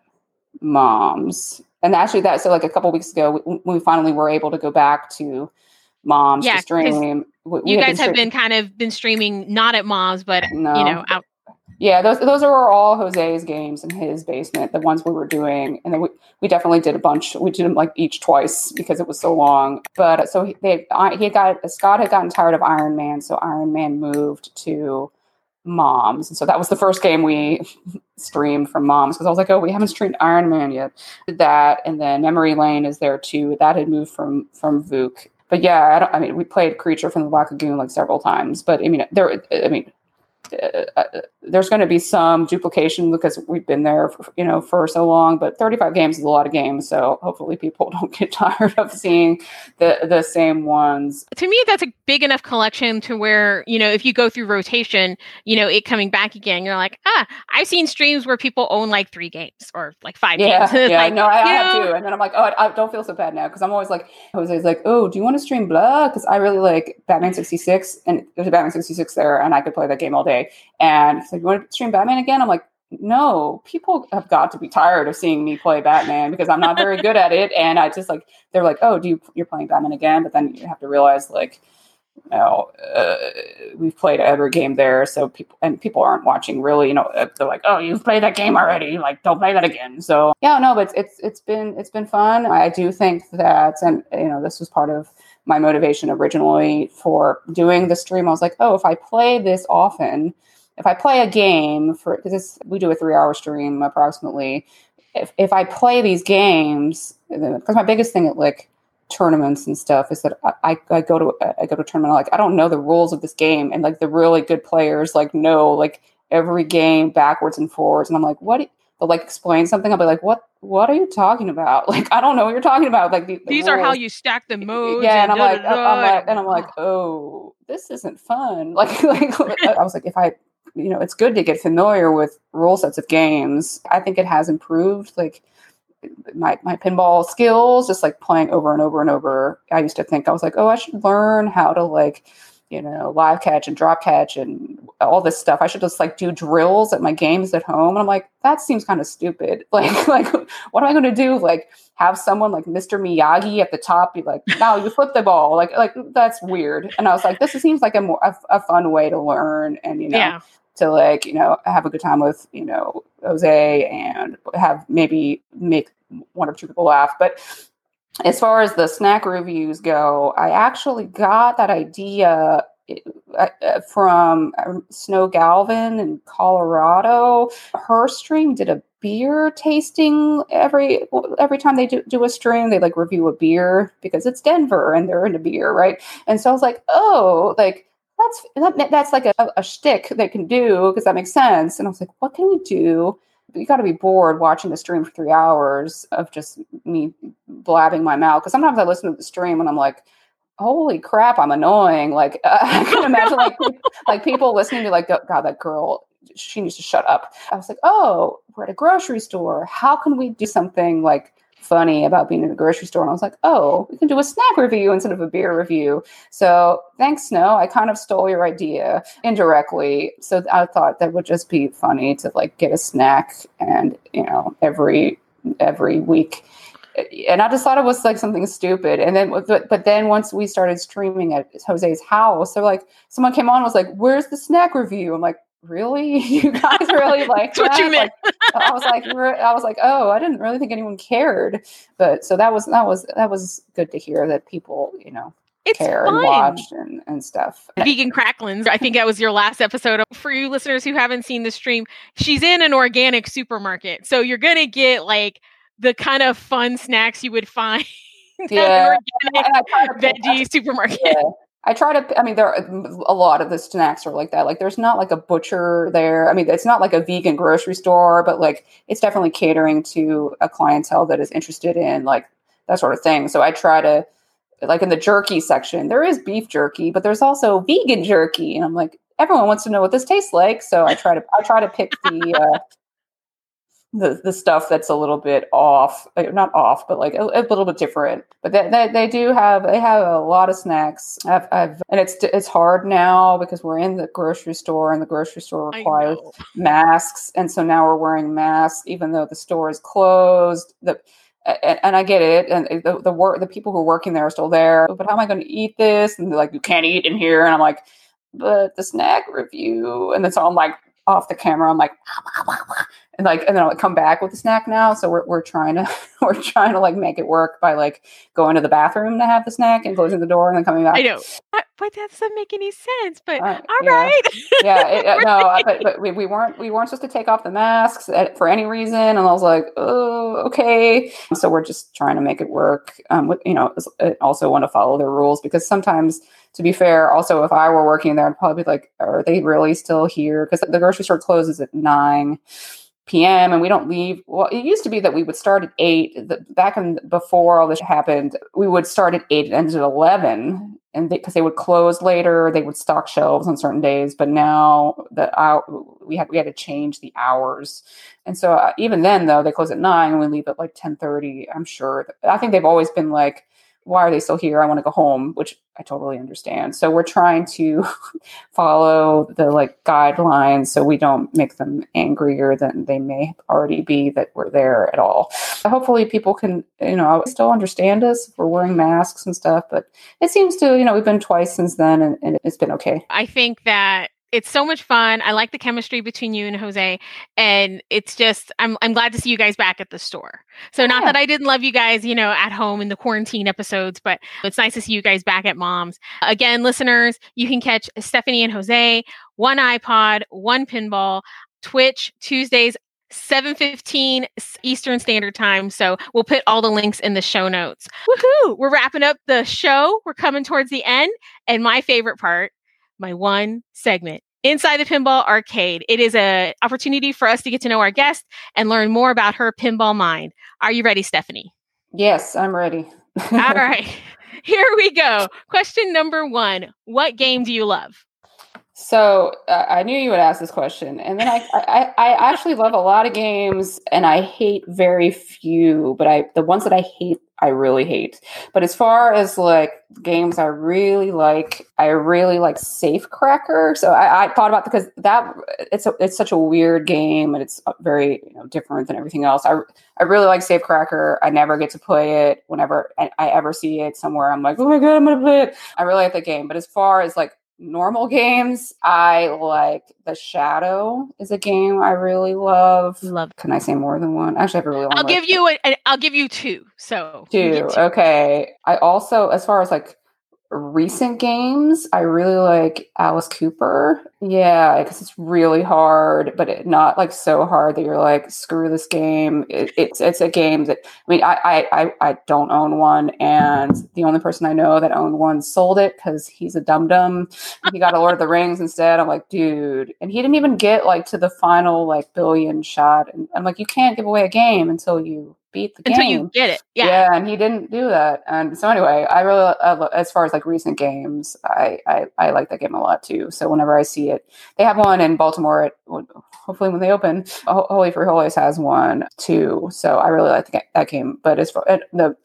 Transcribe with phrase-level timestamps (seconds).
[0.62, 1.62] mom's.
[1.84, 4.58] And actually, that so like a couple weeks ago, we, we finally were able to
[4.58, 5.52] go back to
[6.06, 7.26] mom's yeah, to stream.
[7.44, 10.78] We, you guys have been kind of been streaming not at mom's, but no.
[10.78, 11.26] you know out
[11.80, 15.82] yeah, those those are all Jose's games in his basement, the ones we were doing,
[15.84, 16.10] and then we,
[16.42, 17.36] we definitely did a bunch.
[17.36, 19.84] We did them like each twice because it was so long.
[19.96, 20.86] But uh, so he, they
[21.18, 25.12] he got Scott had gotten tired of Iron Man, so Iron Man moved to
[25.64, 27.62] Moms, and so that was the first game we
[28.18, 30.92] streamed from Moms because I was like, oh, we haven't streamed Iron Man yet.
[31.28, 33.58] Did that, and then Memory Lane is there too.
[33.60, 35.28] That had moved from from Vuk.
[35.50, 38.64] But yeah, I, I mean, we played Creature from the Black Lagoon like several times.
[38.64, 39.92] But I mean, there, I mean,
[40.54, 44.62] uh, uh, there's going to be some duplication because we've been there, for, you know,
[44.62, 45.38] for so long.
[45.38, 48.92] But 35 games is a lot of games, so hopefully people don't get tired of
[48.92, 49.42] seeing
[49.78, 51.26] the the same ones.
[51.36, 54.46] To me, that's a big enough collection to where you know if you go through
[54.46, 58.68] rotation, you know, it coming back again, you're like, ah, I've seen streams where people
[58.70, 60.74] own like three games or like five yeah, games.
[60.92, 62.92] yeah, like, no, I, I have two, and then I'm like, oh, I, I don't
[62.92, 65.40] feel so bad now because I'm always like, Jose's like, oh, do you want to
[65.40, 66.08] stream blah?
[66.08, 69.74] Because I really like Batman 66, and there's a Batman 66 there, and I could
[69.74, 70.41] play that game all day.
[70.80, 72.42] And he's like, You want to stream Batman again?
[72.42, 72.64] I'm like,
[73.00, 76.78] no, people have got to be tired of seeing me play Batman because I'm not
[76.78, 77.52] very good at it.
[77.62, 80.24] And I just like, they're like, oh, do you, you're playing Batman again?
[80.24, 81.62] But then you have to realize, like,
[82.16, 83.16] you know, uh,
[83.76, 85.06] we've played every game there.
[85.06, 88.24] So people, and people aren't watching really, you know, uh, they're like, oh, you've played
[88.24, 88.98] that game already.
[88.98, 90.02] Like, don't play that again.
[90.02, 92.46] So yeah, no, but it's, it's, it's been, it's been fun.
[92.46, 95.10] I do think that, and, you know, this was part of,
[95.46, 98.28] my motivation originally for doing the stream.
[98.28, 100.34] I was like, oh, if I play this often,
[100.78, 104.66] if I play a game for because we do a three hour stream approximately.
[105.14, 108.70] If if I play these games, because my biggest thing at like
[109.12, 112.30] tournaments and stuff is that I, I go to I go to a tournament like
[112.32, 115.34] I don't know the rules of this game and like the really good players like
[115.34, 118.70] know like every game backwards and forwards and I'm like what
[119.02, 122.22] they'll like explain something I'll be like what what are you talking about like I
[122.22, 123.80] don't know what you're talking about like the, the these rules.
[123.80, 126.46] are how you stack the modes yeah and, and I'm like I'm like and I'm
[126.46, 130.36] like oh this isn't fun like like I was like if I
[130.76, 133.82] you know, it's good to get familiar with rule sets of games.
[133.90, 135.44] I think it has improved like
[136.34, 139.60] my my pinball skills, just like playing over and over and over.
[139.72, 142.26] I used to think I was like, oh, I should learn how to like
[142.72, 145.60] you know, live catch and drop catch and all this stuff.
[145.62, 147.90] I should just like do drills at my games at home.
[147.90, 149.66] And I'm like, that seems kind of stupid.
[149.72, 150.28] Like, like
[150.72, 151.38] what am I going to do?
[151.38, 153.00] Like have someone like Mr.
[153.00, 155.56] Miyagi at the top be like, now you flip the ball.
[155.56, 156.94] Like, like that's weird.
[156.98, 159.78] And I was like, this seems like a more a, a fun way to learn.
[159.84, 160.18] And you know.
[160.18, 160.40] Yeah
[160.74, 165.42] to like you know have a good time with you know Jose and have maybe
[165.54, 165.90] make
[166.34, 167.12] one or two people laugh.
[167.20, 167.40] But
[168.26, 172.66] as far as the snack reviews go, I actually got that idea
[173.38, 177.50] uh, uh, from um, Snow Galvin in Colorado.
[177.74, 181.08] Her stream did a beer tasting every
[181.40, 184.94] every time they do, do a stream they like review a beer because it's Denver
[184.94, 187.88] and they're into beer right and so I was like oh like
[188.22, 191.80] that's that, that's like a, a shtick they can do because that makes sense.
[191.80, 193.20] And I was like, what can we do?
[193.54, 197.14] You got to be bored watching the stream for three hours of just me
[197.48, 198.44] blabbing my mouth.
[198.44, 200.04] Because sometimes I listen to the stream and I'm like,
[200.58, 202.12] holy crap, I'm annoying.
[202.12, 203.58] Like uh, I can imagine like
[204.08, 207.34] like people listening to like, God, that girl, she needs to shut up.
[207.52, 209.66] I was like, oh, we're at a grocery store.
[209.66, 211.34] How can we do something like
[211.72, 213.02] funny about being in a grocery store.
[213.04, 215.58] And I was like, oh, we can do a snack review instead of a beer
[215.58, 216.04] review.
[216.30, 217.56] So thanks, Snow.
[217.56, 220.12] I kind of stole your idea indirectly.
[220.20, 224.24] So I thought that would just be funny to like get a snack and, you
[224.24, 225.18] know, every
[225.62, 226.44] every week.
[227.30, 229.00] And I just thought it was like something stupid.
[229.00, 233.32] And then, but, but then once we started streaming at Jose's house, so like someone
[233.32, 236.20] came on was like, "Where's the snack review?" I'm like, really?
[236.32, 238.12] You guys really like what you meant.
[238.24, 241.66] Like, i was like i was like oh i didn't really think anyone cared.
[241.98, 245.34] But so that was that was that was good to hear that people you know
[245.66, 246.16] it's care fun.
[246.16, 247.70] and watch and, and stuff.
[247.78, 250.00] Vegan cracklins i think that was your last episode.
[250.00, 251.86] Oh, for you listeners who haven't seen the stream
[252.16, 254.06] she's in an organic supermarket.
[254.08, 255.42] So you're gonna get like
[255.80, 257.86] the kind of fun snacks you would find
[258.50, 258.96] yeah.
[259.26, 259.52] organic
[260.00, 261.00] veggie supermarket.
[261.04, 261.22] yeah.
[261.64, 262.66] I try to, I mean, there are
[263.06, 264.48] a lot of the snacks are like that.
[264.48, 266.28] Like, there's not like a butcher there.
[266.28, 270.36] I mean, it's not like a vegan grocery store, but like it's definitely catering to
[270.42, 272.26] a clientele that is interested in like
[272.68, 273.28] that sort of thing.
[273.28, 274.08] So I try to,
[274.64, 278.56] like in the jerky section, there is beef jerky, but there's also vegan jerky.
[278.56, 280.64] And I'm like, everyone wants to know what this tastes like.
[280.64, 282.60] So I try to, I try to pick the, uh,
[283.94, 287.44] the the stuff that's a little bit off, uh, not off, but like a, a
[287.50, 288.24] little bit different.
[288.42, 291.18] But they, they, they, do have they have a lot of snacks.
[291.26, 295.06] I've, I've, and it's it's hard now because we're in the grocery store and the
[295.06, 296.18] grocery store requires
[296.56, 300.74] masks, and so now we're wearing masks even though the store is closed.
[300.82, 301.00] The
[301.46, 304.28] and, and, I get it, and the, the work, the people who are working there
[304.28, 304.88] are still there.
[304.96, 306.20] But how am I going to eat this?
[306.20, 307.44] And they're like, you can't eat in here.
[307.44, 307.80] And I'm like,
[308.32, 310.76] but the snack review, and then so I'm like
[311.12, 311.70] off the camera.
[311.70, 311.92] I'm like,
[313.18, 314.94] and like, and then I'll like, come back with a snack now.
[314.94, 315.88] So we're, we're trying to,
[316.22, 318.04] we're trying to like make it work by like
[318.34, 320.84] going to the bathroom to have the snack and closing the door and then coming
[320.84, 320.96] back.
[320.96, 323.22] I know, but, but that doesn't make any sense.
[323.26, 323.92] But uh, all yeah.
[323.92, 324.22] right,
[324.64, 327.28] yeah, it, uh, no, uh, but, but we, we weren't, we weren't supposed to take
[327.28, 328.96] off the masks at, for any reason.
[328.96, 331.14] And I was like, oh, okay.
[331.34, 332.94] So we're just trying to make it work.
[333.10, 333.76] Um, with, you know,
[334.22, 336.22] also want to follow their rules because sometimes
[336.54, 339.42] to be fair, also if I were working there, I'd probably be like, are they
[339.42, 340.46] really still here?
[340.46, 342.40] Because the grocery store closes at nine
[343.08, 343.52] p.m.
[343.52, 344.22] and we don't leave.
[344.28, 346.16] Well, it used to be that we would start at eight.
[346.16, 349.82] The, back in before all this happened, we would start at eight and end at
[349.82, 354.16] eleven, and because they, they, would close later, they would stock shelves on certain days.
[354.16, 355.30] But now the
[356.06, 357.84] we had we had to change the hours,
[358.26, 360.72] and so uh, even then though they close at nine and we leave at like
[360.76, 361.48] ten thirty.
[361.54, 362.08] I'm sure.
[362.24, 363.46] I think they've always been like
[363.84, 364.62] why are they still here?
[364.62, 366.76] I want to go home, which I totally understand.
[366.76, 367.84] So we're trying to
[368.52, 374.10] follow the like guidelines so we don't make them angrier than they may already be
[374.12, 375.32] that we're there at all.
[375.64, 378.32] Hopefully people can, you know, still understand us.
[378.38, 379.86] We're wearing masks and stuff, but
[380.20, 383.06] it seems to, you know, we've been twice since then and, and it's been okay.
[383.10, 385.22] I think that it's so much fun.
[385.22, 387.00] I like the chemistry between you and Jose,
[387.38, 390.42] and it's just I'm I'm glad to see you guys back at the store.
[390.74, 393.48] So not that I didn't love you guys, you know, at home in the quarantine
[393.48, 396.00] episodes, but it's nice to see you guys back at Moms.
[396.22, 399.04] Again, listeners, you can catch Stephanie and Jose,
[399.36, 401.22] one iPod, one pinball,
[401.62, 402.78] Twitch Tuesdays
[403.12, 404.26] 7:15
[404.64, 405.70] Eastern Standard Time.
[405.70, 407.88] So we'll put all the links in the show notes.
[408.08, 408.58] Woohoo!
[408.58, 410.02] We're wrapping up the show.
[410.06, 411.12] We're coming towards the end,
[411.48, 412.54] and my favorite part
[413.02, 415.84] my one segment inside the pinball arcade.
[415.90, 418.26] It is an opportunity for us to get to know our guest
[418.56, 420.32] and learn more about her pinball mind.
[420.62, 421.52] Are you ready, Stephanie?
[421.94, 422.88] Yes, I'm ready.
[423.32, 423.88] All right.
[424.44, 425.28] Here we go.
[425.50, 428.06] Question number one What game do you love?
[428.82, 432.56] So uh, I knew you would ask this question, and then I, I I actually
[432.56, 435.96] love a lot of games, and I hate very few.
[436.00, 438.20] But I the ones that I hate, I really hate.
[438.54, 439.72] But as far as like
[440.02, 443.78] games I really like, I really like Safecracker.
[443.78, 445.32] So I, I thought about because that
[445.72, 449.26] it's a, it's such a weird game, and it's very you know different than everything
[449.26, 449.46] else.
[449.46, 449.60] I
[450.00, 451.18] I really like Safecracker.
[451.22, 452.44] I never get to play it.
[452.48, 455.42] Whenever I, I ever see it somewhere, I'm like, oh my god, I'm gonna play
[455.42, 455.56] it.
[455.78, 456.48] I really like the game.
[456.48, 461.92] But as far as like normal games, I like The Shadow is a game I
[461.92, 463.02] really love.
[463.04, 463.32] Love.
[463.38, 464.36] Can I say more than one?
[464.36, 465.16] Actually, I have a really I'll list.
[465.16, 466.66] give you I'll give you two.
[466.78, 467.54] So two.
[467.54, 467.80] two.
[467.80, 468.54] Okay.
[468.66, 469.96] I also, as far as like
[470.52, 474.02] recent games, I really like Alice Cooper.
[474.20, 478.70] Yeah, because it's really hard, but it, not like so hard that you're like, screw
[478.70, 479.46] this game.
[479.50, 483.12] It, it's it's a game that I mean, I, I I I don't own one,
[483.22, 486.88] and the only person I know that owned one sold it because he's a dum
[486.88, 487.30] dum.
[487.72, 489.00] He got a Lord of the Rings instead.
[489.00, 493.12] I'm like, dude, and he didn't even get like to the final like billion shot.
[493.14, 496.20] And I'm like, you can't give away a game until you beat the Until game.
[496.20, 496.64] you get it.
[496.76, 497.10] Yeah.
[497.14, 498.24] and he didn't do that.
[498.28, 502.32] And so anyway, I really, lo- as far as like recent games, I, I I
[502.32, 503.32] like that game a lot too.
[503.32, 504.28] So whenever I see it,
[504.58, 505.64] they have one in Baltimore.
[505.64, 505.74] At,
[506.34, 509.70] hopefully when they open, Holy Frijoles has one too.
[509.72, 511.20] So I really like the, that game.
[511.24, 512.16] But as for the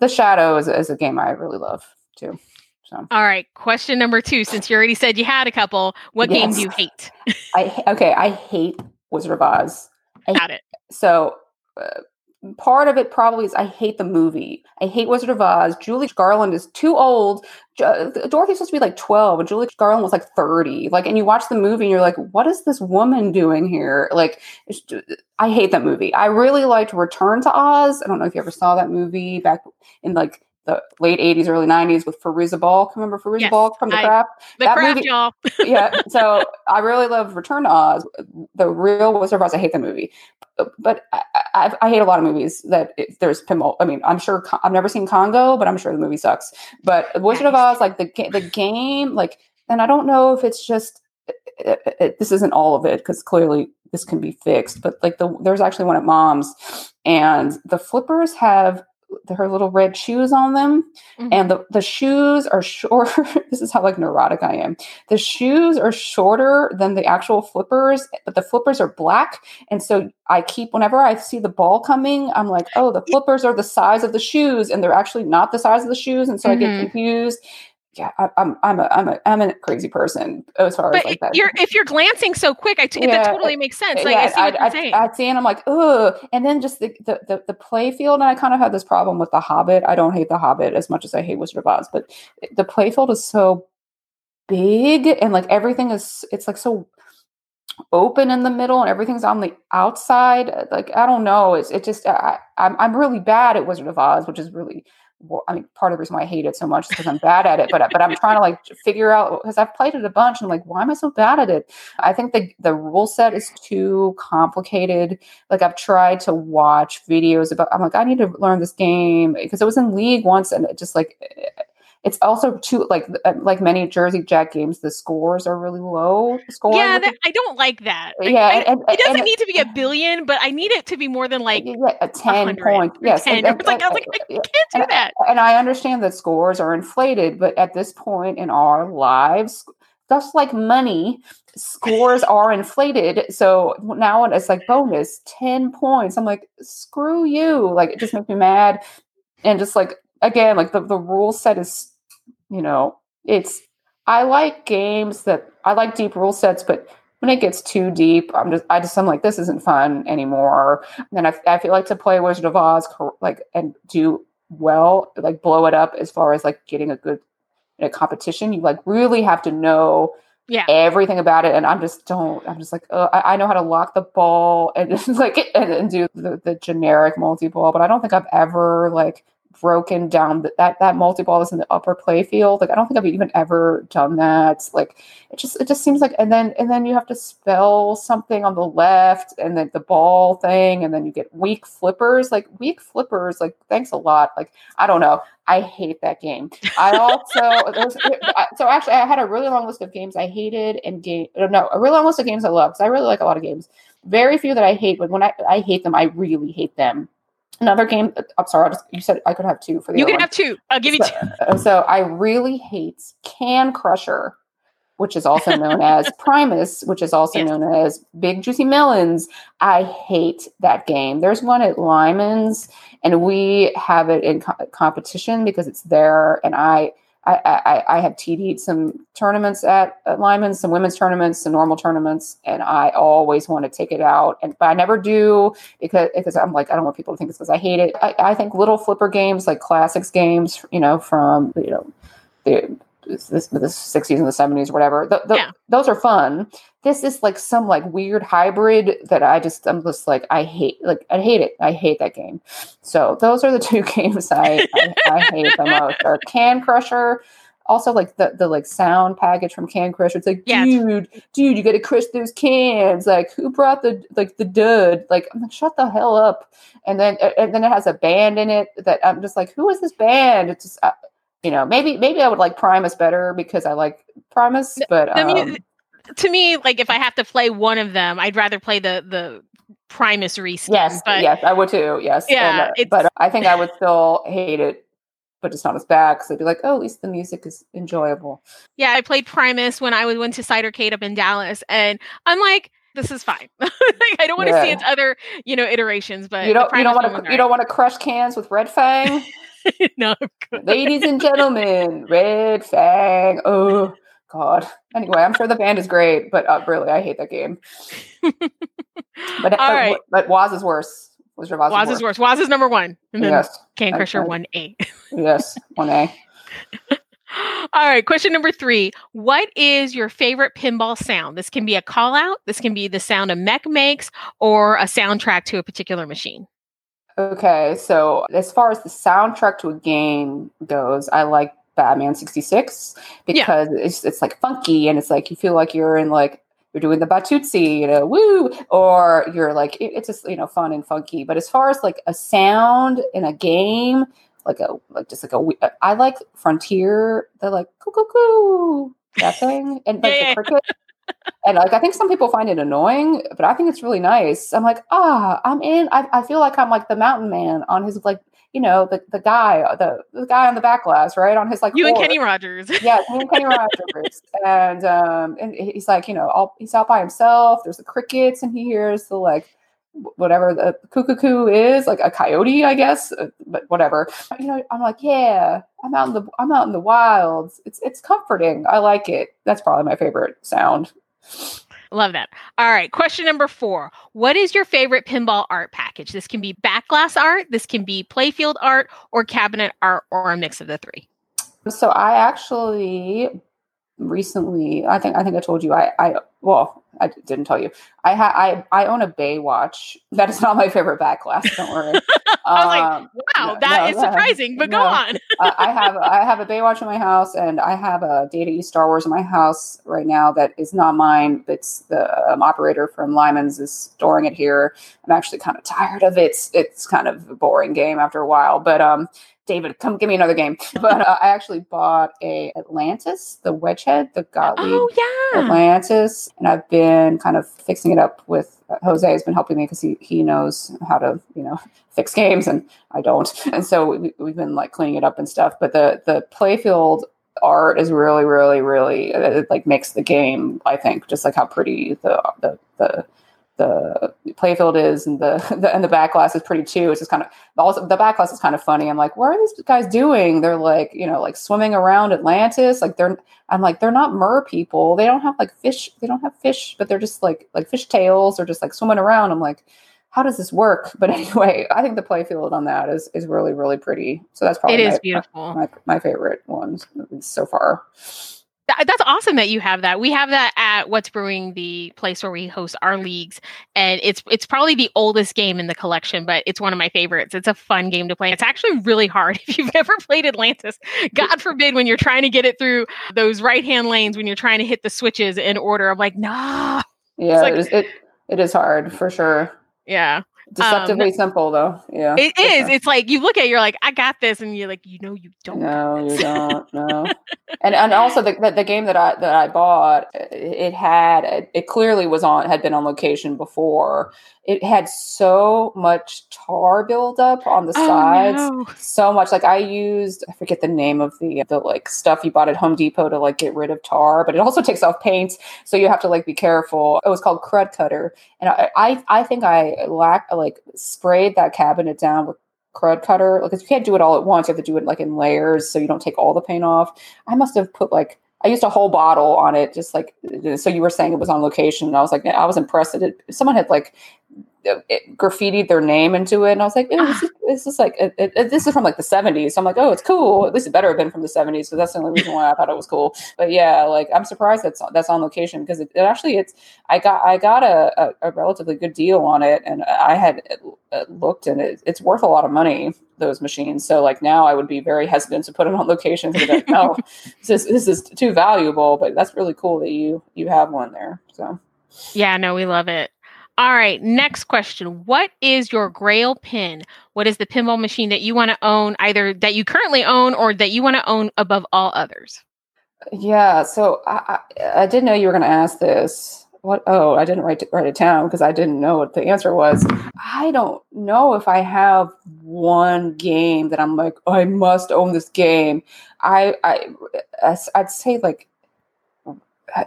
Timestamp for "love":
1.58-1.84, 37.06-37.36, 202.48-202.70, 381.92-382.12, 562.66-562.88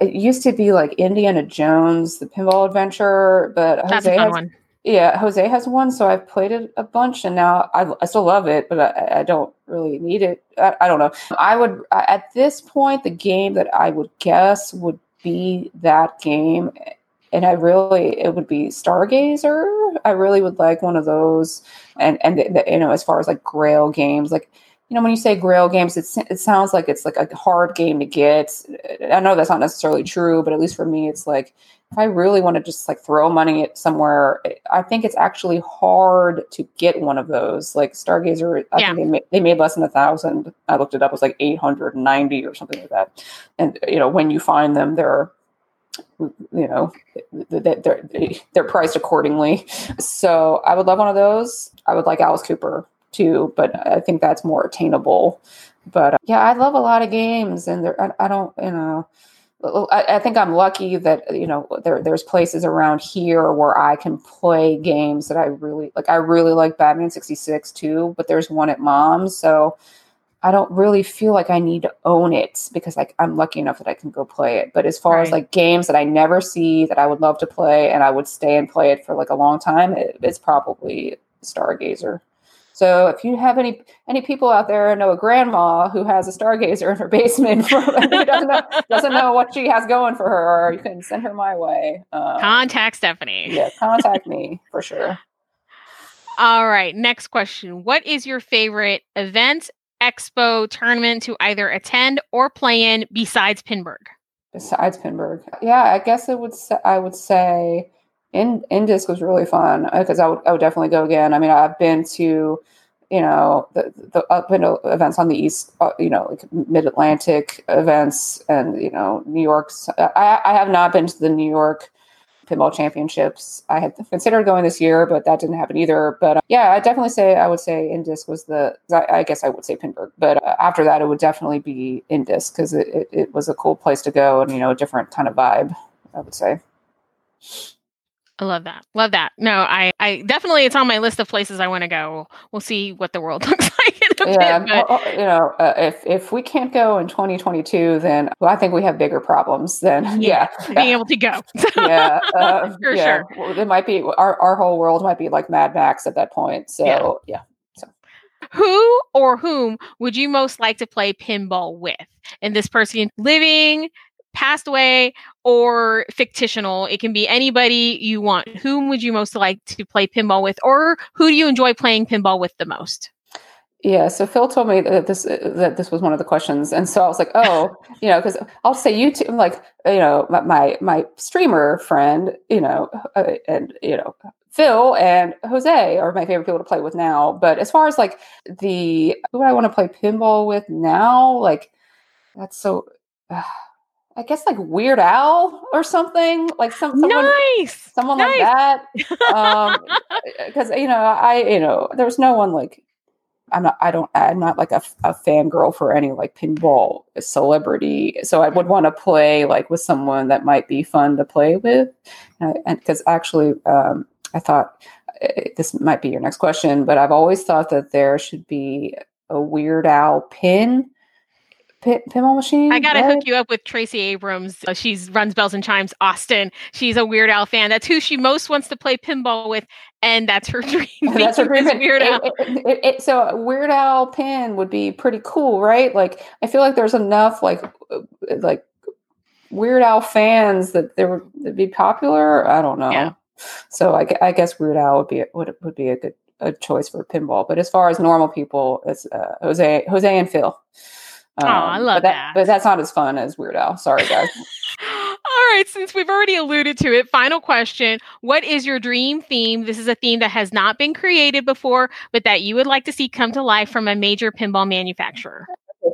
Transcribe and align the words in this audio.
it 0.01 0.13
used 0.13 0.43
to 0.43 0.51
be 0.51 0.71
like 0.71 0.93
Indiana 0.93 1.43
Jones, 1.43 2.19
the 2.19 2.25
pinball 2.25 2.65
adventure, 2.65 3.51
but 3.55 3.87
That's 3.87 4.05
Jose 4.05 4.17
has, 4.17 4.31
one. 4.31 4.53
yeah, 4.83 5.17
Jose 5.17 5.47
has 5.47 5.67
one, 5.67 5.91
so 5.91 6.07
I've 6.07 6.27
played 6.27 6.51
it 6.51 6.73
a 6.77 6.83
bunch, 6.83 7.25
and 7.25 7.35
now 7.35 7.69
I, 7.73 7.91
I 8.01 8.05
still 8.05 8.23
love 8.23 8.47
it, 8.47 8.69
but 8.69 8.79
I, 8.79 9.19
I 9.19 9.23
don't 9.23 9.53
really 9.67 9.99
need 9.99 10.21
it. 10.21 10.43
I, 10.57 10.75
I, 10.81 10.87
don't 10.87 10.99
know. 10.99 11.11
I 11.37 11.55
would 11.55 11.83
at 11.91 12.25
this 12.33 12.61
point, 12.61 13.03
the 13.03 13.09
game 13.09 13.53
that 13.53 13.73
I 13.73 13.89
would 13.91 14.09
guess 14.19 14.73
would 14.73 14.99
be 15.23 15.71
that 15.75 16.19
game, 16.19 16.71
and 17.31 17.45
I 17.45 17.51
really 17.51 18.19
it 18.19 18.35
would 18.35 18.47
be 18.47 18.67
Stargazer. 18.67 19.95
I 20.05 20.11
really 20.11 20.41
would 20.41 20.59
like 20.59 20.81
one 20.81 20.95
of 20.95 21.05
those, 21.05 21.61
and 21.99 22.23
and 22.25 22.39
the, 22.39 22.49
the, 22.49 22.63
you 22.67 22.79
know, 22.79 22.91
as 22.91 23.03
far 23.03 23.19
as 23.19 23.27
like 23.27 23.43
Grail 23.43 23.89
games, 23.89 24.31
like 24.31 24.49
you 24.89 24.95
know, 24.95 25.01
when 25.01 25.11
you 25.11 25.17
say 25.17 25.35
Grail 25.35 25.67
games, 25.67 25.97
it, 25.97 26.05
it 26.29 26.39
sounds 26.39 26.73
like 26.73 26.87
it's 26.87 27.03
like 27.03 27.17
a 27.17 27.35
hard 27.35 27.75
game 27.75 27.99
to 27.99 28.05
get. 28.05 28.65
I 29.11 29.19
know 29.19 29.35
that's 29.35 29.49
not 29.49 29.59
necessarily 29.59 30.03
true, 30.03 30.41
but 30.43 30.53
at 30.53 30.59
least 30.59 30.77
for 30.77 30.85
me, 30.85 31.09
it's 31.09 31.27
like 31.27 31.53
if 31.91 31.97
I 31.97 32.05
really 32.05 32.39
want 32.39 32.55
to 32.55 32.63
just 32.63 32.87
like 32.87 32.99
throw 32.99 33.29
money 33.29 33.63
at 33.63 33.77
somewhere, 33.77 34.41
I 34.71 34.81
think 34.81 35.03
it's 35.03 35.15
actually 35.17 35.61
hard 35.65 36.49
to 36.51 36.67
get 36.77 37.01
one 37.01 37.17
of 37.17 37.27
those. 37.27 37.75
Like 37.75 37.93
Stargazer, 37.93 38.63
I 38.71 38.79
yeah. 38.79 38.87
think 38.87 38.97
they 38.97 39.05
made, 39.05 39.23
they 39.31 39.39
made 39.41 39.57
less 39.57 39.75
than 39.75 39.83
a 39.83 39.89
thousand. 39.89 40.53
I 40.69 40.77
looked 40.77 40.93
it 40.93 41.03
up; 41.03 41.11
it 41.11 41.13
was 41.13 41.21
like 41.21 41.35
eight 41.41 41.59
hundred 41.59 41.95
and 41.95 42.05
ninety 42.05 42.45
or 42.45 42.55
something 42.55 42.79
like 42.79 42.89
that. 42.89 43.25
And 43.59 43.77
you 43.89 43.99
know, 43.99 44.07
when 44.07 44.31
you 44.31 44.39
find 44.39 44.73
them, 44.73 44.95
they're 44.95 45.29
you 46.19 46.67
know 46.67 46.93
they're 47.49 48.09
they're 48.53 48.63
priced 48.63 48.95
accordingly. 48.95 49.65
So 49.99 50.61
I 50.65 50.75
would 50.75 50.85
love 50.85 50.99
one 50.99 51.09
of 51.09 51.15
those. 51.15 51.71
I 51.87 51.93
would 51.93 52.05
like 52.05 52.21
Alice 52.21 52.43
Cooper 52.43 52.87
too, 53.17 53.53
but 53.55 53.87
I 53.87 53.99
think 53.99 54.21
that's 54.21 54.43
more 54.43 54.65
attainable. 54.65 55.41
But 55.91 56.13
uh, 56.15 56.17
yeah, 56.23 56.39
I 56.39 56.53
love 56.53 56.73
a 56.73 56.79
lot 56.79 57.01
of 57.01 57.11
games, 57.11 57.67
and 57.67 57.83
there, 57.83 57.99
I, 58.01 58.25
I 58.25 58.27
don't, 58.27 58.53
you 58.61 58.71
know, 58.71 59.07
I, 59.63 60.05
I, 60.09 60.19
think 60.19 60.37
I'm 60.37 60.53
lucky 60.53 60.97
that 60.97 61.33
you 61.33 61.47
know 61.47 61.67
there 61.83 62.01
there's 62.01 62.23
places 62.23 62.63
around 62.63 63.01
here 63.01 63.51
where 63.51 63.77
I 63.77 63.95
can 63.95 64.17
play 64.17 64.77
games 64.77 65.29
that 65.29 65.37
I 65.37 65.45
really 65.45 65.91
like. 65.95 66.09
I 66.09 66.15
really 66.15 66.53
like 66.53 66.77
Batman 66.77 67.09
'66 67.09 67.71
too, 67.71 68.13
but 68.17 68.27
there's 68.27 68.49
one 68.49 68.69
at 68.69 68.79
Mom's, 68.79 69.35
so 69.35 69.77
I 70.43 70.51
don't 70.51 70.69
really 70.71 71.01
feel 71.01 71.33
like 71.33 71.49
I 71.49 71.59
need 71.59 71.81
to 71.81 71.93
own 72.05 72.33
it 72.33 72.69
because 72.71 72.95
like 72.95 73.15
I'm 73.17 73.35
lucky 73.35 73.59
enough 73.59 73.79
that 73.79 73.87
I 73.87 73.95
can 73.95 74.11
go 74.11 74.23
play 74.23 74.57
it. 74.57 74.71
But 74.73 74.85
as 74.85 74.99
far 74.99 75.15
right. 75.15 75.25
as 75.25 75.31
like 75.31 75.51
games 75.51 75.87
that 75.87 75.95
I 75.95 76.03
never 76.03 76.39
see 76.39 76.85
that 76.85 76.99
I 76.99 77.07
would 77.07 77.21
love 77.21 77.39
to 77.39 77.47
play 77.47 77.91
and 77.91 78.03
I 78.03 78.11
would 78.11 78.27
stay 78.27 78.57
and 78.57 78.69
play 78.69 78.91
it 78.91 79.05
for 79.05 79.15
like 79.15 79.31
a 79.31 79.35
long 79.35 79.57
time, 79.57 79.93
it, 79.93 80.17
it's 80.21 80.37
probably 80.37 81.17
Stargazer. 81.43 82.21
So 82.77 83.07
if 83.07 83.23
you 83.23 83.35
have 83.37 83.57
any 83.57 83.81
any 84.07 84.21
people 84.21 84.51
out 84.51 84.67
there 84.67 84.95
know 84.95 85.09
a 85.09 85.17
grandma 85.17 85.89
who 85.89 86.03
has 86.03 86.27
a 86.27 86.31
stargazer 86.31 86.91
in 86.91 86.97
her 86.97 87.07
basement 87.17 87.67
who 87.69 87.81
doesn't 88.23 88.47
know, 88.47 88.61
doesn't 88.87 89.13
know 89.13 89.33
what 89.33 89.51
she 89.51 89.67
has 89.67 89.87
going 89.87 90.13
for 90.13 90.29
her, 90.29 90.73
you 90.73 90.77
can 90.77 91.01
send 91.01 91.23
her 91.23 91.33
my 91.33 91.55
way. 91.55 92.03
Um, 92.13 92.39
contact 92.39 92.97
Stephanie. 92.97 93.47
Yeah, 93.49 93.71
contact 93.79 94.27
me 94.27 94.61
for 94.69 94.83
sure. 94.83 95.17
All 96.37 96.67
right, 96.67 96.95
next 96.95 97.29
question. 97.29 97.83
What 97.83 98.05
is 98.05 98.27
your 98.27 98.39
favorite 98.39 99.01
event, 99.15 99.71
expo, 99.99 100.69
tournament 100.69 101.23
to 101.23 101.35
either 101.39 101.67
attend 101.69 102.21
or 102.31 102.47
play 102.47 102.83
in 102.83 103.05
besides 103.11 103.63
Pinburgh? 103.63 104.05
Besides 104.53 104.99
Pinburgh, 104.99 105.41
yeah, 105.63 105.81
I 105.81 105.97
guess 105.97 106.29
it 106.29 106.37
would. 106.37 106.53
I 106.85 106.99
would 106.99 107.15
say 107.15 107.89
in 108.33 108.63
Indisc 108.71 109.07
was 109.07 109.21
really 109.21 109.45
fun 109.45 109.89
because 109.93 110.19
uh, 110.19 110.25
I 110.25 110.27
would 110.27 110.39
I 110.47 110.51
would 110.51 110.61
definitely 110.61 110.89
go 110.89 111.03
again. 111.03 111.33
I 111.33 111.39
mean, 111.39 111.49
I've 111.49 111.77
been 111.79 112.03
to 112.15 112.59
you 113.09 113.21
know 113.21 113.67
the 113.73 113.93
the 114.13 114.25
up 114.31 114.49
to 114.49 114.79
events 114.85 115.17
on 115.17 115.27
the 115.27 115.37
east, 115.37 115.73
uh, 115.79 115.91
you 115.97 116.09
know, 116.09 116.27
like 116.29 116.51
Mid 116.67 116.85
Atlantic 116.85 117.63
events, 117.69 118.43
and 118.49 118.81
you 118.81 118.91
know 118.91 119.23
New 119.25 119.41
York's. 119.41 119.89
I 119.97 120.41
I 120.43 120.53
have 120.53 120.69
not 120.69 120.91
been 120.91 121.07
to 121.07 121.19
the 121.19 121.29
New 121.29 121.49
York 121.49 121.89
pinball 122.47 122.73
championships. 122.73 123.63
I 123.69 123.79
had 123.79 123.93
considered 124.09 124.45
going 124.45 124.63
this 124.63 124.79
year, 124.79 125.05
but 125.05 125.25
that 125.25 125.39
didn't 125.39 125.57
happen 125.57 125.77
either. 125.77 126.17
But 126.19 126.37
uh, 126.37 126.41
yeah, 126.47 126.71
I 126.71 126.79
definitely 126.79 127.09
say 127.09 127.35
I 127.35 127.47
would 127.47 127.59
say 127.59 127.89
Indisc 127.93 128.27
was 128.27 128.45
the. 128.45 128.77
I, 128.91 129.19
I 129.19 129.23
guess 129.23 129.43
I 129.43 129.49
would 129.49 129.65
say 129.65 129.75
Pinburgh, 129.75 130.11
but 130.17 130.43
uh, 130.43 130.55
after 130.59 130.83
that, 130.83 131.01
it 131.01 131.07
would 131.07 131.19
definitely 131.19 131.59
be 131.59 132.03
Indisc 132.09 132.53
because 132.53 132.73
it, 132.73 132.87
it, 132.87 133.09
it 133.11 133.33
was 133.33 133.47
a 133.47 133.53
cool 133.53 133.75
place 133.75 134.01
to 134.03 134.11
go 134.11 134.41
and 134.41 134.51
you 134.51 134.59
know 134.59 134.71
a 134.71 134.75
different 134.75 135.11
kind 135.11 135.27
of 135.27 135.35
vibe. 135.35 135.73
I 136.13 136.21
would 136.21 136.33
say. 136.33 136.59
I 138.39 138.45
love 138.45 138.65
that. 138.65 138.85
Love 138.93 139.11
that. 139.11 139.31
No, 139.39 139.51
I, 139.51 139.91
I 139.99 140.21
definitely 140.27 140.65
it's 140.65 140.75
on 140.75 140.87
my 140.87 140.99
list 140.99 141.19
of 141.19 141.27
places 141.27 141.59
I 141.59 141.67
want 141.67 141.81
to 141.81 141.87
go. 141.87 142.27
We'll 142.51 142.59
see 142.59 142.93
what 142.93 143.11
the 143.11 143.19
world 143.19 143.47
looks 143.47 143.71
like. 143.85 144.03
yeah, 144.27 144.59
bit, 144.59 144.85
but... 144.87 145.11
you 145.13 145.19
know, 145.19 145.53
uh, 145.59 145.73
if 145.77 146.05
if 146.05 146.31
we 146.31 146.43
can't 146.43 146.71
go 146.71 146.99
in 146.99 147.07
2022, 147.07 147.99
then 147.99 148.29
well, 148.39 148.51
I 148.51 148.55
think 148.55 148.73
we 148.73 148.83
have 148.83 148.97
bigger 148.97 149.19
problems. 149.19 149.79
than 149.79 150.03
yeah, 150.21 150.49
yeah 150.67 150.73
being 150.73 150.89
able 150.89 151.05
to 151.05 151.17
go. 151.17 151.41
yeah, 151.77 152.19
uh, 152.35 152.77
for 152.77 152.93
yeah. 152.93 153.05
sure. 153.05 153.25
Well, 153.37 153.57
it 153.57 153.67
might 153.67 153.87
be 153.87 154.03
our 154.03 154.39
our 154.39 154.55
whole 154.55 154.77
world 154.77 155.01
might 155.01 155.17
be 155.17 155.29
like 155.29 155.49
Mad 155.49 155.73
Max 155.73 156.05
at 156.05 156.13
that 156.15 156.31
point. 156.31 156.69
So 156.69 156.85
yeah. 156.85 157.13
yeah. 157.27 157.41
So. 157.77 157.87
Who 158.53 159.01
or 159.15 159.37
whom 159.37 159.77
would 159.97 160.15
you 160.15 160.29
most 160.29 160.59
like 160.59 160.77
to 160.77 160.87
play 160.87 161.13
pinball 161.13 161.77
with? 161.77 161.95
And 162.41 162.55
this 162.55 162.67
person 162.67 163.09
living, 163.17 163.89
passed 164.37 164.67
away 164.67 165.15
or 165.43 166.05
fictional. 166.11 166.85
It 166.85 166.99
can 166.99 167.11
be 167.11 167.27
anybody 167.27 167.97
you 167.99 168.21
want. 168.21 168.47
Whom 168.49 168.87
would 168.87 169.01
you 169.01 169.11
most 169.11 169.35
like 169.35 169.63
to 169.65 169.83
play 169.83 170.05
pinball 170.05 170.43
with, 170.43 170.59
or 170.61 170.97
who 171.13 171.29
do 171.29 171.35
you 171.35 171.47
enjoy 171.47 171.73
playing 171.73 172.05
pinball 172.05 172.39
with 172.39 172.55
the 172.59 172.65
most? 172.65 173.09
Yeah, 173.83 174.09
so 174.09 174.27
Phil 174.27 174.47
told 174.47 174.67
me 174.67 174.81
that 174.81 175.07
this 175.07 175.23
that 175.23 175.77
this 175.77 175.89
was 175.89 176.01
one 176.01 176.13
of 176.13 176.19
the 176.19 176.25
questions, 176.25 176.71
and 176.71 176.87
so 176.87 177.03
I 177.03 177.07
was 177.07 177.17
like, 177.17 177.31
oh, 177.35 177.75
you 177.99 178.09
know, 178.09 178.19
because 178.19 178.37
I'll 178.63 178.75
say 178.75 178.95
you 178.95 179.11
two, 179.11 179.25
like, 179.31 179.55
you 179.87 179.97
know, 179.97 180.27
my 180.29 180.77
my 180.81 181.05
streamer 181.15 181.79
friend, 181.79 182.37
you 182.47 182.61
know, 182.61 182.89
uh, 183.15 183.37
and 183.47 183.73
you 183.81 183.97
know, 183.97 184.15
Phil 184.51 184.95
and 184.97 185.33
Jose 185.45 185.97
are 185.97 186.11
my 186.11 186.27
favorite 186.27 186.45
people 186.45 186.59
to 186.59 186.63
play 186.63 186.81
with 186.81 186.93
now. 186.93 187.31
But 187.33 187.57
as 187.57 187.71
far 187.71 187.87
as 187.87 187.97
like 187.97 188.19
the 188.45 189.15
who 189.31 189.41
I 189.41 189.53
want 189.53 189.65
to 189.65 189.73
play 189.73 189.87
pinball 189.87 190.45
with 190.45 190.69
now, 190.69 191.37
like 191.37 191.71
that's 192.35 192.55
so. 192.55 192.85
Uh, 193.31 193.41
I 194.17 194.23
guess 194.23 194.43
like 194.47 194.57
Weird 194.57 194.97
Al 194.97 195.61
or 195.71 195.83
something 195.83 196.49
like 196.57 196.71
some 196.71 196.99
someone, 196.99 197.25
nice, 197.57 197.91
someone 197.93 198.17
nice. 198.17 198.39
like 198.39 198.81
that. 199.09 199.31
Um, 199.31 199.77
because 200.47 200.71
you 200.71 200.87
know 200.87 200.95
I 200.95 201.47
you 201.47 201.59
know 201.59 201.87
there's 201.95 202.17
no 202.17 202.33
one 202.33 202.51
like 202.51 202.83
I'm 203.51 203.61
not 203.61 203.77
I 203.79 203.91
don't 203.91 204.09
I'm 204.15 204.39
not 204.39 204.57
like 204.57 204.71
a, 204.71 204.81
a 205.03 205.13
fangirl 205.13 205.73
for 205.73 205.93
any 205.93 206.13
like 206.13 206.35
pinball 206.35 207.03
celebrity. 207.19 208.17
So 208.23 208.41
I 208.41 208.49
would 208.49 208.67
want 208.67 208.87
to 208.87 208.91
play 208.91 209.45
like 209.45 209.69
with 209.69 209.81
someone 209.81 210.29
that 210.29 210.43
might 210.43 210.67
be 210.67 210.81
fun 210.81 211.15
to 211.17 211.23
play 211.23 211.57
with, 211.57 211.89
and 212.39 212.79
because 212.79 213.03
actually 213.05 213.53
um, 213.67 214.07
I 214.33 214.39
thought 214.39 214.83
uh, 215.21 215.27
this 215.55 215.79
might 215.79 216.01
be 216.01 216.09
your 216.09 216.21
next 216.21 216.37
question, 216.37 216.85
but 216.85 216.97
I've 216.97 217.11
always 217.11 217.43
thought 217.43 217.69
that 217.69 217.91
there 217.91 218.17
should 218.17 218.47
be 218.47 218.95
a 219.29 219.39
Weird 219.39 219.85
Al 219.85 220.21
pin 220.21 220.89
pin, 221.87 222.01
pinball 222.09 222.35
machine. 222.35 222.71
I 222.71 222.79
gotta 222.79 223.01
right? 223.01 223.15
hook 223.15 223.23
you 223.25 223.35
up 223.35 223.49
with 223.49 223.63
Tracy 223.63 223.99
Abrams. 223.99 224.63
Uh, 224.67 224.73
she's 224.73 225.09
runs 225.11 225.33
Bells 225.33 225.53
and 225.53 225.63
Chimes 225.63 225.93
Austin. 226.01 226.51
She's 226.73 226.97
a 226.97 227.05
Weird 227.05 227.29
Al 227.29 227.45
fan. 227.45 227.69
That's 227.69 227.87
who 227.87 227.99
she 227.99 228.17
most 228.17 228.49
wants 228.49 228.67
to 228.67 228.75
play 228.75 228.97
pinball 228.97 229.49
with, 229.49 229.65
and 230.01 230.27
that's 230.27 230.47
her 230.49 230.61
dream. 230.73 230.87
that's 231.13 231.37
her 231.37 231.45
dream. 231.47 231.65
Weird 231.65 232.01
Al. 232.01 232.21
It, 232.23 232.65
it, 232.65 232.85
it, 232.85 233.01
so 233.01 233.35
Weird 233.35 233.69
Al 233.69 234.07
pin 234.07 234.55
would 234.55 234.69
be 234.69 234.91
pretty 234.91 235.21
cool, 235.23 235.61
right? 235.61 235.95
Like 235.95 236.21
I 236.41 236.47
feel 236.47 236.61
like 236.61 236.75
there's 236.75 236.93
enough 236.93 237.41
like 237.41 237.63
uh, 237.89 237.99
like 238.39 238.65
Weird 239.49 239.81
Al 239.81 240.01
fans 240.01 240.73
that 240.73 240.97
there 240.97 241.23
would 241.43 241.55
be 241.55 241.67
popular. 241.67 242.47
I 242.47 242.61
don't 242.61 242.79
know. 242.79 242.91
Yeah. 242.91 243.13
So 243.69 243.95
I, 243.95 244.07
I 244.21 244.31
guess 244.31 244.59
Weird 244.59 244.77
Al 244.77 244.97
would 244.97 245.07
be 245.07 245.23
would 245.33 245.55
would 245.61 245.75
be 245.75 245.89
a 245.89 245.95
good 245.95 246.13
a 246.39 246.51
choice 246.51 246.87
for 246.87 247.03
pinball. 247.03 247.47
But 247.47 247.57
as 247.57 247.69
far 247.69 247.89
as 247.89 247.99
normal 247.99 248.27
people, 248.27 248.83
it's 248.85 249.07
uh, 249.07 249.35
Jose 249.41 249.85
Jose 249.89 250.19
and 250.19 250.29
Phil. 250.29 250.57
Um, 251.39 251.47
oh, 251.47 251.51
I 251.51 251.77
love 251.77 251.97
but 251.97 252.03
that, 252.03 252.13
that, 252.13 252.31
But 252.33 252.47
that's 252.47 252.65
not 252.65 252.79
as 252.79 252.91
fun 252.91 253.17
as 253.17 253.37
Weird 253.37 253.55
Al. 253.55 253.77
Sorry, 253.77 254.05
guys. 254.07 254.29
All 254.81 255.53
right, 255.53 255.65
since 255.67 255.93
we've 255.93 256.09
already 256.09 256.35
alluded 256.35 256.77
to 256.79 256.93
it, 256.93 257.09
final 257.09 257.39
question. 257.39 257.99
What 258.21 258.43
is 258.43 258.65
your 258.65 258.79
dream 258.79 259.21
theme? 259.21 259.65
This 259.65 259.77
is 259.77 259.87
a 259.87 259.95
theme 259.95 260.19
that 260.19 260.31
has 260.31 260.51
not 260.51 260.77
been 260.77 260.93
created 260.93 261.45
before, 261.45 261.89
but 262.11 262.23
that 262.23 262.41
you 262.41 262.55
would 262.55 262.67
like 262.67 262.85
to 262.85 262.91
see 262.91 263.07
come 263.07 263.31
to 263.33 263.43
life 263.43 263.69
from 263.69 263.87
a 263.87 263.95
major 263.95 264.31
pinball 264.31 264.67
manufacturer. 264.67 265.45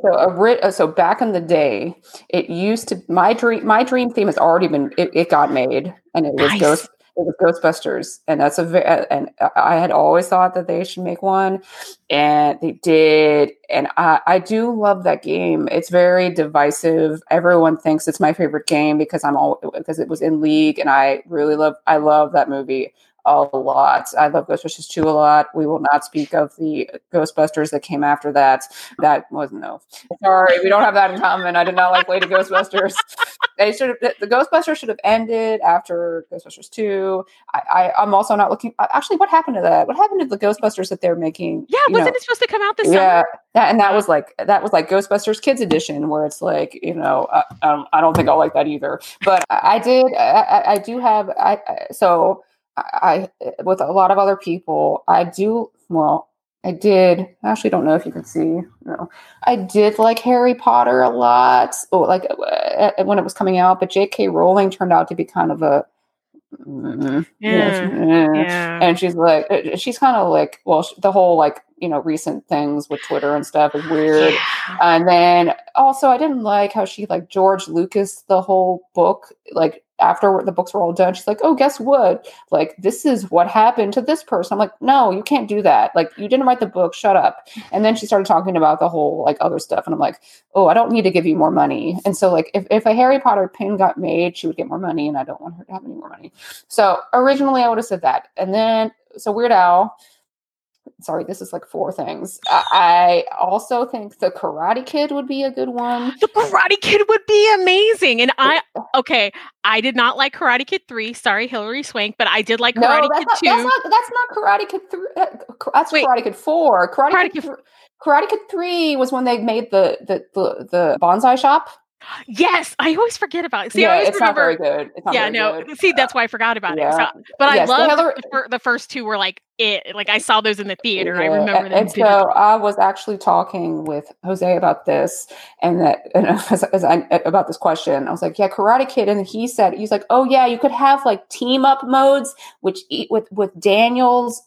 So, 0.02 0.60
a, 0.62 0.72
so 0.72 0.88
back 0.88 1.22
in 1.22 1.34
the 1.34 1.42
day, 1.42 1.96
it 2.30 2.50
used 2.50 2.88
to 2.90 3.02
my 3.08 3.34
dream. 3.34 3.66
My 3.66 3.84
dream 3.84 4.12
theme 4.12 4.28
has 4.28 4.38
already 4.38 4.68
been. 4.68 4.94
It, 4.98 5.12
it 5.14 5.30
got 5.30 5.52
made, 5.52 5.94
and 6.16 6.26
it 6.26 6.34
was 6.34 6.52
nice. 6.52 6.60
Ghost 6.60 6.90
it 7.16 7.22
was 7.26 7.36
Ghostbusters, 7.62 8.20
and 8.28 8.40
that's 8.42 8.58
a 8.58 9.14
and 9.14 9.30
I 9.56 9.76
had 9.76 9.92
always 9.92 10.28
thought 10.28 10.56
that 10.56 10.68
they 10.68 10.84
should 10.84 11.04
make 11.04 11.22
one, 11.22 11.62
and 12.10 12.60
they 12.62 12.72
did, 12.74 13.52
and 13.70 13.88
I, 13.98 14.20
I 14.26 14.40
do 14.40 14.72
love 14.74 15.04
that 15.04 15.22
game. 15.22 15.68
It's 15.72 15.90
very 15.90 16.32
divisive. 16.32 17.22
Everyone 17.30 17.78
thinks 17.78 18.08
it's 18.08 18.20
my 18.20 18.34
favorite 18.34 18.66
game 18.68 18.98
because 18.98 19.24
I'm 19.24 19.38
all 19.38 19.60
because 19.78 20.00
it 20.00 20.08
was 20.08 20.22
in 20.22 20.42
League, 20.42 20.80
and 20.80 20.90
I 20.90 21.22
really 21.28 21.56
love 21.56 21.76
I 21.86 21.98
love 21.98 22.32
that 22.34 22.50
movie 22.50 22.94
a 23.26 23.42
lot. 23.58 24.08
I 24.18 24.28
love 24.28 24.48
Ghostbusters 24.48 24.88
2 24.90 25.04
a 25.04 25.12
lot. 25.12 25.48
We 25.56 25.66
will 25.66 25.80
not 25.80 26.04
speak 26.04 26.34
of 26.34 26.56
the 26.58 26.90
Ghostbusters 27.14 27.72
that 27.72 27.82
came 27.82 28.04
after 28.04 28.32
that. 28.34 28.66
That 29.00 29.32
was 29.32 29.52
no. 29.52 29.82
Sorry, 30.22 30.60
we 30.62 30.70
don't 30.70 30.84
have 30.84 30.94
that 30.94 31.12
in 31.12 31.20
common. 31.20 31.56
I 31.56 31.64
did 31.64 31.76
not 31.76 31.92
like 31.92 32.10
Lady 32.10 32.28
Ghostbusters. 32.28 32.94
They 33.58 33.72
should 33.72 33.90
have 33.90 34.14
the 34.20 34.28
Ghostbusters 34.28 34.78
should 34.78 34.90
have 34.90 35.00
ended 35.04 35.62
after 35.62 36.26
Ghostbusters 36.32 36.70
2. 36.70 37.24
I, 37.54 37.92
I 37.96 38.04
am 38.04 38.14
also 38.14 38.36
not 38.36 38.50
looking 38.50 38.74
actually 38.80 39.18
what 39.18 39.30
happened 39.30 39.56
to 39.56 39.62
that? 39.62 39.88
What 39.88 39.96
happened 39.96 40.22
to 40.22 40.26
the 40.26 40.38
Ghostbusters 40.38 40.90
that 40.90 41.02
they're 41.02 41.16
making? 41.16 41.68
Yeah, 41.70 41.80
wasn't 41.90 42.08
know, 42.08 42.16
it 42.16 42.22
supposed 42.24 42.42
to 42.42 42.48
come 42.48 42.62
out 42.64 42.78
this 42.78 42.88
year? 42.88 42.96
yeah, 42.96 43.22
summer? 43.22 43.40
That, 43.54 43.70
and 43.70 43.80
that 43.80 43.94
was 43.94 44.08
like 44.08 44.34
that 44.38 44.64
was 44.64 44.74
like 44.74 44.90
Ghostbusters 44.90 45.42
Kids 45.42 45.62
Edition, 45.62 46.10
where 46.10 46.26
it's 46.26 46.42
like 46.42 46.80
you 46.82 46.96
know 46.96 47.26
uh, 47.32 47.44
um, 47.62 47.86
I 47.94 48.02
don't 48.02 48.16
think 48.16 48.28
I'll 48.28 48.38
like 48.38 48.54
that 48.54 48.68
either. 48.68 49.00
But 49.24 49.44
I 49.50 49.80
did 49.80 50.14
I, 50.16 50.64
I 50.66 50.78
do 50.80 51.00
have 51.00 51.30
I 51.30 51.60
so 51.92 52.44
I, 52.78 53.30
eh, 53.42 53.52
with 53.64 53.82
a 53.82 53.92
lot 53.92 54.12
of 54.12 54.18
other 54.18 54.36
people, 54.36 55.04
I 55.08 55.24
do, 55.24 55.72
well, 55.90 56.30
I 56.64 56.72
did, 56.72 57.28
I 57.44 57.52
actually 57.52 57.70
don't 57.70 57.86
know 57.86 57.96
if 57.96 58.06
you 58.06 58.12
can 58.12 58.24
see, 58.24 58.62
no, 58.86 59.10
I 59.44 59.58
did 59.58 60.00
like 60.00 60.20
Harry 60.20 60.56
Potter 60.56 61.02
a 61.02 61.10
lot, 61.10 61.76
oh, 61.92 62.02
like 62.02 62.26
uh, 62.30 62.44
eh, 62.44 62.92
eh, 62.98 63.04
when 63.04 63.20
it 63.20 63.24
was 63.24 63.34
coming 63.34 63.58
out, 63.58 63.80
but 63.80 63.90
J.K. 63.90 64.30
Rowling 64.30 64.70
turned 64.70 64.94
out 64.94 65.08
to 65.10 65.16
be 65.16 65.26
kind 65.26 65.52
of 65.52 65.62
a, 65.62 65.86
mm, 66.66 66.96
mm 66.96 67.26
yeah, 67.40 67.82
mm, 67.82 68.48
yeah. 68.48 68.80
and 68.82 68.98
she's 68.98 69.16
like, 69.16 69.46
she's 69.76 70.00
kind 70.00 70.16
of 70.16 70.30
like, 70.30 70.62
well, 70.66 70.88
the 71.00 71.12
whole 71.12 71.38
like, 71.38 71.62
you 71.78 71.90
know, 71.90 72.00
recent 72.00 72.48
things 72.48 72.90
with 72.90 73.02
Twitter 73.04 73.36
and 73.36 73.46
stuff 73.46 73.76
is 73.76 73.86
weird. 73.90 74.34
Yeah. 74.34 74.78
And 74.82 75.06
then 75.06 75.54
also, 75.76 76.08
I 76.08 76.18
didn't 76.18 76.44
like 76.44 76.72
how 76.72 76.86
she 76.86 77.06
like 77.08 77.28
George 77.28 77.68
Lucas 77.68 78.24
the 78.30 78.42
whole 78.42 78.88
book, 78.96 79.34
like 79.52 79.84
after 80.04 80.42
the 80.46 80.52
books 80.52 80.74
were 80.74 80.82
all 80.82 80.94
done, 80.94 81.14
she's 81.14 81.28
like, 81.28 81.40
"Oh, 81.44 81.56
guess 81.56 81.80
what? 81.80 82.28
Like, 82.52 82.76
this 82.78 83.06
is 83.06 83.32
what 83.32 83.48
happened 83.48 83.94
to 83.94 84.02
this 84.02 84.24
person." 84.24 84.56
I'm 84.56 84.60
like, 84.60 84.80
"No, 84.82 85.12
you 85.12 85.24
can't 85.24 85.48
do 85.48 85.62
that. 85.62 85.96
Like, 85.96 86.12
you 86.18 86.28
didn't 86.28 86.46
write 86.46 86.60
the 86.60 86.66
book. 86.66 86.94
Shut 86.94 87.16
up." 87.16 87.48
And 87.72 87.84
then 87.86 87.96
she 87.96 88.06
started 88.06 88.26
talking 88.26 88.58
about 88.58 88.80
the 88.80 88.90
whole 88.90 89.24
like 89.26 89.38
other 89.42 89.60
stuff, 89.60 89.86
and 89.86 89.94
I'm 89.94 90.00
like, 90.00 90.20
"Oh, 90.56 90.68
I 90.68 90.74
don't 90.74 90.92
need 90.92 91.04
to 91.04 91.12
give 91.12 91.26
you 91.26 91.36
more 91.36 91.52
money." 91.52 92.00
And 92.06 92.16
so, 92.18 92.32
like, 92.32 92.52
if 92.54 92.68
if 92.70 92.86
a 92.86 92.94
Harry 92.94 93.20
Potter 93.20 93.48
pin 93.48 93.78
got 93.78 93.98
made, 93.98 94.38
she 94.38 94.48
would 94.48 94.58
get 94.58 94.68
more 94.68 94.80
money, 94.80 95.08
and 95.08 95.18
I 95.18 95.24
don't 95.24 95.42
want 95.42 95.56
her 95.58 95.64
to 95.66 95.72
have 95.72 95.86
any 95.86 95.96
more 95.96 96.10
money. 96.10 96.32
So 96.68 97.00
originally, 97.14 97.64
I 97.64 97.70
would 97.70 97.78
have 97.78 97.86
said 97.86 98.02
that, 98.02 98.28
and 98.38 98.54
then 98.54 98.92
so 99.18 99.32
Weird 99.32 99.52
Al 99.52 99.96
sorry, 101.02 101.24
this 101.24 101.42
is 101.42 101.54
like 101.54 101.66
four 101.66 101.92
things. 101.92 102.40
I 102.50 103.26
also 103.40 103.86
think 103.86 104.20
the 104.20 104.32
Karate 104.32 104.86
Kid 104.86 105.12
would 105.12 105.28
be 105.28 105.44
a 105.44 105.52
good 105.52 105.70
one. 105.70 106.14
The 106.20 106.28
Karate 106.28 106.80
Kid 106.82 107.02
would 107.08 107.26
be 107.28 107.56
amazing. 107.56 108.22
And 108.22 108.32
I, 108.38 108.62
okay, 108.96 109.32
I 109.64 109.82
did 109.82 109.96
not 109.96 110.18
like 110.18 110.34
Karate 110.34 110.66
Kid 110.66 110.82
3. 110.88 111.14
Sorry, 111.14 111.48
Hilary 111.48 111.84
Swank, 111.84 112.16
but 112.18 112.28
I 112.28 112.42
did 112.42 112.60
like 112.60 112.76
Karate 112.76 113.10
no, 113.10 113.18
Kid 113.18 113.28
not, 113.28 113.40
2. 113.40 113.46
That's 113.46 113.64
not, 113.64 113.84
that's 113.84 114.12
not 114.12 114.38
Karate 114.38 114.70
Kid 114.70 114.82
3. 114.92 115.00
Uh, 115.18 115.26
that's 115.74 115.92
Wait, 115.92 116.06
Karate 116.06 116.24
Kid 116.24 116.36
4. 116.36 116.94
Karate, 116.94 117.12
Karate 117.12 117.32
Kid, 117.32 117.44
Kid, 117.44 117.52
Karate 118.02 118.30
Kid 118.30 118.40
3 118.50 118.96
was 118.98 119.12
when 119.12 119.24
they 119.24 119.38
made 119.38 119.72
the, 119.72 119.98
the, 120.02 120.26
the, 120.34 120.68
the 120.72 120.98
bonsai 121.02 121.38
shop. 121.38 121.70
Yes, 122.28 122.76
I 122.80 122.96
always 122.96 123.18
forget 123.18 123.46
about 123.46 123.68
it. 123.68 123.74
See, 123.74 123.82
yeah, 123.82 123.90
I 123.90 123.94
always 123.94 124.08
it's 124.10 124.16
remember. 124.20 124.50
Not 124.50 124.60
very 124.60 124.86
good. 124.86 124.92
Not 125.06 125.14
yeah, 125.14 125.30
no. 125.30 125.64
Good. 125.64 125.78
See, 125.80 125.92
that's 125.94 126.14
why 126.14 126.24
I 126.24 126.28
forgot 126.28 126.58
about 126.58 126.78
yeah. 126.78 126.90
it. 126.90 126.96
So, 126.96 127.24
but 127.40 127.56
yes, 127.56 127.70
I 127.70 127.86
love 127.86 127.98
the, 127.98 128.48
the, 128.50 128.60
first 128.60 128.90
two 128.90 129.06
were 129.06 129.18
like 129.18 129.42
it. 129.58 129.96
Like 129.96 130.10
I 130.10 130.18
saw 130.18 130.42
those 130.42 130.60
in 130.60 130.68
the 130.68 130.76
theater. 130.76 131.16
Yeah. 131.16 131.22
I 131.22 131.26
remember 131.26 131.70
them. 131.70 131.80
And 131.80 131.92
so 131.92 132.04
I 132.04 132.56
was 132.56 132.78
actually 132.78 133.18
talking 133.18 133.86
with 133.86 134.12
Jose 134.24 134.56
about 134.58 134.86
this, 134.86 135.28
and 135.62 135.80
that 135.82 136.08
and 136.16 136.28
as, 136.28 136.64
as 136.64 136.84
I, 136.84 137.08
about 137.26 137.48
this 137.48 137.58
question. 137.58 138.08
I 138.08 138.12
was 138.12 138.22
like, 138.22 138.38
"Yeah, 138.38 138.50
Karate 138.50 138.88
Kid," 138.90 139.10
and 139.10 139.26
he 139.26 139.48
said, 139.48 139.74
"He's 139.74 139.92
like, 139.92 140.06
oh 140.10 140.24
yeah, 140.24 140.46
you 140.46 140.58
could 140.58 140.72
have 140.72 141.06
like 141.06 141.28
team 141.30 141.66
up 141.66 141.84
modes, 141.86 142.36
which 142.62 142.80
eat 142.90 143.10
with 143.12 143.32
with 143.32 143.58
Daniels 143.60 144.42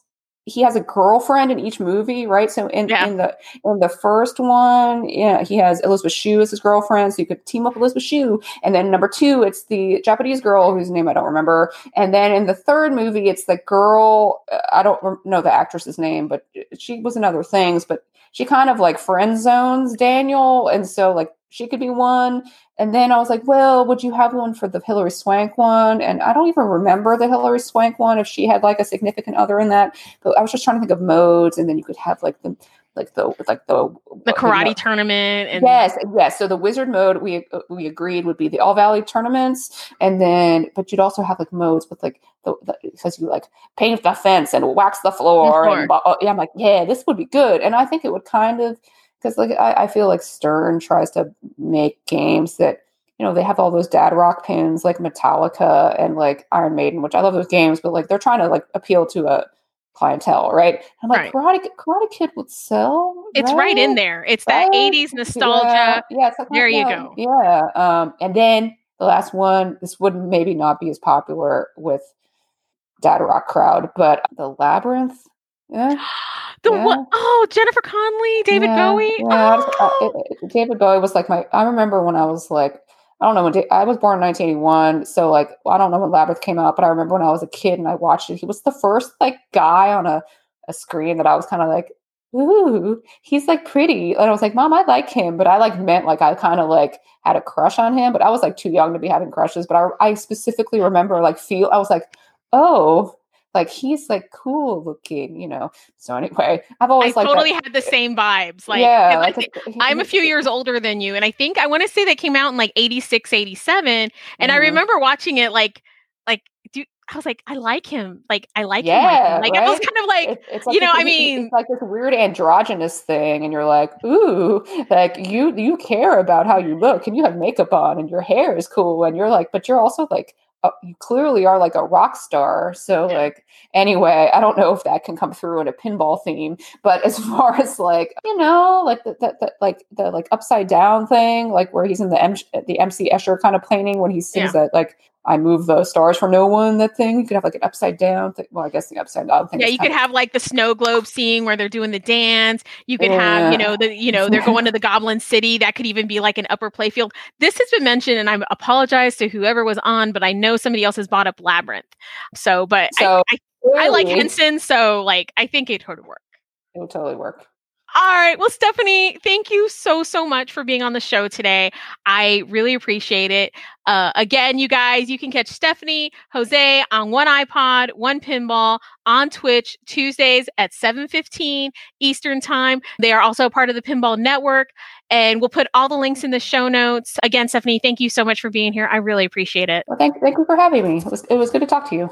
he 0.47 0.63
has 0.63 0.77
a 0.77 0.81
girlfriend 0.81 1.51
in 1.51 1.59
each 1.59 1.81
movie, 1.81 2.25
right? 2.25 2.51
So 2.51 2.69
in, 2.69 2.89
yeah. 2.89 3.07
in 3.07 3.17
the 3.17 3.37
in 3.65 3.81
the 3.81 3.89
first 3.89 4.39
one, 4.39 5.09
yeah, 5.09 5.43
he 5.43 5.57
has 5.57 5.81
Elizabeth 5.81 6.13
Shue 6.13 6.41
as 6.41 6.53
his 6.53 6.61
girlfriend, 6.61 7.13
so 7.13 7.23
you 7.23 7.27
could 7.27 7.45
team 7.47 7.67
up 7.67 7.75
with 7.75 7.81
Elizabeth 7.81 8.05
Shue. 8.05 8.41
And 8.63 8.73
then 8.73 8.91
number 8.91 9.09
two, 9.09 9.43
it's 9.43 9.65
the 9.65 10.01
Japanese 10.05 10.41
girl 10.41 10.73
whose 10.73 10.89
name 10.89 11.09
I 11.09 11.15
don't 11.15 11.25
remember. 11.25 11.73
And 11.97 12.15
then 12.15 12.33
in 12.33 12.47
the 12.47 12.55
third 12.55 12.93
movie, 12.93 13.29
it's 13.29 13.47
the 13.47 13.59
girl 13.67 14.45
uh, 14.51 14.61
I 14.73 14.85
don't 14.85 15.25
know 15.27 15.43
the 15.43 15.53
actress's 15.53 15.99
name, 15.99 16.29
but 16.29 16.47
she 16.79 17.01
was 17.01 17.17
in 17.17 17.25
other 17.25 17.43
things, 17.43 17.85
but 17.85 18.05
she 18.31 18.45
kind 18.45 18.71
of 18.71 18.79
like 18.79 19.01
friend 19.01 19.41
zones 19.41 19.97
Daniel, 19.97 20.69
and 20.69 20.87
so 20.87 21.13
like 21.13 21.33
she 21.49 21.67
could 21.67 21.81
be 21.81 21.91
one. 21.91 22.43
And 22.79 22.95
then 22.95 23.13
I 23.13 23.17
was 23.17 23.31
like, 23.31 23.47
well, 23.47 23.87
would 23.87 24.03
you 24.03 24.13
have 24.15 24.35
one 24.35 24.55
for 24.55 24.69
the 24.69 24.81
Hilary 24.85 25.11
Swank 25.11 25.57
one? 25.57 26.01
And 26.03 26.23
I 26.23 26.33
don't 26.33 26.49
even 26.49 26.65
remember 26.65 27.17
the 27.17 27.29
Hilary 27.29 27.61
Swank 27.61 27.99
one 27.99 28.19
if 28.19 28.27
she 28.27 28.47
had 28.47 28.63
like 28.63 28.81
a 28.81 28.85
significant 28.85 29.37
other 29.37 29.59
in 29.59 29.69
that. 29.71 29.97
But 30.23 30.37
I 30.37 30.43
was 30.43 30.53
just 30.53 30.65
trying 30.65 30.77
to 30.77 30.81
think 30.81 30.91
of 30.91 31.01
modes, 31.01 31.59
and 31.59 31.69
then 31.69 31.79
you 31.79 31.85
could 31.85 31.97
have 31.97 32.23
like 32.23 32.41
the 32.43 32.57
like 32.97 33.15
the 33.15 33.27
like 33.47 33.67
the 33.67 33.95
the 34.25 34.33
karate 34.33 34.61
you 34.61 34.65
know, 34.65 34.73
tournament 34.73 35.51
and 35.51 35.63
yes 35.63 35.97
yes 36.17 36.39
so 36.39 36.49
the 36.49 36.57
wizard 36.57 36.89
mode 36.89 37.19
we 37.19 37.47
uh, 37.53 37.61
we 37.69 37.87
agreed 37.87 38.25
would 38.25 38.39
be 38.39 38.49
the 38.49 38.59
all 38.59 38.75
valley 38.75 39.03
tournaments 39.03 39.93
and 40.01 40.21
then 40.21 40.69
but 40.75 40.91
you'd 40.91 40.99
also 40.99 41.23
have 41.23 41.39
like 41.39 41.53
modes 41.53 41.87
with 41.91 42.03
like 42.03 42.23
the, 42.45 42.55
the 42.65 42.75
because 42.83 43.19
you 43.19 43.29
like 43.29 43.45
paint 43.77 44.03
the 44.03 44.15
fence 44.15 44.55
and 44.55 44.75
wax 44.75 44.99
the 45.01 45.13
floor 45.13 45.69
and 45.69 45.91
uh, 45.91 46.15
yeah 46.23 46.31
i'm 46.31 46.39
like 46.39 46.49
yeah 46.57 46.85
this 46.85 47.05
would 47.07 47.19
be 47.19 47.27
good 47.27 47.61
and 47.61 47.75
i 47.75 47.85
think 47.85 48.05
it 48.05 48.13
would 48.13 48.25
kind 48.25 48.63
of 48.63 48.79
because 49.27 49.39
like 49.39 49.59
I, 49.59 49.85
I, 49.85 49.87
feel 49.89 50.07
like 50.07 50.23
Stern 50.23 50.79
tries 50.79 51.11
to 51.13 51.35
make 51.59 52.05
games 52.07 52.59
that 52.59 52.83
you 53.19 53.27
know 53.27 53.35
they 53.35 53.43
have 53.43 53.59
all 53.59 53.71
those 53.71 53.89
dad 53.89 54.13
rock 54.13 54.47
pins 54.47 54.85
like 54.85 54.99
Metallica 54.99 56.01
and 56.01 56.17
like 56.17 56.47
Iron 56.53 56.75
Maiden, 56.75 57.03
which 57.03 57.15
I 57.15 57.21
love 57.21 57.35
those 57.35 57.49
games, 57.49 57.81
but 57.81 57.93
like 57.93 58.09
they're 58.09 58.19
trying 58.19 58.39
to 58.41 58.49
like 58.49 58.65
appeal 58.75 59.05
to 59.07 59.27
a 59.27 59.47
clientele, 59.95 60.51
right? 60.53 60.85
I'm 61.03 61.09
like 61.09 61.35
right. 61.35 61.61
Karate, 61.61 61.67
Karate 61.77 62.11
Kid 62.11 62.31
would 62.37 62.51
sell. 62.51 63.25
It's 63.35 63.51
right, 63.51 63.59
right 63.59 63.79
in 63.79 63.97
there. 63.97 64.25
It's 64.29 64.45
that 64.45 64.69
right? 64.69 64.93
80s 64.93 65.13
nostalgia. 65.13 65.67
Yeah, 65.67 66.01
yeah 66.11 66.31
like, 66.39 66.49
there 66.51 66.69
you 66.69 66.85
go. 66.85 67.15
Yeah, 67.17 67.69
um, 67.75 68.15
and 68.21 68.35
then 68.35 68.77
the 68.99 69.07
last 69.07 69.35
one. 69.35 69.77
This 69.81 69.99
would 69.99 70.15
maybe 70.15 70.55
not 70.55 70.79
be 70.79 70.89
as 70.89 70.99
popular 70.99 71.69
with 71.77 72.03
dad 73.03 73.21
rock 73.21 73.49
crowd, 73.49 73.91
but 73.97 74.25
the 74.37 74.55
Labyrinth. 74.59 75.27
Yeah. 75.69 76.03
The 76.63 76.71
yeah. 76.73 76.85
what? 76.85 77.07
Oh, 77.13 77.47
Jennifer 77.51 77.81
Connelly, 77.83 78.43
David 78.45 78.71
yeah, 78.71 78.77
Bowie. 78.77 79.15
Yeah, 79.19 79.63
oh. 79.81 80.25
David 80.49 80.79
Bowie 80.79 81.01
was 81.01 81.15
like 81.15 81.29
my. 81.29 81.47
I 81.53 81.65
remember 81.65 82.03
when 82.03 82.17
I 82.17 82.25
was 82.25 82.51
like, 82.51 82.81
I 83.21 83.27
don't 83.27 83.35
know 83.35 83.45
when 83.45 83.53
day, 83.53 83.67
I 83.71 83.85
was 83.85 83.97
born 83.97 84.19
in 84.19 84.23
1981, 84.23 85.07
so 85.07 85.31
like 85.31 85.51
I 85.67 85.79
don't 85.79 85.91
know 85.91 85.99
when 85.99 86.11
Labyrinth 86.11 86.41
came 86.41 86.59
out, 86.59 86.77
but 86.77 86.85
I 86.85 86.89
remember 86.89 87.15
when 87.15 87.23
I 87.23 87.31
was 87.31 87.43
a 87.43 87.49
kid 87.49 87.79
and 87.79 87.89
I 87.89 87.95
watched 87.95 88.31
it. 88.31 88.37
He 88.37 88.47
was 88.47 88.63
the 88.63 88.73
first 88.73 89.13
like 89.21 89.37
guy 89.53 89.93
on 89.93 90.07
a, 90.07 90.23
a 90.69 90.73
screen 90.73 91.17
that 91.17 91.27
I 91.27 91.35
was 91.35 91.47
kind 91.47 91.63
of 91.63 91.69
like, 91.69 91.93
ooh, 92.35 93.03
he's 93.23 93.47
like 93.47 93.65
pretty. 93.65 94.13
And 94.13 94.25
I 94.25 94.31
was 94.31 94.43
like, 94.43 94.55
Mom, 94.55 94.73
I 94.73 94.83
like 94.83 95.09
him, 95.09 95.37
but 95.37 95.47
I 95.47 95.57
like 95.57 95.79
meant 95.81 96.07
like 96.07 96.21
I 96.21 96.35
kind 96.35 96.61
of 96.61 96.69
like 96.69 97.01
had 97.25 97.37
a 97.37 97.41
crush 97.41 97.79
on 97.79 97.97
him, 97.97 98.13
but 98.13 98.23
I 98.23 98.31
was 98.31 98.43
like 98.43 98.57
too 98.57 98.71
young 98.71 98.93
to 98.93 98.99
be 98.99 99.09
having 99.09 99.31
crushes. 99.31 99.67
But 99.67 99.77
I, 99.77 99.89
I 100.09 100.15
specifically 100.15 100.81
remember 100.81 101.21
like 101.23 101.39
feel 101.39 101.71
I 101.73 101.79
was 101.79 101.91
like, 101.91 102.05
oh, 102.53 103.15
like 103.57 103.69
he's 103.71 104.09
like 104.09 104.31
cool 104.31 104.85
looking, 104.85 105.41
you 105.41 105.49
know. 105.49 105.71
So 105.97 106.15
anyway, 106.17 106.63
I've 106.81 106.91
always 106.91 107.17
I 107.17 107.21
like 107.21 107.27
totally 107.27 107.53
had 107.53 107.73
the 107.73 107.83
same 107.83 108.15
vibes. 108.15 108.69
Like, 108.69 108.81
yeah, 108.81 109.13
I 109.15 109.17
like 109.17 109.35
think- 109.35 109.55
he- 109.67 109.79
I'm 109.81 109.99
a 110.01 110.05
few 110.05 110.21
years 110.21 110.47
older 110.47 110.79
than 110.79 111.01
you, 111.01 111.15
and 111.15 111.25
I 111.25 111.31
think 111.31 111.59
I 111.59 111.67
want 111.67 111.83
to 111.83 111.89
say 111.89 112.05
that 112.05 112.19
came 112.19 112.37
out 112.37 112.51
in 112.51 112.57
like 112.57 112.73
86, 112.77 113.33
87. 113.33 114.11
And 114.39 114.53
I 114.53 114.57
Mhm. 114.57 114.61
remember 114.61 114.99
watching 114.99 115.39
it 115.39 115.53
like, 115.53 115.83
like, 116.29 116.43
dude, 116.73 116.87
I 117.13 117.17
was 117.17 117.25
like, 117.25 117.41
I 117.47 117.55
like 117.55 117.87
him. 117.87 118.25
Like, 118.29 118.49
I 118.57 118.65
like 118.65 118.85
him. 118.85 118.93
like 118.95 119.03
Yeah, 119.13 119.37
him. 119.37 119.43
Like, 119.43 119.55
I 119.57 119.69
was 119.71 119.79
kind 119.79 119.99
of 119.99 120.07
like, 120.07 120.29
It- 120.31 120.45
it's 120.57 120.67
you 120.67 120.81
know, 120.81 120.91
I 120.93 121.05
mean- 121.05 121.51
like 121.53 121.67
this 121.69 121.79
weird 121.81 122.13
androgynous 122.15 123.01
thing, 123.01 123.45
and 123.45 123.53
you're 123.53 123.65
like, 123.65 123.93
ooh, 124.05 124.65
like 124.91 125.17
you 125.29 125.55
you 125.57 125.77
care 125.77 126.19
about 126.19 126.47
how 126.47 126.59
you 126.59 126.77
look, 126.79 127.07
and 127.07 127.17
you 127.17 127.25
have 127.25 127.37
makeup 127.37 127.73
on, 127.73 127.99
and 127.99 128.11
your 128.11 128.21
hair 128.23 128.57
is 128.57 128.67
cool, 128.69 129.05
and 129.05 129.17
you're 129.17 129.31
like, 129.31 129.51
but 129.53 129.69
you're 129.69 129.81
also 129.81 130.07
like, 130.11 130.35
Uh, 130.67 130.71
you 130.83 130.95
clearly 130.99 131.47
are 131.47 131.59
like 131.59 131.75
a 131.75 131.85
rock 131.85 132.17
star. 132.17 132.75
So 132.75 133.09
Yeah. 133.11 133.19
like, 133.19 133.45
anyway, 133.75 134.31
I 134.33 134.41
don't 134.41 134.57
know 134.59 134.73
if 134.73 134.85
that 134.85 135.05
can 135.05 135.17
come 135.17 135.33
through 135.33 135.61
in 135.61 135.69
a 135.69 135.73
pinball 135.73 136.23
theme, 136.25 136.57
but 136.83 137.03
as 137.05 137.19
far 137.29 137.55
as 137.55 137.79
like, 137.79 138.15
you 138.25 138.37
know, 138.37 138.83
like 138.85 139.05
the, 139.05 139.17
the, 139.21 139.37
the 139.41 139.53
like 139.61 139.85
the 139.97 140.11
like 140.11 140.29
upside 140.33 140.67
down 140.69 141.07
thing, 141.07 141.51
like 141.51 141.73
where 141.73 141.85
he's 141.85 142.01
in 142.01 142.11
the 142.11 142.23
M- 142.23 142.35
the 142.67 142.79
MC 142.79 143.11
Escher 143.11 143.41
kind 143.41 143.55
of 143.57 143.63
painting 143.69 143.99
when 144.01 144.11
he 144.11 144.21
sings 144.21 144.53
that 144.53 144.75
like. 144.75 144.97
I 145.27 145.39
move 145.39 145.67
the 145.67 145.83
stars 145.85 146.17
for 146.17 146.29
no 146.29 146.47
one. 146.47 146.79
That 146.79 146.97
thing 146.97 147.21
you 147.21 147.27
could 147.27 147.35
have 147.35 147.43
like 147.43 147.57
an 147.57 147.63
upside 147.65 147.99
down 147.99 148.33
thing. 148.33 148.47
Well, 148.53 148.65
I 148.65 148.69
guess 148.69 148.89
the 148.89 148.99
upside 148.99 149.27
down 149.27 149.49
thing. 149.49 149.61
yeah, 149.61 149.67
you 149.67 149.79
could 149.79 149.91
of- 149.91 149.97
have 149.97 150.13
like 150.13 150.33
the 150.33 150.41
snow 150.41 150.75
globe 150.75 151.07
scene 151.07 151.45
where 151.45 151.57
they're 151.57 151.69
doing 151.69 151.91
the 151.91 151.99
dance. 151.99 152.63
You 152.87 152.97
could 152.97 153.11
have, 153.11 153.53
you 153.53 153.59
know, 153.59 153.77
the 153.77 153.93
you 153.95 154.13
know 154.13 154.29
they're 154.29 154.45
going 154.45 154.65
to 154.67 154.73
the 154.73 154.79
Goblin 154.79 155.19
City. 155.19 155.59
That 155.59 155.75
could 155.75 155.87
even 155.87 156.07
be 156.07 156.21
like 156.21 156.39
an 156.39 156.47
upper 156.49 156.71
playfield. 156.71 157.11
This 157.41 157.59
has 157.59 157.69
been 157.71 157.85
mentioned, 157.85 158.19
and 158.19 158.31
I 158.31 158.39
apologize 158.51 159.17
to 159.17 159.29
whoever 159.29 159.65
was 159.65 159.79
on, 159.83 160.13
but 160.13 160.23
I 160.23 160.33
know 160.33 160.57
somebody 160.57 160.85
else 160.85 160.97
has 160.97 161.09
brought 161.09 161.27
up 161.27 161.41
Labyrinth. 161.41 161.87
So, 162.35 162.67
but 162.67 162.95
So 162.95 163.23
I, 163.31 163.39
I, 163.77 163.87
I 163.87 163.89
like 163.89 164.07
Henson, 164.07 164.61
so 164.61 165.03
like 165.03 165.33
I 165.37 165.47
think 165.49 165.71
it 165.71 165.87
would 165.89 166.07
work. 166.07 166.21
It 166.75 166.81
would 166.81 166.91
totally 166.91 167.17
work. 167.17 167.47
All 167.95 168.03
right. 168.15 168.39
Well, 168.39 168.51
Stephanie, 168.51 169.17
thank 169.23 169.51
you 169.51 169.69
so, 169.69 170.03
so 170.03 170.27
much 170.27 170.53
for 170.53 170.65
being 170.65 170.83
on 170.83 170.93
the 170.93 171.01
show 171.01 171.29
today. 171.29 171.71
I 172.05 172.43
really 172.49 172.75
appreciate 172.75 173.31
it. 173.31 173.55
Uh, 173.87 174.11
again, 174.17 174.59
you 174.59 174.69
guys, 174.69 175.09
you 175.09 175.19
can 175.19 175.31
catch 175.31 175.47
Stephanie, 175.47 176.11
Jose 176.33 176.85
on 176.91 177.11
one 177.11 177.29
iPod, 177.29 177.91
one 177.95 178.21
pinball 178.21 178.81
on 179.07 179.31
Twitch 179.31 179.79
Tuesdays 179.87 180.49
at 180.59 180.75
7:15 180.75 181.71
Eastern 182.01 182.41
Time. 182.41 182.81
They 183.01 183.13
are 183.13 183.21
also 183.21 183.49
part 183.49 183.69
of 183.69 183.77
the 183.77 183.83
Pinball 183.83 184.19
Network, 184.19 184.71
and 185.11 185.41
we'll 185.41 185.49
put 185.49 185.67
all 185.75 185.89
the 185.89 185.97
links 185.97 186.25
in 186.25 186.31
the 186.31 186.41
show 186.41 186.69
notes. 186.69 187.19
Again, 187.23 187.49
Stephanie, 187.49 187.79
thank 187.79 188.01
you 188.01 188.11
so 188.11 188.25
much 188.25 188.41
for 188.41 188.51
being 188.51 188.73
here. 188.73 188.89
I 188.91 188.97
really 188.97 189.25
appreciate 189.25 189.69
it. 189.69 189.85
Well, 189.87 189.99
thank 189.99 190.21
thank 190.21 190.37
you 190.39 190.45
for 190.45 190.57
having 190.57 190.85
me. 190.85 190.99
It 190.99 191.07
was 191.07 191.25
it 191.25 191.37
was 191.37 191.51
good 191.51 191.61
to 191.61 191.67
talk 191.67 191.89
to 191.91 191.97
you. 191.97 192.11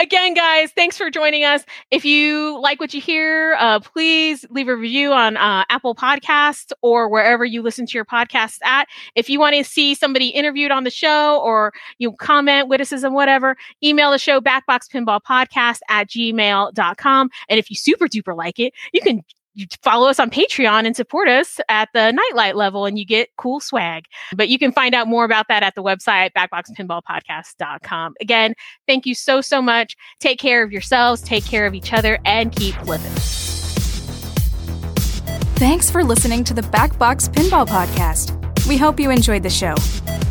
again, 0.00 0.34
guys, 0.34 0.72
thanks 0.72 0.96
for 0.96 1.10
joining 1.10 1.44
us. 1.44 1.64
If 1.90 2.04
you 2.04 2.60
like 2.60 2.80
what 2.80 2.92
you 2.92 3.00
hear, 3.00 3.56
uh, 3.58 3.80
please 3.80 4.44
leave 4.50 4.68
a 4.68 4.76
review 4.76 5.12
on 5.12 5.36
uh, 5.36 5.64
Apple 5.68 5.94
Podcasts 5.94 6.72
or 6.82 7.08
wherever 7.08 7.44
you 7.44 7.62
listen 7.62 7.86
to 7.86 7.92
your 7.94 8.04
podcasts 8.04 8.58
at. 8.64 8.86
If 9.14 9.30
you 9.30 9.38
want 9.38 9.56
to 9.56 9.64
see 9.64 9.94
somebody 9.94 10.28
interviewed 10.28 10.70
on 10.70 10.84
the 10.84 10.90
show 10.90 11.40
or 11.40 11.72
you 11.98 12.12
comment, 12.12 12.68
witticism, 12.68 13.14
whatever, 13.14 13.56
email 13.82 14.10
the 14.10 14.18
show 14.18 14.40
backboxpinballpodcast 14.40 15.78
at 15.88 16.08
gmail.com. 16.08 17.30
And 17.48 17.58
if 17.58 17.70
you 17.70 17.76
super 17.76 18.06
duper 18.06 18.36
like 18.36 18.58
it, 18.58 18.74
you 18.92 19.00
can 19.00 19.22
you 19.56 19.66
follow 19.82 20.08
us 20.08 20.20
on 20.20 20.30
Patreon 20.30 20.86
and 20.86 20.94
support 20.94 21.28
us 21.28 21.58
at 21.68 21.88
the 21.94 22.12
nightlight 22.12 22.54
level 22.56 22.84
and 22.84 22.98
you 22.98 23.06
get 23.06 23.30
cool 23.36 23.58
swag. 23.58 24.04
But 24.34 24.50
you 24.50 24.58
can 24.58 24.70
find 24.70 24.94
out 24.94 25.08
more 25.08 25.24
about 25.24 25.46
that 25.48 25.62
at 25.62 25.74
the 25.74 25.82
website 25.82 26.30
backboxpinballpodcast.com. 26.36 28.14
Again, 28.20 28.54
thank 28.86 29.06
you 29.06 29.14
so 29.14 29.40
so 29.40 29.62
much. 29.62 29.96
Take 30.20 30.38
care 30.38 30.62
of 30.62 30.70
yourselves, 30.70 31.22
take 31.22 31.44
care 31.44 31.66
of 31.66 31.74
each 31.74 31.92
other 31.92 32.18
and 32.24 32.54
keep 32.54 32.80
living. 32.86 33.12
Thanks 35.56 35.90
for 35.90 36.04
listening 36.04 36.44
to 36.44 36.54
the 36.54 36.62
Backbox 36.62 37.30
Pinball 37.30 37.66
Podcast. 37.66 38.36
We 38.66 38.76
hope 38.76 39.00
you 39.00 39.10
enjoyed 39.10 39.42
the 39.42 39.50
show. 39.50 39.74